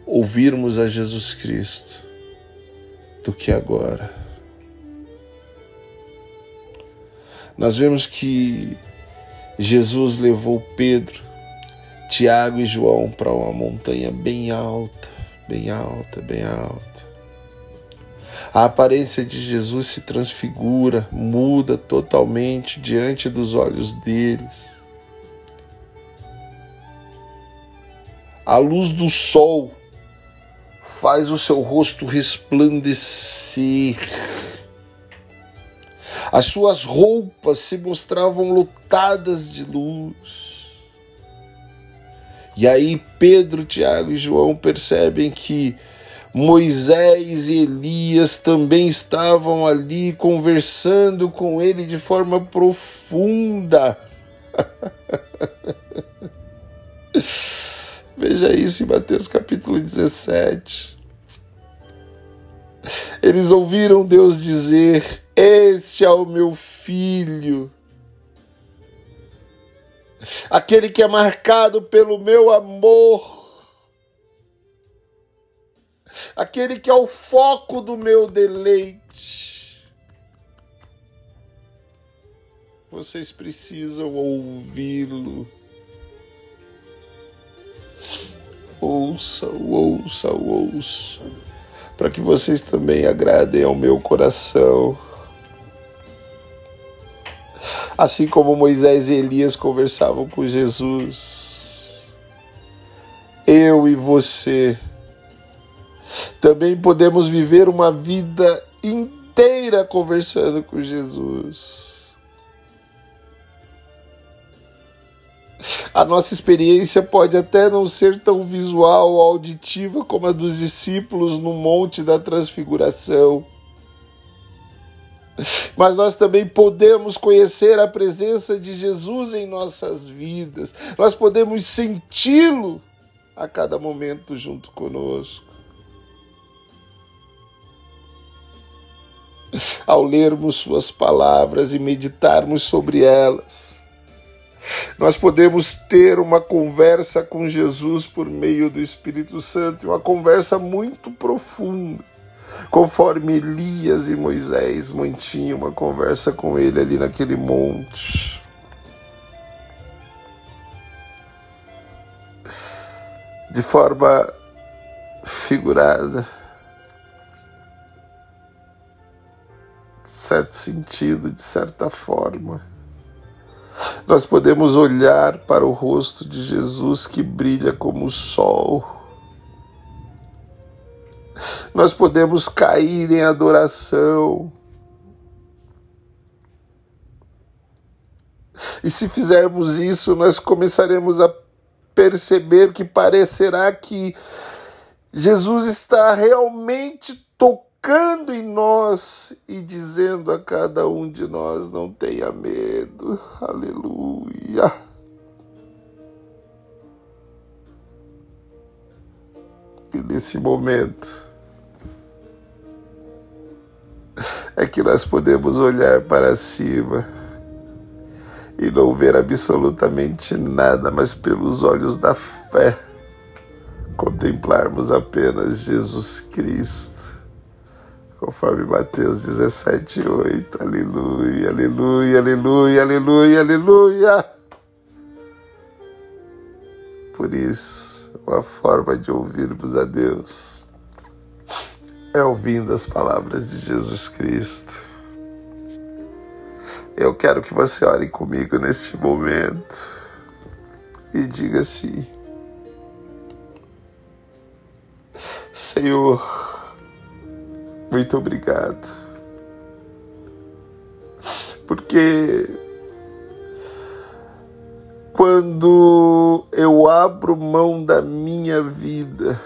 ouvirmos 0.05 0.79
a 0.79 0.87
Jesus 0.87 1.33
Cristo 1.33 2.03
do 3.25 3.33
que 3.33 3.51
agora. 3.51 4.09
Nós 7.57 7.75
vemos 7.75 8.05
que 8.05 8.77
Jesus 9.57 10.17
levou 10.17 10.61
Pedro, 10.77 11.21
Tiago 12.09 12.59
e 12.59 12.65
João 12.65 13.11
para 13.11 13.33
uma 13.33 13.51
montanha 13.51 14.09
bem 14.11 14.49
alta, 14.49 15.09
bem 15.49 15.69
alta, 15.69 16.21
bem 16.21 16.41
alta. 16.41 16.89
A 18.53 18.63
aparência 18.63 19.25
de 19.25 19.39
Jesus 19.39 19.87
se 19.87 20.01
transfigura, 20.01 21.05
muda 21.11 21.77
totalmente 21.77 22.79
diante 22.79 23.29
dos 23.29 23.53
olhos 23.53 23.91
deles. 24.03 24.68
A 28.49 28.57
luz 28.57 28.91
do 28.91 29.07
sol 29.11 29.71
faz 30.83 31.29
o 31.29 31.37
seu 31.37 31.61
rosto 31.61 32.07
resplandecer. 32.07 33.95
As 36.31 36.47
suas 36.47 36.83
roupas 36.83 37.59
se 37.59 37.77
mostravam 37.77 38.51
lotadas 38.51 39.53
de 39.53 39.63
luz. 39.63 40.71
E 42.57 42.67
aí 42.67 42.99
Pedro, 43.19 43.63
Tiago 43.63 44.13
e 44.13 44.17
João 44.17 44.55
percebem 44.55 45.29
que 45.29 45.75
Moisés 46.33 47.49
e 47.49 47.57
Elias 47.59 48.39
também 48.39 48.87
estavam 48.87 49.67
ali 49.67 50.13
conversando 50.13 51.29
com 51.29 51.61
ele 51.61 51.85
de 51.85 51.99
forma 51.99 52.41
profunda. 52.41 53.95
Veja 58.19 58.53
isso 58.53 58.83
em 58.83 58.85
Mateus 58.85 59.29
capítulo 59.29 59.79
17. 59.79 60.99
Eles 63.23 63.49
ouviram 63.49 64.05
Deus 64.05 64.43
dizer: 64.43 65.23
Este 65.33 66.03
é 66.03 66.09
o 66.09 66.25
meu 66.25 66.53
filho, 66.53 67.71
aquele 70.49 70.89
que 70.89 71.01
é 71.01 71.07
marcado 71.07 71.81
pelo 71.81 72.19
meu 72.19 72.51
amor, 72.51 73.79
aquele 76.35 76.77
que 76.77 76.89
é 76.89 76.93
o 76.93 77.07
foco 77.07 77.79
do 77.79 77.95
meu 77.95 78.27
deleite. 78.29 79.89
Vocês 82.91 83.31
precisam 83.31 84.13
ouvi-lo. 84.13 85.58
Ouça, 88.81 89.47
ouça, 89.47 90.31
ouça, 90.31 91.21
para 91.97 92.09
que 92.09 92.21
vocês 92.21 92.61
também 92.61 93.05
agradem 93.05 93.63
ao 93.63 93.75
meu 93.75 93.99
coração. 93.99 94.97
Assim 97.97 98.27
como 98.27 98.55
Moisés 98.55 99.09
e 99.09 99.13
Elias 99.13 99.55
conversavam 99.55 100.27
com 100.27 100.47
Jesus, 100.47 102.05
eu 103.45 103.87
e 103.87 103.95
você 103.95 104.79
também 106.39 106.77
podemos 106.77 107.27
viver 107.27 107.67
uma 107.67 107.91
vida 107.91 108.63
inteira 108.81 109.83
conversando 109.83 110.63
com 110.63 110.81
Jesus. 110.81 111.98
A 115.93 116.05
nossa 116.05 116.33
experiência 116.33 117.03
pode 117.03 117.35
até 117.35 117.69
não 117.69 117.85
ser 117.85 118.21
tão 118.21 118.43
visual 118.43 119.11
ou 119.11 119.21
auditiva 119.21 120.05
como 120.05 120.27
a 120.27 120.31
dos 120.31 120.57
discípulos 120.59 121.39
no 121.39 121.53
Monte 121.53 122.01
da 122.01 122.17
Transfiguração. 122.17 123.45
Mas 125.75 125.95
nós 125.95 126.15
também 126.15 126.45
podemos 126.45 127.17
conhecer 127.17 127.79
a 127.79 127.87
presença 127.87 128.59
de 128.59 128.75
Jesus 128.75 129.33
em 129.33 129.45
nossas 129.45 130.05
vidas. 130.07 130.73
Nós 130.97 131.13
podemos 131.15 131.65
senti-lo 131.65 132.81
a 133.35 133.47
cada 133.47 133.77
momento 133.79 134.35
junto 134.35 134.71
conosco. 134.71 135.45
Ao 139.87 140.03
lermos 140.03 140.57
Suas 140.57 140.91
palavras 140.91 141.73
e 141.73 141.79
meditarmos 141.79 142.63
sobre 142.63 143.03
elas, 143.03 143.68
nós 144.97 145.15
podemos 145.15 145.75
ter 145.75 146.19
uma 146.19 146.41
conversa 146.41 147.23
com 147.23 147.47
Jesus 147.47 148.05
por 148.05 148.25
meio 148.25 148.69
do 148.69 148.79
Espírito 148.79 149.41
Santo, 149.41 149.87
uma 149.87 149.99
conversa 149.99 150.59
muito 150.59 151.09
profunda, 151.11 152.03
conforme 152.69 153.37
Elias 153.37 154.09
e 154.09 154.15
Moisés 154.15 154.91
mantinham 154.91 155.57
uma 155.57 155.71
conversa 155.71 156.31
com 156.31 156.59
ele 156.59 156.79
ali 156.79 156.97
naquele 156.97 157.35
monte. 157.35 158.41
De 163.51 163.61
forma 163.61 164.31
figurada, 165.23 166.27
de 170.03 170.09
certo 170.09 170.53
sentido, 170.53 171.31
de 171.31 171.41
certa 171.41 171.89
forma 171.89 172.61
nós 174.07 174.25
podemos 174.25 174.75
olhar 174.75 175.39
para 175.39 175.65
o 175.65 175.71
rosto 175.71 176.27
de 176.27 176.43
Jesus 176.43 177.07
que 177.07 177.23
brilha 177.23 177.71
como 177.71 178.05
o 178.05 178.11
sol. 178.11 178.83
Nós 181.73 181.93
podemos 181.93 182.49
cair 182.49 183.11
em 183.11 183.21
adoração. 183.21 184.51
E 188.83 188.91
se 188.91 189.07
fizermos 189.07 189.77
isso, 189.77 190.15
nós 190.15 190.39
começaremos 190.39 191.19
a 191.21 191.33
perceber 191.95 192.73
que 192.73 192.83
parecerá 192.83 193.71
que 193.71 194.15
Jesus 195.13 195.67
está 195.67 196.13
realmente 196.13 197.28
tocando 197.81 198.33
em 198.33 198.43
nós 198.43 199.33
e 199.47 199.61
dizendo 199.61 200.31
a 200.31 200.39
cada 200.39 200.87
um 200.87 201.09
de 201.09 201.27
nós: 201.27 201.71
não 201.71 201.91
tenha 201.91 202.31
medo. 202.31 203.19
Aleluia. 203.41 204.71
E 209.93 210.03
nesse 210.03 210.37
momento 210.37 211.27
é 214.55 214.67
que 214.67 214.83
nós 214.83 215.03
podemos 215.03 215.57
olhar 215.57 216.01
para 216.01 216.35
cima 216.35 217.07
e 218.59 218.69
não 218.69 218.93
ver 218.93 219.15
absolutamente 219.15 220.37
nada, 220.37 220.91
mas 220.91 221.13
pelos 221.13 221.63
olhos 221.63 221.97
da 221.97 222.13
fé 222.13 222.77
contemplarmos 223.97 224.91
apenas 224.91 225.59
Jesus 225.59 226.19
Cristo. 226.19 227.18
Conforme 228.19 228.65
Mateus 228.65 229.23
17, 229.23 230.05
8. 230.05 230.61
Aleluia, 230.61 231.49
aleluia, 231.51 232.19
aleluia, 232.19 232.81
aleluia, 232.81 233.39
aleluia. 233.39 234.25
Por 237.15 237.33
isso, 237.33 238.11
uma 238.27 238.43
forma 238.43 238.97
de 238.97 239.09
ouvirmos 239.09 239.77
a 239.77 239.85
Deus 239.85 240.65
é 242.13 242.21
ouvindo 242.21 242.73
as 242.73 242.85
palavras 242.85 243.51
de 243.51 243.59
Jesus 243.59 244.09
Cristo. 244.09 244.89
Eu 246.97 247.15
quero 247.15 247.41
que 247.41 247.53
você 247.53 247.85
ore 247.85 248.09
comigo 248.09 248.57
neste 248.57 248.97
momento 248.97 250.11
e 251.13 251.25
diga 251.25 251.61
assim: 251.61 252.05
Senhor, 255.53 256.48
muito 257.91 258.17
obrigado, 258.17 258.87
porque 261.67 262.47
quando 265.13 266.45
eu 266.51 266.87
abro 266.89 267.35
mão 267.35 267.83
da 267.83 268.01
minha 268.01 268.61
vida, 268.61 269.39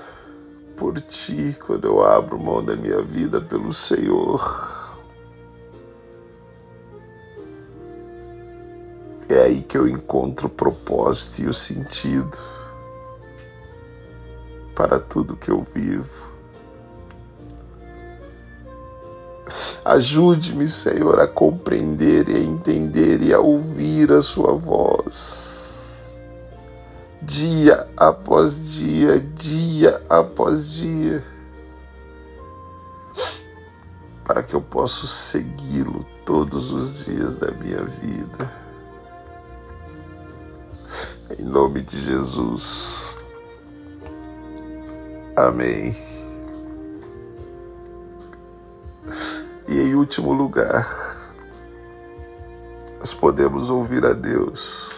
por 0.75 0.99
ti, 0.99 1.55
quando 1.65 1.85
eu 1.85 2.03
abro 2.03 2.37
mão 2.37 2.63
da 2.63 2.75
minha 2.75 3.01
vida 3.01 3.39
pelo 3.39 3.71
Senhor. 3.71 4.41
É 9.29 9.43
aí 9.43 9.61
que 9.61 9.77
eu 9.77 9.87
encontro 9.87 10.47
o 10.47 10.49
propósito 10.49 11.43
e 11.43 11.47
o 11.47 11.53
sentido 11.53 12.37
para 14.75 14.99
tudo 14.99 15.37
que 15.37 15.49
eu 15.49 15.61
vivo. 15.61 16.32
Ajude-me, 19.83 20.65
Senhor, 20.67 21.19
a 21.19 21.27
compreender 21.27 22.29
e 22.29 22.35
a 22.35 22.39
entender 22.39 23.21
e 23.21 23.33
a 23.33 23.39
ouvir 23.39 24.11
a 24.11 24.21
Sua 24.21 24.53
voz 24.53 25.73
dia 27.25 27.87
após 27.95 28.73
dia, 28.73 29.19
dia 29.19 30.01
após 30.09 30.73
dia, 30.73 31.23
para 34.25 34.43
que 34.43 34.53
eu 34.53 34.61
possa 34.61 35.07
segui-lo 35.07 36.05
todos 36.25 36.71
os 36.71 37.05
dias 37.05 37.37
da 37.37 37.51
minha 37.51 37.83
vida. 37.83 38.51
Em 41.39 41.43
nome 41.43 41.81
de 41.81 41.99
Jesus. 41.99 43.25
Amém. 45.35 46.12
E 49.67 49.79
em 49.79 49.95
último 49.95 50.33
lugar, 50.33 50.87
nós 52.99 53.13
podemos 53.13 53.69
ouvir 53.69 54.05
a 54.05 54.13
Deus 54.13 54.93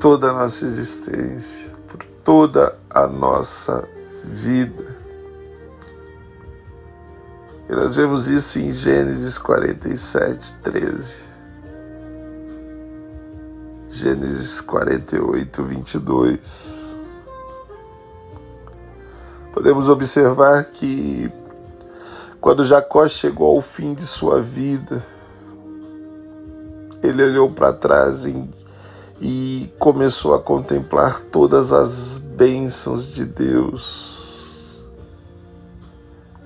toda 0.00 0.30
a 0.30 0.32
nossa 0.32 0.64
existência, 0.64 1.70
por 1.86 2.04
toda 2.24 2.78
a 2.88 3.06
nossa 3.06 3.88
vida. 4.24 4.96
E 7.68 7.72
nós 7.72 7.96
vemos 7.96 8.28
isso 8.28 8.58
em 8.58 8.72
Gênesis 8.72 9.36
47, 9.38 10.54
13. 10.62 11.28
Gênesis 13.88 14.60
48, 14.60 15.64
22. 15.64 16.87
Podemos 19.68 19.90
observar 19.90 20.64
que 20.64 21.30
quando 22.40 22.64
Jacó 22.64 23.06
chegou 23.06 23.54
ao 23.54 23.60
fim 23.60 23.92
de 23.92 24.02
sua 24.06 24.40
vida, 24.40 25.04
ele 27.02 27.22
olhou 27.22 27.50
para 27.50 27.74
trás 27.74 28.24
em 28.24 28.48
e 29.20 29.70
começou 29.78 30.32
a 30.32 30.40
contemplar 30.40 31.20
todas 31.20 31.70
as 31.70 32.16
bênçãos 32.16 33.12
de 33.12 33.26
Deus. 33.26 34.88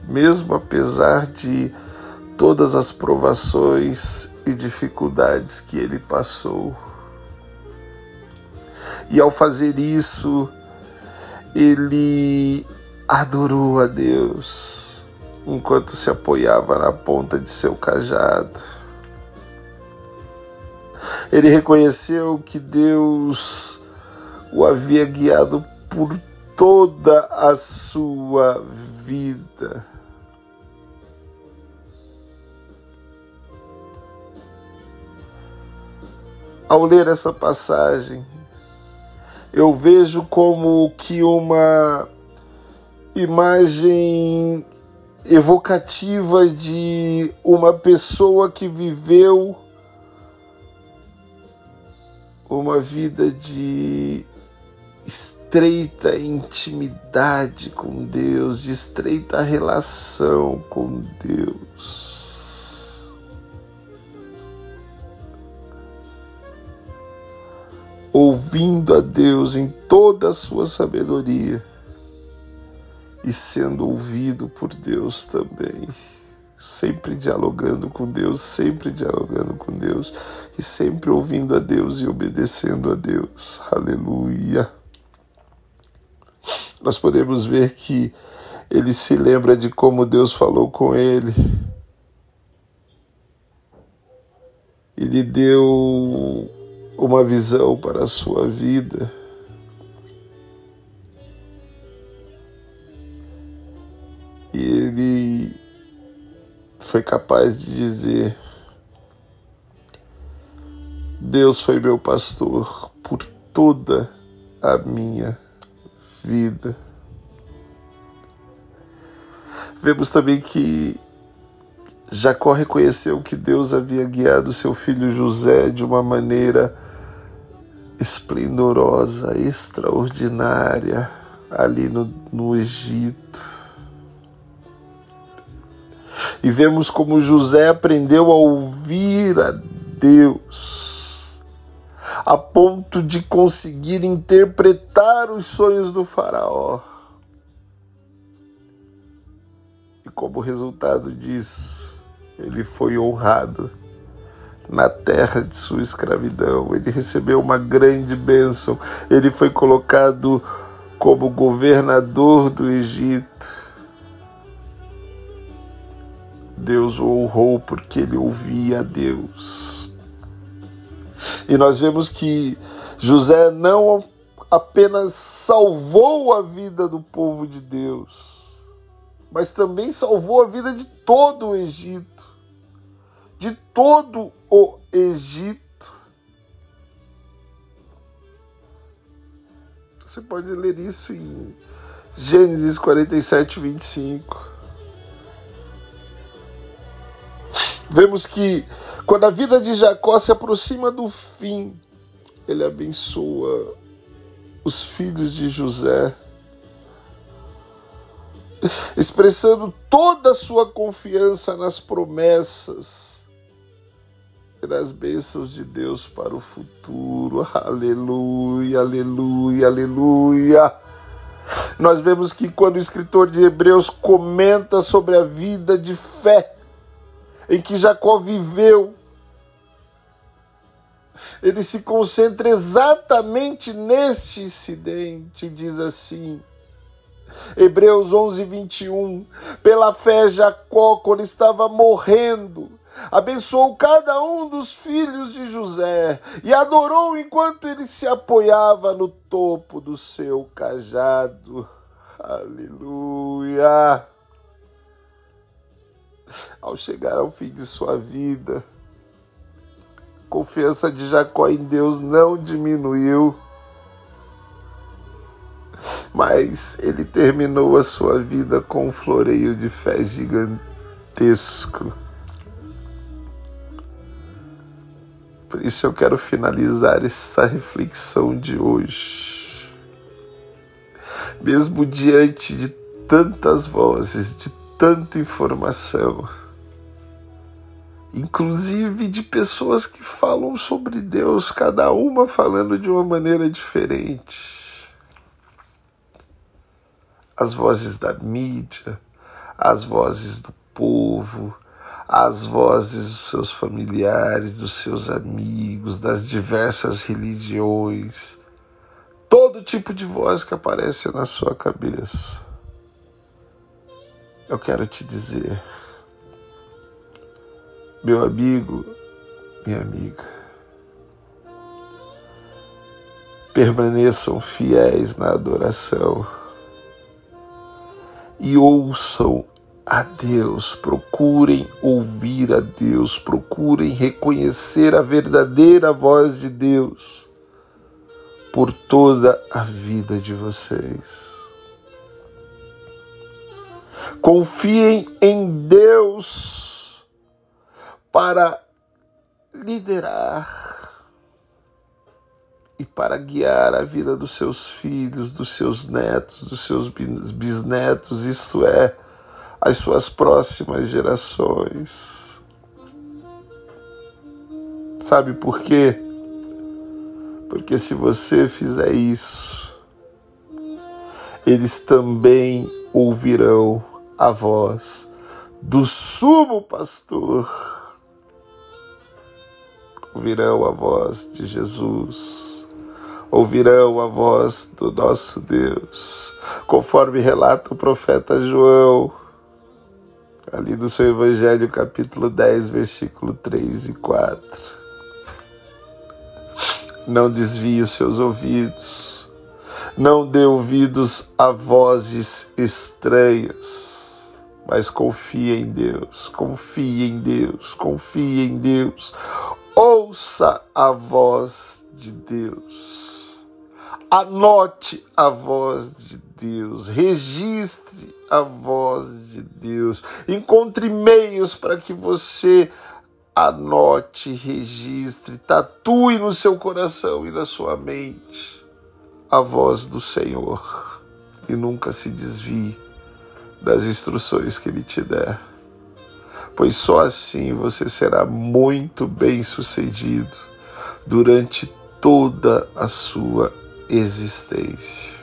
Mesmo 0.09 0.57
apesar 0.57 1.25
de 1.29 1.73
todas 2.37 2.75
as 2.75 2.91
provações 2.91 4.31
e 4.45 4.53
dificuldades 4.53 5.61
que 5.61 5.79
ele 5.79 6.01
passou. 6.01 6.75
E 9.09 9.21
ao 9.21 9.31
fazer 9.31 9.79
isso, 9.79 10.49
ele 11.55 12.67
adorou 13.21 13.79
a 13.79 13.87
Deus 13.87 15.03
enquanto 15.47 15.95
se 15.95 16.09
apoiava 16.09 16.79
na 16.79 16.93
ponta 16.93 17.39
de 17.39 17.49
seu 17.49 17.75
cajado 17.75 18.83
ele 21.31 21.49
reconheceu 21.49 22.39
que 22.45 22.59
Deus 22.59 23.83
o 24.53 24.65
havia 24.65 25.05
guiado 25.05 25.65
por 25.89 26.17
toda 26.55 27.27
a 27.27 27.57
sua 27.57 28.63
vida. 28.69 29.85
Ao 36.69 36.85
ler 36.85 37.09
essa 37.09 37.33
passagem, 37.33 38.27
eu 39.53 39.75
vejo 39.75 40.25
como 40.25 40.93
que 40.97 41.23
uma 41.23 42.09
imagem 43.15 44.65
evocativa 45.25 46.47
de 46.47 47.33
uma 47.45 47.73
pessoa 47.73 48.51
que 48.51 48.67
viveu 48.67 49.57
uma 52.49 52.81
vida 52.81 53.31
de 53.31 54.27
estreita 55.05 56.17
intimidade 56.17 57.71
com 57.71 58.05
Deus, 58.05 58.63
de 58.63 58.73
estreita 58.73 59.41
relação 59.41 60.63
com 60.69 61.03
Deus. 61.23 63.13
Ouvindo 68.13 68.95
a 68.95 69.01
Deus 69.01 69.57
em 69.57 69.69
toda 69.89 70.29
a 70.29 70.33
sua 70.35 70.67
sabedoria 70.67 71.72
e 73.25 73.33
sendo 73.33 73.89
ouvido 73.89 74.49
por 74.49 74.75
Deus 74.75 75.27
também 75.27 75.89
sempre 76.63 77.17
dialogando 77.17 77.91
com 77.91 78.09
Deus, 78.09 78.41
sempre 78.41 78.93
dialogando 78.93 79.55
com 79.55 79.73
Deus 79.73 80.49
e 80.57 80.63
sempre 80.63 81.11
ouvindo 81.11 81.57
a 81.57 81.59
Deus 81.59 82.01
e 82.01 82.07
obedecendo 82.07 82.93
a 82.93 82.95
Deus. 82.95 83.61
Aleluia. 83.73 84.71
Nós 86.81 87.01
podemos 87.01 87.45
ver 87.47 87.75
que 87.75 88.15
ele 88.71 88.95
se 88.95 89.17
lembra 89.17 89.57
de 89.57 89.71
como 89.71 90.07
Deus 90.07 90.33
falou 90.33 90.71
com 90.71 90.95
ele. 90.95 91.35
E 94.97 95.05
lhe 95.05 95.25
deu 95.25 96.49
uma 96.97 97.25
visão 97.25 97.77
para 97.77 98.05
a 98.05 98.07
sua 98.07 98.47
vida. 98.47 99.13
E 104.53 104.63
ele 104.63 105.61
foi 106.79 107.03
capaz 107.03 107.61
de 107.61 107.75
dizer: 107.75 108.37
Deus 111.21 111.61
foi 111.61 111.81
meu 111.81 111.99
pastor 111.99 112.91
por 113.03 113.25
toda 113.53 114.11
a 114.61 114.79
minha 114.79 115.39
vida. 116.25 116.77
Vemos 119.83 120.11
também 120.11 120.41
que 120.41 121.01
Jacó 122.11 122.53
reconheceu 122.53 123.23
que 123.23 123.35
Deus 123.35 123.73
havia 123.73 124.05
guiado 124.05 124.53
seu 124.53 124.75
filho 124.75 125.11
José 125.11 125.71
de 125.71 125.85
uma 125.85 126.03
maneira 126.03 126.77
esplendorosa, 127.99 129.39
extraordinária, 129.39 131.11
ali 131.51 131.89
no, 131.89 132.13
no 132.33 132.55
Egito. 132.55 133.52
E 136.43 136.51
vemos 136.51 136.91
como 136.91 137.21
José 137.21 137.69
aprendeu 137.69 138.31
a 138.31 138.35
ouvir 138.35 139.39
a 139.39 139.53
Deus, 139.99 141.41
a 142.27 142.37
ponto 142.37 143.01
de 143.01 143.23
conseguir 143.23 144.05
interpretar 144.05 145.31
os 145.31 145.47
sonhos 145.47 145.93
do 145.93 146.05
Faraó. 146.05 146.81
E 150.05 150.11
como 150.11 150.41
resultado 150.41 151.13
disso, 151.13 151.95
ele 152.37 152.65
foi 152.65 152.99
honrado 152.99 153.71
na 154.69 154.89
terra 154.89 155.43
de 155.43 155.55
sua 155.55 155.81
escravidão. 155.81 156.75
Ele 156.75 156.91
recebeu 156.91 157.39
uma 157.41 157.59
grande 157.59 158.17
bênção. 158.17 158.79
Ele 159.09 159.31
foi 159.31 159.51
colocado 159.51 160.43
como 160.99 161.29
governador 161.29 162.51
do 162.51 162.69
Egito. 162.69 163.62
Deus 166.63 166.99
o 166.99 167.07
honrou 167.07 167.61
porque 167.61 168.01
ele 168.01 168.17
ouvia 168.17 168.81
a 168.81 168.83
Deus. 168.83 169.93
E 171.49 171.57
nós 171.57 171.79
vemos 171.79 172.09
que 172.09 172.57
José 172.99 173.51
não 173.51 174.03
apenas 174.51 175.13
salvou 175.13 176.33
a 176.33 176.43
vida 176.43 176.89
do 176.89 177.01
povo 177.01 177.47
de 177.47 177.61
Deus, 177.61 178.59
mas 179.31 179.53
também 179.53 179.91
salvou 179.91 180.43
a 180.43 180.47
vida 180.47 180.73
de 180.75 180.85
todo 180.85 181.49
o 181.49 181.57
Egito 181.57 182.33
de 183.43 183.51
todo 183.75 184.33
o 184.49 184.79
Egito. 184.93 185.61
Você 190.07 190.21
pode 190.21 190.47
ler 190.47 190.79
isso 190.79 191.13
em 191.13 191.53
Gênesis 192.17 192.79
47, 192.79 193.59
25. 193.59 194.52
Vemos 197.93 198.25
que 198.25 198.65
quando 199.05 199.25
a 199.25 199.31
vida 199.31 199.61
de 199.61 199.75
Jacó 199.75 200.19
se 200.19 200.33
aproxima 200.33 200.91
do 200.91 201.11
fim, 201.11 201.79
ele 202.49 202.65
abençoa 202.65 203.75
os 204.65 204.83
filhos 204.83 205.35
de 205.35 205.51
José, 205.51 206.15
expressando 208.97 209.75
toda 209.91 210.31
a 210.31 210.35
sua 210.35 210.65
confiança 210.65 211.55
nas 211.55 211.79
promessas 211.79 213.27
das 214.67 214.91
bênçãos 214.91 215.53
de 215.53 215.65
Deus 215.65 216.09
para 216.09 216.35
o 216.35 216.41
futuro. 216.41 217.47
Aleluia, 217.53 218.81
aleluia, 218.81 219.67
aleluia. 219.67 220.73
Nós 221.79 222.01
vemos 222.01 222.33
que 222.33 222.49
quando 222.49 222.77
o 222.77 222.79
escritor 222.79 223.29
de 223.29 223.43
Hebreus 223.43 223.91
comenta 223.91 224.81
sobre 224.81 225.15
a 225.15 225.25
vida 225.25 225.77
de 225.77 225.95
fé 225.95 226.57
em 227.53 227.61
que 227.61 227.77
Jacó 227.77 228.19
viveu, 228.19 228.95
ele 231.43 231.63
se 231.63 231.83
concentra 231.83 232.49
exatamente 232.49 233.75
neste 233.75 234.41
incidente, 234.41 235.51
diz 235.51 235.79
assim: 235.79 236.41
Hebreus 237.55 238.11
11, 238.11 238.45
21. 238.45 239.27
Pela 239.63 239.93
fé, 239.93 240.31
Jacó, 240.31 240.97
quando 240.97 241.23
estava 241.23 241.69
morrendo, 241.69 242.73
abençoou 243.11 243.77
cada 243.77 244.23
um 244.23 244.49
dos 244.49 244.75
filhos 244.75 245.35
de 245.35 245.47
José 245.51 246.19
e 246.43 246.55
adorou 246.55 247.19
enquanto 247.19 247.69
ele 247.69 247.85
se 247.85 248.07
apoiava 248.09 248.95
no 248.95 249.09
topo 249.09 249.79
do 249.79 249.95
seu 249.95 250.49
cajado. 250.55 251.69
Aleluia! 252.19 254.12
Ao 256.61 256.77
chegar 256.77 257.15
ao 257.15 257.31
fim 257.31 257.51
de 257.51 257.65
sua 257.67 257.99
vida, 257.99 258.65
a 260.25 260.29
confiança 260.29 260.91
de 260.91 261.07
Jacó 261.07 261.49
em 261.49 261.65
Deus 261.65 262.01
não 262.01 262.37
diminuiu 262.37 263.37
mas 266.15 266.79
ele 266.81 267.05
terminou 267.05 267.77
a 267.77 267.83
sua 267.83 268.19
vida 268.19 268.61
com 268.61 268.89
um 268.89 268.93
floreio 268.93 269.55
de 269.55 269.69
fé 269.69 270.05
gigantesco. 270.05 271.93
Por 275.49 275.65
isso 275.65 275.87
eu 275.87 275.93
quero 275.93 276.17
finalizar 276.17 277.05
essa 277.05 277.47
reflexão 277.47 278.37
de 278.37 278.59
hoje. 278.59 279.71
Mesmo 281.41 281.85
diante 281.85 282.55
de 282.55 282.69
tantas 283.09 283.67
vozes, 283.67 284.37
de 284.37 284.62
tanta 284.83 285.17
informação, 285.17 286.29
inclusive 288.13 289.07
de 289.07 289.23
pessoas 289.23 289.87
que 289.87 290.03
falam 290.03 290.57
sobre 290.57 291.01
Deus, 291.01 291.53
cada 291.53 291.93
uma 291.93 292.27
falando 292.27 292.77
de 292.77 292.91
uma 292.91 293.05
maneira 293.05 293.49
diferente 293.49 294.91
as 297.37 297.55
vozes 297.55 298.01
da 298.01 298.13
mídia, 298.13 299.01
as 299.57 299.85
vozes 299.85 300.41
do 300.41 300.53
povo, 300.75 301.55
as 302.09 302.45
vozes 302.45 303.05
dos 303.05 303.31
seus 303.31 303.53
familiares, 303.53 304.59
dos 304.59 304.73
seus 304.73 305.09
amigos, 305.09 306.01
das 306.01 306.29
diversas 306.29 307.05
religiões, 307.05 308.37
todo 309.29 309.63
tipo 309.63 309.95
de 309.95 310.05
voz 310.05 310.43
que 310.43 310.55
aparece 310.55 311.15
na 311.15 311.25
sua 311.25 311.55
cabeça. 311.55 312.52
Eu 314.53 314.59
quero 314.59 314.87
te 314.87 315.03
dizer, 315.03 315.59
meu 318.05 318.23
amigo, 318.23 318.85
minha 319.65 319.81
amiga, 319.81 320.23
permaneçam 323.55 324.39
fiéis 324.39 325.17
na 325.17 325.31
adoração 325.31 326.27
e 328.39 328.59
ouçam 328.59 329.43
a 329.87 330.03
Deus, 330.03 330.75
procurem 330.75 331.67
ouvir 331.81 332.53
a 332.53 332.61
Deus, 332.61 333.19
procurem 333.19 333.93
reconhecer 333.93 334.95
a 334.95 335.01
verdadeira 335.01 335.95
voz 335.95 336.39
de 336.39 336.51
Deus 336.51 337.27
por 338.53 338.71
toda 338.71 339.43
a 339.51 339.65
vida 339.65 340.19
de 340.19 340.35
vocês. 340.35 341.22
Confiem 344.21 345.07
em 345.21 345.67
Deus 345.67 347.05
para 348.11 348.63
liderar 349.55 350.63
e 352.79 352.85
para 352.85 353.17
guiar 353.17 353.75
a 353.75 353.85
vida 353.85 354.17
dos 354.17 354.33
seus 354.33 354.69
filhos, 354.69 355.33
dos 355.33 355.51
seus 355.51 355.89
netos, 355.89 356.45
dos 356.45 356.61
seus 356.61 356.89
bisnetos, 356.89 358.25
isso 358.25 358.67
é, 358.67 358.97
as 359.61 359.77
suas 359.79 360.09
próximas 360.09 360.89
gerações. 360.89 362.41
Sabe 364.99 365.35
por 365.35 365.61
quê? 365.61 366.01
Porque 367.49 367.79
se 367.79 367.95
você 367.95 368.49
fizer 368.49 368.93
isso, 368.93 369.79
eles 371.47 371.81
também 371.81 372.71
ouvirão 372.93 373.92
a 374.19 374.31
voz 374.31 375.09
do 375.61 375.85
sumo 375.85 376.63
pastor, 376.63 377.49
ouvirão 380.15 380.65
a 380.65 380.71
voz 380.71 381.29
de 381.33 381.47
Jesus. 381.47 382.53
Ouvirão 383.31 383.99
a 383.99 384.07
voz 384.07 384.71
do 384.77 384.93
nosso 384.93 385.41
Deus, 385.41 386.35
conforme 386.67 387.19
relata 387.19 387.73
o 387.73 387.77
profeta 387.77 388.39
João, 388.39 389.11
ali 390.53 390.77
no 390.77 390.87
seu 390.87 391.09
Evangelho, 391.11 391.67
capítulo 391.71 392.29
10, 392.29 392.69
versículo 392.69 393.33
3 393.33 393.89
e 393.89 393.93
4. 393.95 394.83
Não 397.07 397.31
desvie 397.31 397.81
os 397.81 397.93
seus 397.93 398.19
ouvidos, 398.19 399.31
não 399.97 400.27
dê 400.27 400.45
ouvidos 400.45 401.31
a 401.39 401.51
vozes 401.51 402.53
estranhas, 402.59 403.92
mas 404.67 404.89
confie 404.89 405.53
em 405.53 405.71
Deus, 405.71 406.29
confie 406.29 407.05
em 407.05 407.21
Deus, 407.21 407.75
confie 407.75 408.47
em 408.47 408.59
Deus. 408.59 409.13
Ouça 409.75 410.63
a 410.75 410.91
voz 410.93 411.87
de 411.95 412.13
Deus. 412.13 413.47
Anote 414.11 415.05
a 415.17 415.29
voz 415.31 415.97
de 415.97 416.19
Deus, 416.37 416.89
registre 416.89 418.15
a 418.29 418.41
voz 418.41 419.31
de 419.31 419.43
Deus, 419.43 420.03
encontre 420.29 420.89
meios 420.89 421.55
para 421.55 421.79
que 421.79 421.93
você 421.93 422.71
anote, 423.35 424.33
registre, 424.33 425.39
tatue 425.39 426.19
no 426.19 426.33
seu 426.33 426.59
coração 426.59 427.27
e 427.27 427.31
na 427.31 427.47
sua 427.47 427.77
mente 427.77 428.63
a 429.31 429.41
voz 429.41 429.87
do 429.87 429.99
Senhor 429.99 431.01
e 431.49 431.57
nunca 431.57 431.91
se 431.91 432.11
desvie 432.11 432.79
das 433.63 433.85
instruções 433.85 434.59
que 434.59 434.69
Ele 434.69 434.83
te 434.83 435.01
der, 435.01 435.41
pois 436.57 436.77
só 436.77 437.01
assim 437.01 437.53
você 437.53 437.89
será 437.89 438.25
muito 438.25 439.07
bem 439.07 439.43
sucedido 439.43 440.37
durante 441.07 441.73
toda 442.01 442.69
a 442.75 442.89
sua 442.89 443.53
existência. 443.89 445.21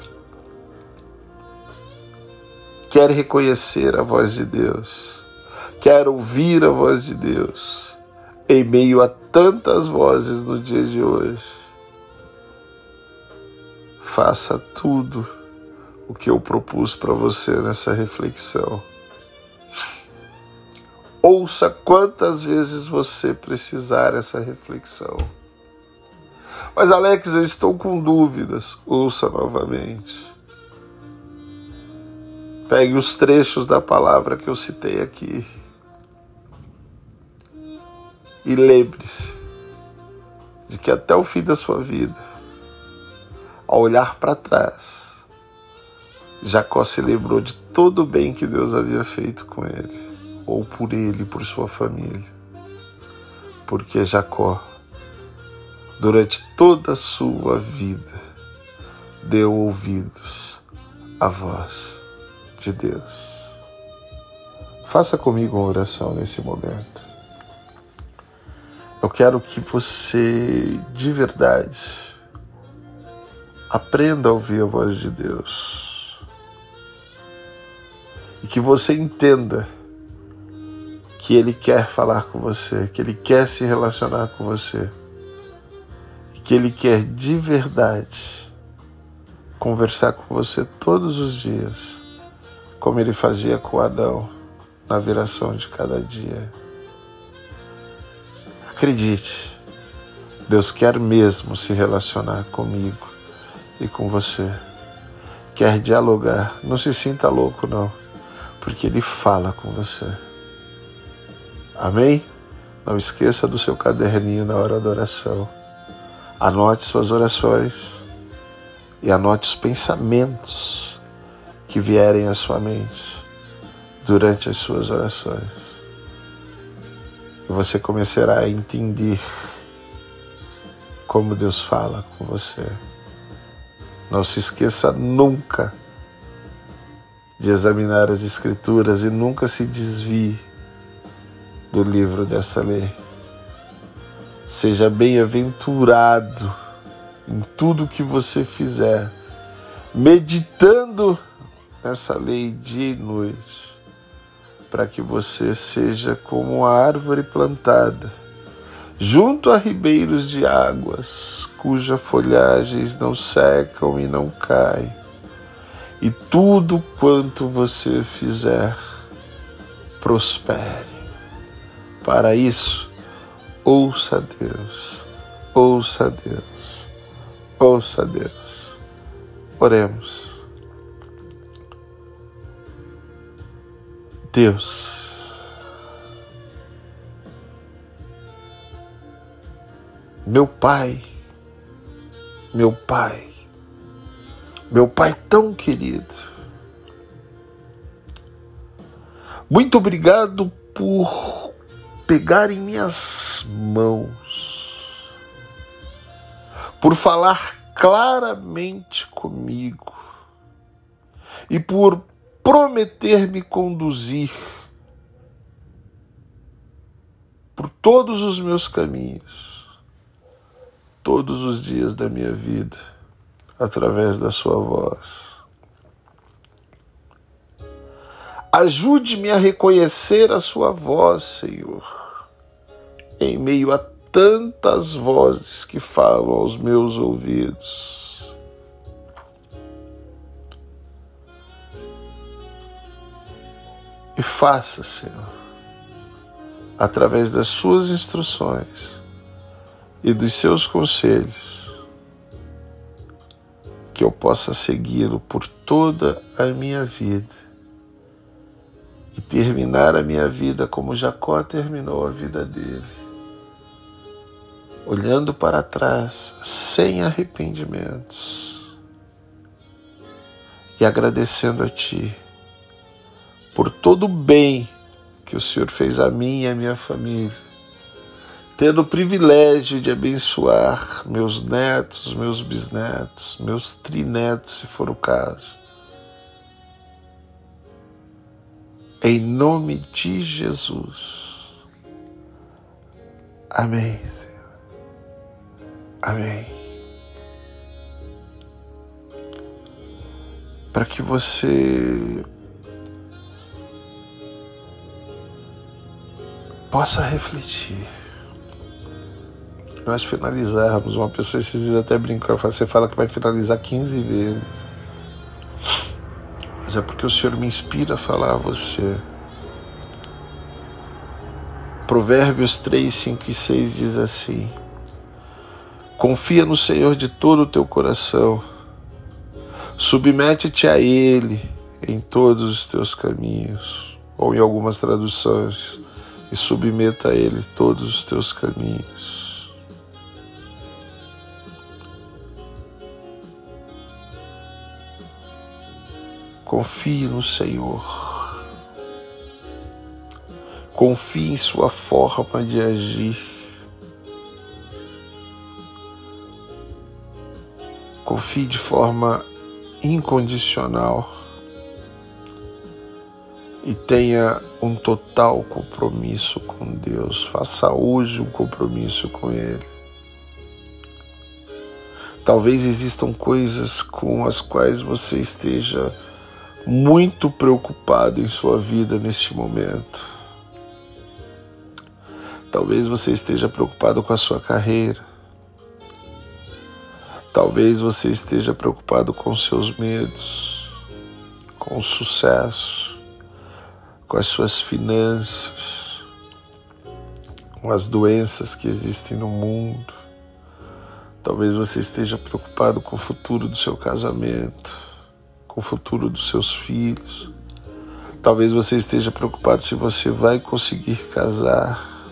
Quer 2.90 3.11
reconhecer 3.11 3.98
a 3.98 4.02
voz 4.02 4.34
de 4.34 4.45
Deus, 4.45 5.24
quer 5.80 6.07
ouvir 6.07 6.64
a 6.64 6.70
voz 6.70 7.06
de 7.06 7.14
Deus 7.14 7.98
em 8.48 8.64
meio 8.64 9.02
a 9.02 9.07
tantas 9.07 9.88
vozes 9.88 10.44
no 10.44 10.60
dia 10.60 10.84
de 10.84 11.03
hoje. 11.03 11.44
Faça 14.02 14.57
tudo 14.57 15.39
o 16.10 16.14
que 16.15 16.31
eu 16.31 16.40
propus 16.40 16.95
para 16.95 17.14
você 17.14 17.52
nessa 17.61 17.94
reflexão. 17.94 18.81
Ouça 21.22 21.69
quantas 21.69 22.41
vezes 22.41 22.88
você 22.88 23.31
precisar 23.31 24.15
essa 24.15 24.40
reflexão. 24.40 25.18
Mas, 26.76 26.91
Alex, 26.91 27.36
eu 27.36 27.44
estou 27.44 27.77
com 27.77 28.02
dúvidas. 28.02 28.80
Ouça 28.88 29.30
novamente. 29.30 30.34
Pegue 32.68 32.95
os 32.95 33.14
trechos 33.14 33.68
da 33.68 33.80
palavra 33.80 34.36
que 34.36 34.48
eu 34.48 34.56
citei 34.56 35.02
aqui. 35.02 35.45
E 38.44 38.56
lembre-se 38.56 39.31
de 40.68 40.80
que 40.80 40.90
até 40.90 41.15
o 41.15 41.23
fim 41.23 41.44
da 41.44 41.56
sua 41.56 41.80
vida, 41.81 42.18
ao 43.68 43.81
olhar 43.81 44.15
para 44.15 44.36
trás, 44.36 44.99
Jacó 46.41 46.84
se 46.84 47.02
lembrou 47.02 47.41
de 47.41 47.53
todo 47.53 48.03
o 48.03 48.06
bem 48.06 48.34
que 48.34 48.48
Deus 48.48 48.74
havia 48.74 49.03
feito 49.03 49.45
com 49.45 49.66
ele, 49.66 49.99
ou 50.45 50.64
por 50.64 50.94
ele, 50.94 51.26
por 51.26 51.45
sua 51.45 51.68
família. 51.68 52.40
Porque 53.66 54.03
Jacó 54.03 54.64
durante 55.99 56.48
toda 56.56 56.94
a 56.94 56.95
sua 56.95 57.60
vida, 57.60 58.14
deu 59.22 59.53
ouvidos 59.53 60.60
à 61.20 61.28
voz 61.28 61.99
de 62.61 62.72
Deus. 62.72 63.49
Faça 64.86 65.18
comigo 65.18 65.57
uma 65.57 65.68
oração 65.68 66.16
nesse 66.16 66.41
momento. 66.41 67.07
Eu 69.03 69.10
quero 69.10 69.40
que 69.40 69.60
você, 69.60 70.80
de 70.94 71.11
verdade, 71.11 71.78
aprenda 73.70 74.30
a 74.30 74.32
ouvir 74.32 74.61
a 74.61 74.66
voz 74.66 74.95
de 74.95 75.10
Deus. 75.10 75.89
E 78.44 78.48
que 78.48 78.60
você 78.60 78.94
entenda 78.94 79.68
que 81.20 81.36
Ele 81.36 81.53
quer 81.53 81.88
falar 81.88 82.24
com 82.24 82.40
você, 82.40 82.90
que 82.91 83.02
Ele 83.02 83.14
quer 83.14 83.45
se 83.48 83.64
relacionar 83.64 84.28
com 84.30 84.45
você 84.45 84.90
que 86.49 86.56
Ele 86.56 86.72
quer 86.72 87.03
de 87.03 87.38
verdade 87.38 88.52
conversar 89.60 90.14
com 90.14 90.34
você 90.34 90.66
todos 90.80 91.20
os 91.20 91.34
dias, 91.34 91.78
como 92.80 92.99
Ele 92.99 93.14
fazia 93.14 93.60
com 93.60 93.80
Adão 93.80 94.28
na 94.88 94.98
viração 94.98 95.56
de 95.56 95.68
cada 95.68 96.02
dia. 96.02 96.52
Acredite, 98.72 99.56
Deus 100.49 100.72
quer 100.72 100.99
mesmo 100.99 101.56
se 101.56 101.72
relacionar 101.72 102.44
comigo 102.45 103.07
e 103.80 103.88
com 103.88 104.10
você. 104.10 104.52
Quer 105.53 105.80
dialogar. 105.80 106.57
Não 106.64 106.78
se 106.78 106.91
sinta 106.95 107.30
louco, 107.30 107.68
não, 107.68 107.91
porque 108.70 108.88
Ele 108.88 109.02
fala 109.02 109.52
com 109.52 109.72
você. 109.72 110.06
Amém? 111.76 112.24
Não 112.86 112.96
esqueça 112.96 113.48
do 113.48 113.58
seu 113.58 113.76
caderninho 113.76 114.46
na 114.46 114.56
hora 114.56 114.80
da 114.80 114.90
oração 114.90 115.50
Anote 116.40 116.86
suas 116.86 117.12
orações 117.12 117.91
e 119.04 119.12
anote 119.12 119.50
os 119.50 119.56
pensamentos 119.56 120.98
que 121.68 121.82
vierem 121.82 122.30
à 122.30 122.34
sua 122.34 122.62
mente 122.62 123.18
durante 124.06 124.50
as 124.50 124.56
suas 124.56 124.90
orações. 124.90 125.44
E 127.50 127.52
você 127.52 127.78
começará 127.78 128.40
a 128.40 128.50
entender 128.50 129.20
como 131.06 131.36
Deus 131.36 131.62
fala 131.62 132.06
com 132.18 132.24
você. 132.24 132.66
Não 134.10 134.24
se 134.24 134.40
esqueça 134.40 134.94
nunca 134.94 135.74
de 137.40 137.49
examinar 137.49 138.11
as 138.11 138.24
Escrituras 138.24 139.03
e 139.03 139.10
nunca 139.10 139.48
se 139.48 139.66
desvie 139.66 140.40
do 141.72 141.84
livro 141.84 142.26
dessa 142.26 142.61
lei. 142.61 142.90
Seja 144.48 144.90
bem-aventurado 144.90 146.53
em 147.28 147.41
tudo 147.56 147.88
que 147.88 148.03
você 148.03 148.44
fizer, 148.44 149.10
meditando 149.94 151.18
nessa 151.84 152.18
lei 152.18 152.52
dia 152.52 152.94
e 152.94 152.95
noite, 152.95 153.78
para 154.70 154.86
que 154.86 155.02
você 155.02 155.56
seja 155.56 156.16
como 156.16 156.66
a 156.66 156.74
árvore 156.74 157.24
plantada 157.24 158.11
junto 158.99 159.49
a 159.49 159.57
ribeiros 159.57 160.30
de 160.30 160.45
águas, 160.45 161.48
cujas 161.57 162.02
folhagens 162.02 162.99
não 162.99 163.16
secam 163.16 163.98
e 163.98 164.06
não 164.06 164.30
caem, 164.30 164.94
e 166.02 166.10
tudo 166.10 166.84
quanto 167.00 167.48
você 167.48 168.04
fizer 168.04 168.78
prospere. 170.02 170.88
Para 172.04 172.36
isso, 172.36 172.90
Ouça 173.72 174.20
Deus, 174.40 175.00
ouça 175.54 176.10
Deus, 176.10 176.88
ouça 177.60 178.04
Deus. 178.04 178.32
Oremos. 179.60 180.28
Deus, 184.34 184.88
meu 190.26 190.48
Pai, 190.48 191.04
meu 192.52 192.72
Pai, 192.72 193.29
meu 194.72 194.88
Pai 194.88 195.16
tão 195.28 195.54
querido, 195.54 196.14
muito 199.50 199.78
obrigado 199.78 200.52
por 200.76 201.54
pegar 202.06 202.52
em 202.52 202.60
minhas 202.60 203.46
mãos, 203.50 205.12
por 206.80 206.96
falar 206.96 207.74
claramente 207.76 209.08
comigo 209.08 209.94
e 211.50 211.60
por 211.60 212.04
prometer 212.44 213.28
me 213.28 213.41
conduzir 213.41 214.32
por 217.56 217.70
todos 217.70 218.22
os 218.22 218.40
meus 218.40 218.68
caminhos, 218.68 219.68
todos 221.04 221.41
os 221.41 221.64
dias 221.64 221.96
da 221.96 222.08
minha 222.08 222.32
vida, 222.32 222.78
através 223.60 224.18
da 224.18 224.31
Sua 224.31 224.57
voz. 224.57 225.30
Ajude-me 228.52 229.30
a 229.30 229.38
reconhecer 229.38 230.31
a 230.31 230.40
Sua 230.40 230.72
voz, 230.72 231.23
Senhor 231.23 231.99
em 233.19 233.38
meio 233.38 233.72
a 233.72 233.77
tantas 233.77 234.94
vozes 234.94 235.65
que 235.65 235.80
falam 235.80 236.31
aos 236.31 236.57
meus 236.57 236.95
ouvidos. 236.95 238.34
E 244.18 244.23
faça, 244.23 244.84
Senhor, 244.84 245.30
através 246.77 247.31
das 247.31 247.48
Suas 247.48 247.90
instruções 247.90 248.68
e 250.03 250.14
dos 250.14 250.34
Seus 250.34 250.65
conselhos, 250.65 251.49
que 254.00 254.04
eu 254.06 254.12
possa 254.14 254.54
segui-lo 254.54 255.20
por 255.20 255.46
toda 255.46 256.22
a 256.38 256.46
minha 256.46 256.86
vida 256.86 257.36
e 259.18 259.20
terminar 259.20 259.94
a 259.94 260.02
minha 260.02 260.26
vida 260.30 260.66
como 260.66 260.96
Jacó 260.96 261.44
terminou 261.44 262.08
a 262.08 262.10
vida 262.10 262.46
dele 262.46 262.82
olhando 264.86 265.34
para 265.34 265.62
trás 265.62 266.34
sem 266.42 267.02
arrependimentos 267.02 268.72
e 270.80 270.86
agradecendo 270.86 271.62
a 271.62 271.68
Ti 271.68 272.16
por 273.54 273.70
todo 273.70 274.06
o 274.06 274.08
bem 274.08 274.70
que 275.26 275.36
o 275.36 275.42
Senhor 275.42 275.70
fez 275.70 276.00
a 276.00 276.10
mim 276.10 276.44
e 276.44 276.48
a 276.48 276.56
minha 276.56 276.78
família, 276.78 277.49
tendo 278.60 278.81
o 278.81 278.86
privilégio 278.86 279.80
de 279.80 279.90
abençoar 279.90 281.03
meus 281.07 281.45
netos, 281.45 282.14
meus 282.14 282.41
bisnetos, 282.41 283.38
meus 283.40 283.73
trinetos, 283.76 284.56
se 284.56 284.68
for 284.68 284.90
o 284.90 284.95
caso. 284.95 285.56
Em 289.02 289.18
nome 289.18 289.77
de 289.77 290.22
Jesus. 290.22 291.53
Amém, 293.49 293.98
Senhor. 294.03 294.60
Amém. 296.02 296.45
Para 300.73 300.84
que 300.84 301.02
você 301.02 302.26
possa 306.69 307.02
refletir. 307.03 307.99
Nós 309.90 310.03
finalizarmos, 310.03 310.95
uma 310.95 311.10
pessoa 311.10 311.41
esses 311.41 311.64
dias 311.64 311.76
até 311.76 311.98
brincou, 311.98 312.38
você 312.38 312.68
fala 312.68 312.88
que 312.88 312.95
vai 312.95 313.07
finalizar 313.07 313.57
15 313.57 313.99
vezes. 314.02 314.44
Mas 316.64 316.78
é 316.78 316.82
porque 316.82 317.07
o 317.07 317.10
Senhor 317.10 317.36
me 317.36 317.48
inspira 317.48 317.95
a 317.95 317.98
falar 317.98 318.34
a 318.34 318.38
você. 318.38 318.98
Provérbios 321.88 322.60
3, 322.60 322.94
5 322.94 323.32
e 323.32 323.34
6 323.34 323.78
diz 323.78 323.98
assim: 323.98 324.48
Confia 325.98 326.45
no 326.45 326.56
Senhor 326.56 326.95
de 326.95 327.10
todo 327.10 327.41
o 327.41 327.48
teu 327.48 327.66
coração, 327.66 328.44
submete-te 329.76 330.68
a 330.68 330.78
Ele 330.78 331.41
em 331.82 331.99
todos 331.99 332.44
os 332.44 332.68
teus 332.68 332.94
caminhos, 332.94 333.98
ou 334.16 334.36
em 334.36 334.38
algumas 334.38 334.78
traduções, 334.78 335.80
e 336.32 336.36
submeta 336.36 337.10
a 337.10 337.16
Ele 337.16 337.41
todos 337.57 337.90
os 337.90 338.06
teus 338.06 338.32
caminhos. 338.32 338.99
Confie 346.60 347.07
no 347.07 347.23
Senhor. 347.23 347.81
Confie 350.73 351.31
em 351.31 351.38
Sua 351.38 351.69
forma 351.69 352.44
de 352.44 352.60
agir. 352.60 353.18
Confie 358.03 358.45
de 358.45 358.57
forma 358.57 359.26
incondicional 359.81 361.10
e 363.64 363.73
tenha 363.73 364.41
um 364.61 364.76
total 364.76 365.44
compromisso 365.44 366.41
com 366.41 366.65
Deus. 366.65 367.23
Faça 367.23 367.72
hoje 367.72 368.19
um 368.19 368.30
compromisso 368.30 369.07
com 369.07 369.31
Ele. 369.31 369.65
Talvez 372.26 372.65
existam 372.65 373.14
coisas 373.14 373.81
com 373.81 374.26
as 374.26 374.41
quais 374.41 374.81
você 374.81 375.22
esteja 375.22 375.95
muito 376.70 377.30
preocupado 377.30 378.22
em 378.22 378.28
sua 378.28 378.60
vida 378.60 378.98
neste 378.98 379.36
momento. 379.36 380.08
Talvez 382.52 382.88
você 382.88 383.12
esteja 383.12 383.50
preocupado 383.50 384.02
com 384.02 384.14
a 384.14 384.18
sua 384.18 384.40
carreira. 384.40 385.06
Talvez 387.34 387.80
você 387.80 388.10
esteja 388.10 388.54
preocupado 388.54 389.14
com 389.14 389.36
seus 389.36 389.78
medos, 389.78 390.70
com 391.58 391.78
o 391.78 391.84
sucesso 391.84 392.90
com 394.10 394.18
as 394.18 394.26
suas 394.26 394.60
finanças, 394.60 396.02
com 397.62 397.70
as 397.70 397.88
doenças 397.88 398.56
que 398.56 398.68
existem 398.68 399.16
no 399.16 399.28
mundo. 399.28 399.94
Talvez 401.22 401.54
você 401.54 401.80
esteja 401.80 402.18
preocupado 402.18 402.82
com 402.82 402.96
o 402.96 403.00
futuro 403.00 403.48
do 403.48 403.56
seu 403.56 403.78
casamento, 403.78 404.76
com 405.60 405.61
o 405.61 405.61
futuro 405.61 406.10
dos 406.10 406.30
seus 406.30 406.53
filhos. 406.53 407.30
Talvez 408.23 408.53
você 408.53 408.77
esteja 408.77 409.11
preocupado 409.11 409.61
se 409.61 409.76
você 409.76 410.10
vai 410.10 410.40
conseguir 410.40 410.95
casar. 411.14 412.06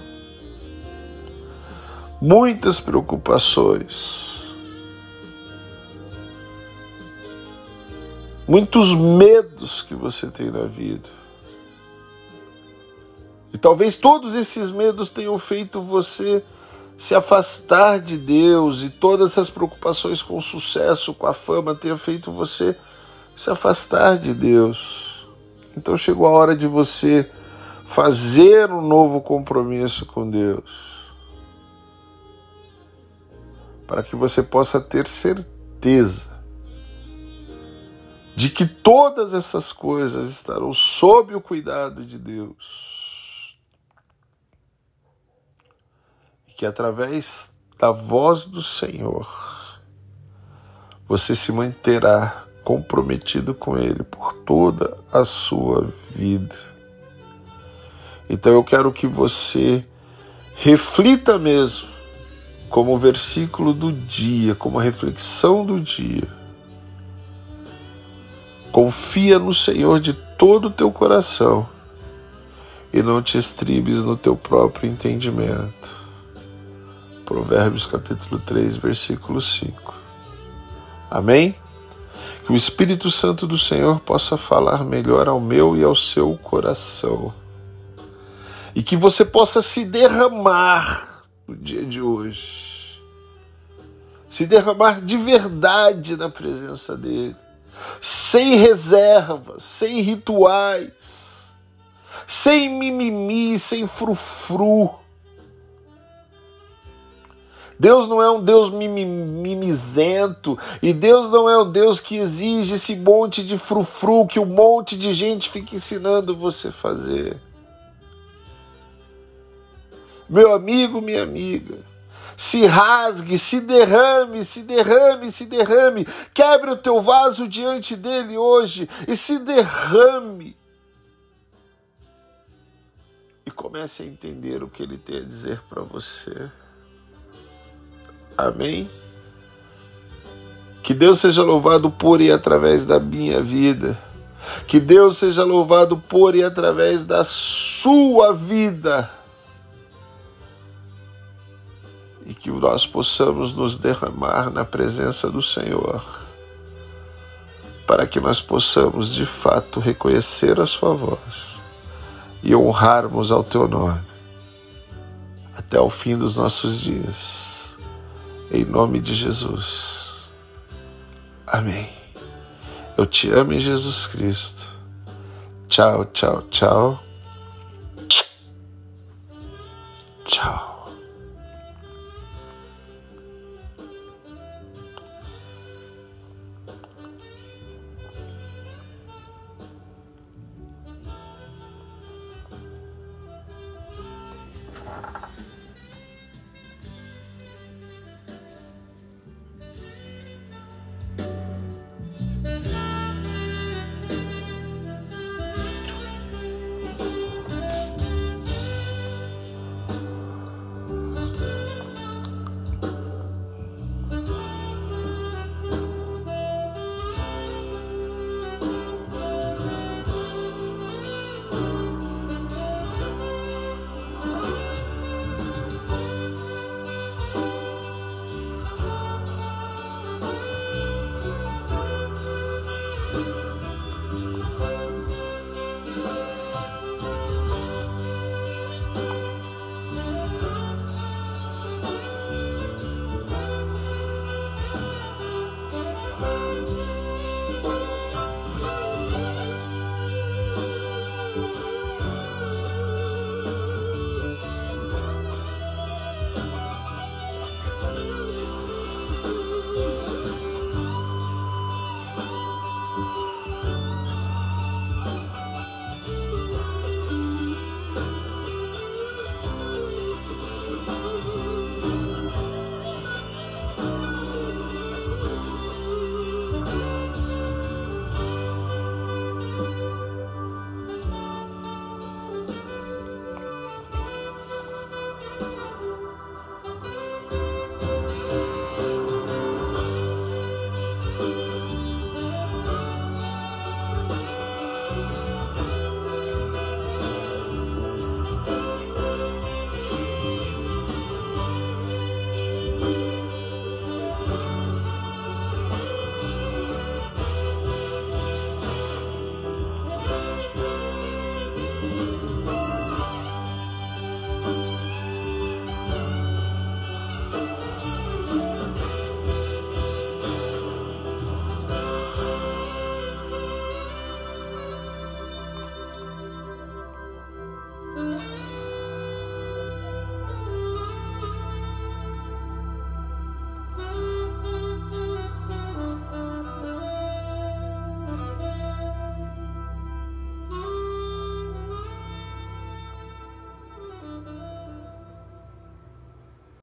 Muitas 2.22 2.82
preocupações. 2.82 4.36
Muitos 8.46 8.94
medos 8.94 9.82
que 9.82 9.96
você 9.96 10.28
tem 10.28 10.52
na 10.52 10.64
vida. 10.64 11.08
E 13.54 13.58
talvez 13.58 13.96
todos 13.96 14.36
esses 14.36 14.72
medos 14.72 15.10
tenham 15.10 15.38
feito 15.40 15.82
você 15.82 16.44
se 16.98 17.16
afastar 17.16 18.00
de 18.02 18.18
Deus 18.18 18.82
e 18.82 18.90
todas 18.90 19.32
essas 19.32 19.50
preocupações 19.50 20.22
com 20.22 20.38
o 20.38 20.42
sucesso, 20.42 21.14
com 21.14 21.28
a 21.28 21.34
fama, 21.34 21.76
tenham 21.76 21.98
feito 21.98 22.30
você 22.30 22.76
se 23.38 23.50
afastar 23.50 24.18
de 24.18 24.34
Deus. 24.34 25.28
Então 25.76 25.96
chegou 25.96 26.26
a 26.28 26.32
hora 26.32 26.56
de 26.56 26.68
você 26.68 27.30
fazer 27.86 28.72
um 28.72 28.82
novo 28.82 29.22
compromisso 29.22 30.06
com 30.06 30.30
Deus. 30.30 31.14
Para 33.86 34.04
que 34.04 34.16
você 34.16 34.44
possa 34.44 34.82
ter 34.82 35.08
certeza 35.08 36.36
de 38.36 38.50
que 38.50 38.66
todas 38.66 39.34
essas 39.34 39.72
coisas 39.72 40.30
estarão 40.30 40.74
sob 40.74 41.34
o 41.34 41.42
cuidado 41.42 42.06
de 42.06 42.18
Deus. 42.18 42.88
que 46.58 46.66
através 46.66 47.56
da 47.78 47.92
voz 47.92 48.46
do 48.46 48.64
Senhor 48.64 49.80
você 51.08 51.36
se 51.36 51.52
manterá 51.52 52.47
comprometido 52.68 53.54
com 53.54 53.78
Ele 53.78 54.04
por 54.04 54.34
toda 54.34 54.98
a 55.10 55.24
sua 55.24 55.90
vida. 56.14 56.54
Então 58.30 58.52
eu 58.52 58.62
quero 58.62 58.92
que 58.92 59.08
você 59.08 59.86
reflita 60.58 61.40
mesmo, 61.40 61.88
como 62.70 62.98
versículo 62.98 63.74
do 63.74 63.90
dia, 63.94 64.54
como 64.54 64.80
reflexão 64.80 65.66
do 65.66 65.80
dia. 65.80 66.28
Confia 68.70 69.40
no 69.40 69.54
Senhor 69.54 70.02
de 70.02 70.12
todo 70.12 70.68
o 70.68 70.72
teu 70.72 70.92
coração 70.92 71.70
e 72.92 73.02
não 73.02 73.22
te 73.22 73.38
estribes 73.38 74.04
no 74.04 74.18
teu 74.18 74.36
próprio 74.36 74.90
entendimento. 74.90 75.96
Provérbios 77.24 77.86
capítulo 77.86 78.42
3, 78.46 78.76
versículo 78.76 79.40
5. 79.40 79.94
Amém? 81.10 81.56
Que 82.48 82.54
o 82.54 82.56
Espírito 82.56 83.12
Santo 83.12 83.46
do 83.46 83.58
Senhor 83.58 84.00
possa 84.00 84.38
falar 84.38 84.86
melhor 84.86 85.28
ao 85.28 85.38
meu 85.38 85.76
e 85.76 85.84
ao 85.84 85.94
seu 85.94 86.38
coração. 86.38 87.34
E 88.74 88.82
que 88.82 88.96
você 88.96 89.26
possa 89.26 89.62
se 89.62 89.84
derramar 89.84 91.26
no 91.46 91.58
dia 91.58 91.84
de 91.84 92.02
hoje. 92.02 93.02
Se 94.30 94.46
derramar 94.46 95.02
de 95.02 95.18
verdade 95.18 96.16
na 96.16 96.30
presença 96.30 96.96
dele. 96.96 97.36
Sem 98.00 98.56
reservas, 98.56 99.64
sem 99.64 100.00
rituais, 100.00 101.52
sem 102.26 102.80
mimimi, 102.80 103.60
sem 103.60 103.86
frufru 103.86 104.96
Deus 107.80 108.08
não 108.08 108.22
é 108.22 108.30
um 108.30 108.44
Deus 108.44 108.72
mimizento 108.72 110.58
e 110.82 110.92
Deus 110.94 111.30
não 111.30 111.48
é 111.48 111.58
um 111.62 111.72
Deus 111.72 112.00
que 112.00 112.18
exige 112.18 112.76
esse 112.76 112.96
monte 112.96 113.46
de 113.46 113.58
frufru 113.58 114.26
que 114.26 114.40
um 114.40 114.46
monte 114.46 114.98
de 114.98 115.14
gente 115.14 115.50
fica 115.50 115.76
ensinando 115.76 116.36
você 116.36 116.72
fazer. 116.72 117.40
Meu 120.28 120.54
amigo, 120.54 121.00
minha 121.02 121.24
amiga, 121.24 121.78
se 122.36 122.66
rasgue, 122.66 123.38
se 123.38 123.62
derrame, 123.62 124.44
se 124.44 124.64
derrame, 124.64 125.32
se 125.32 125.46
derrame. 125.46 126.06
Quebre 126.34 126.72
o 126.72 126.78
teu 126.78 127.02
vaso 127.02 127.48
diante 127.48 127.96
dele 127.96 128.38
hoje 128.38 128.90
e 129.08 129.16
se 129.16 129.40
derrame. 129.40 130.58
E 133.46 133.52
comece 133.52 134.04
a 134.04 134.06
entender 134.06 134.62
o 134.62 134.70
que 134.70 134.84
ele 134.84 134.98
tem 134.98 135.20
a 135.20 135.24
dizer 135.24 135.62
para 135.70 135.82
você. 135.82 136.52
Amém? 138.38 138.90
Que 140.84 140.94
Deus 140.94 141.20
seja 141.20 141.44
louvado 141.44 141.90
por 141.90 142.22
e 142.22 142.32
através 142.32 142.86
da 142.86 143.00
minha 143.00 143.42
vida. 143.42 143.98
Que 144.68 144.80
Deus 144.80 145.18
seja 145.18 145.44
louvado 145.44 145.98
por 145.98 146.36
e 146.36 146.44
através 146.44 147.06
da 147.06 147.24
sua 147.26 148.34
vida. 148.34 149.10
E 152.26 152.34
que 152.34 152.52
nós 152.52 152.86
possamos 152.86 153.56
nos 153.56 153.78
derramar 153.78 154.50
na 154.52 154.64
presença 154.64 155.30
do 155.30 155.42
Senhor. 155.42 156.04
para 157.88 158.06
que 158.06 158.20
nós 158.20 158.42
possamos 158.42 159.14
de 159.14 159.26
fato 159.26 159.80
reconhecer 159.80 160.60
a 160.60 160.66
Sua 160.66 160.94
voz 160.94 161.58
e 162.44 162.54
honrarmos 162.54 163.32
ao 163.32 163.44
Teu 163.44 163.66
nome 163.68 164.02
até 165.58 165.80
o 165.80 165.90
fim 165.90 166.18
dos 166.18 166.36
nossos 166.36 166.82
dias. 166.82 167.47
Em 168.50 168.64
nome 168.64 169.00
de 169.00 169.14
Jesus. 169.14 170.30
Amém. 171.46 171.90
Eu 172.98 173.06
te 173.06 173.30
amo 173.30 173.54
em 173.54 173.60
Jesus 173.60 174.08
Cristo. 174.08 174.68
Tchau, 175.68 176.06
tchau, 176.06 176.42
tchau. 176.50 177.04
Tchau. 180.26 180.78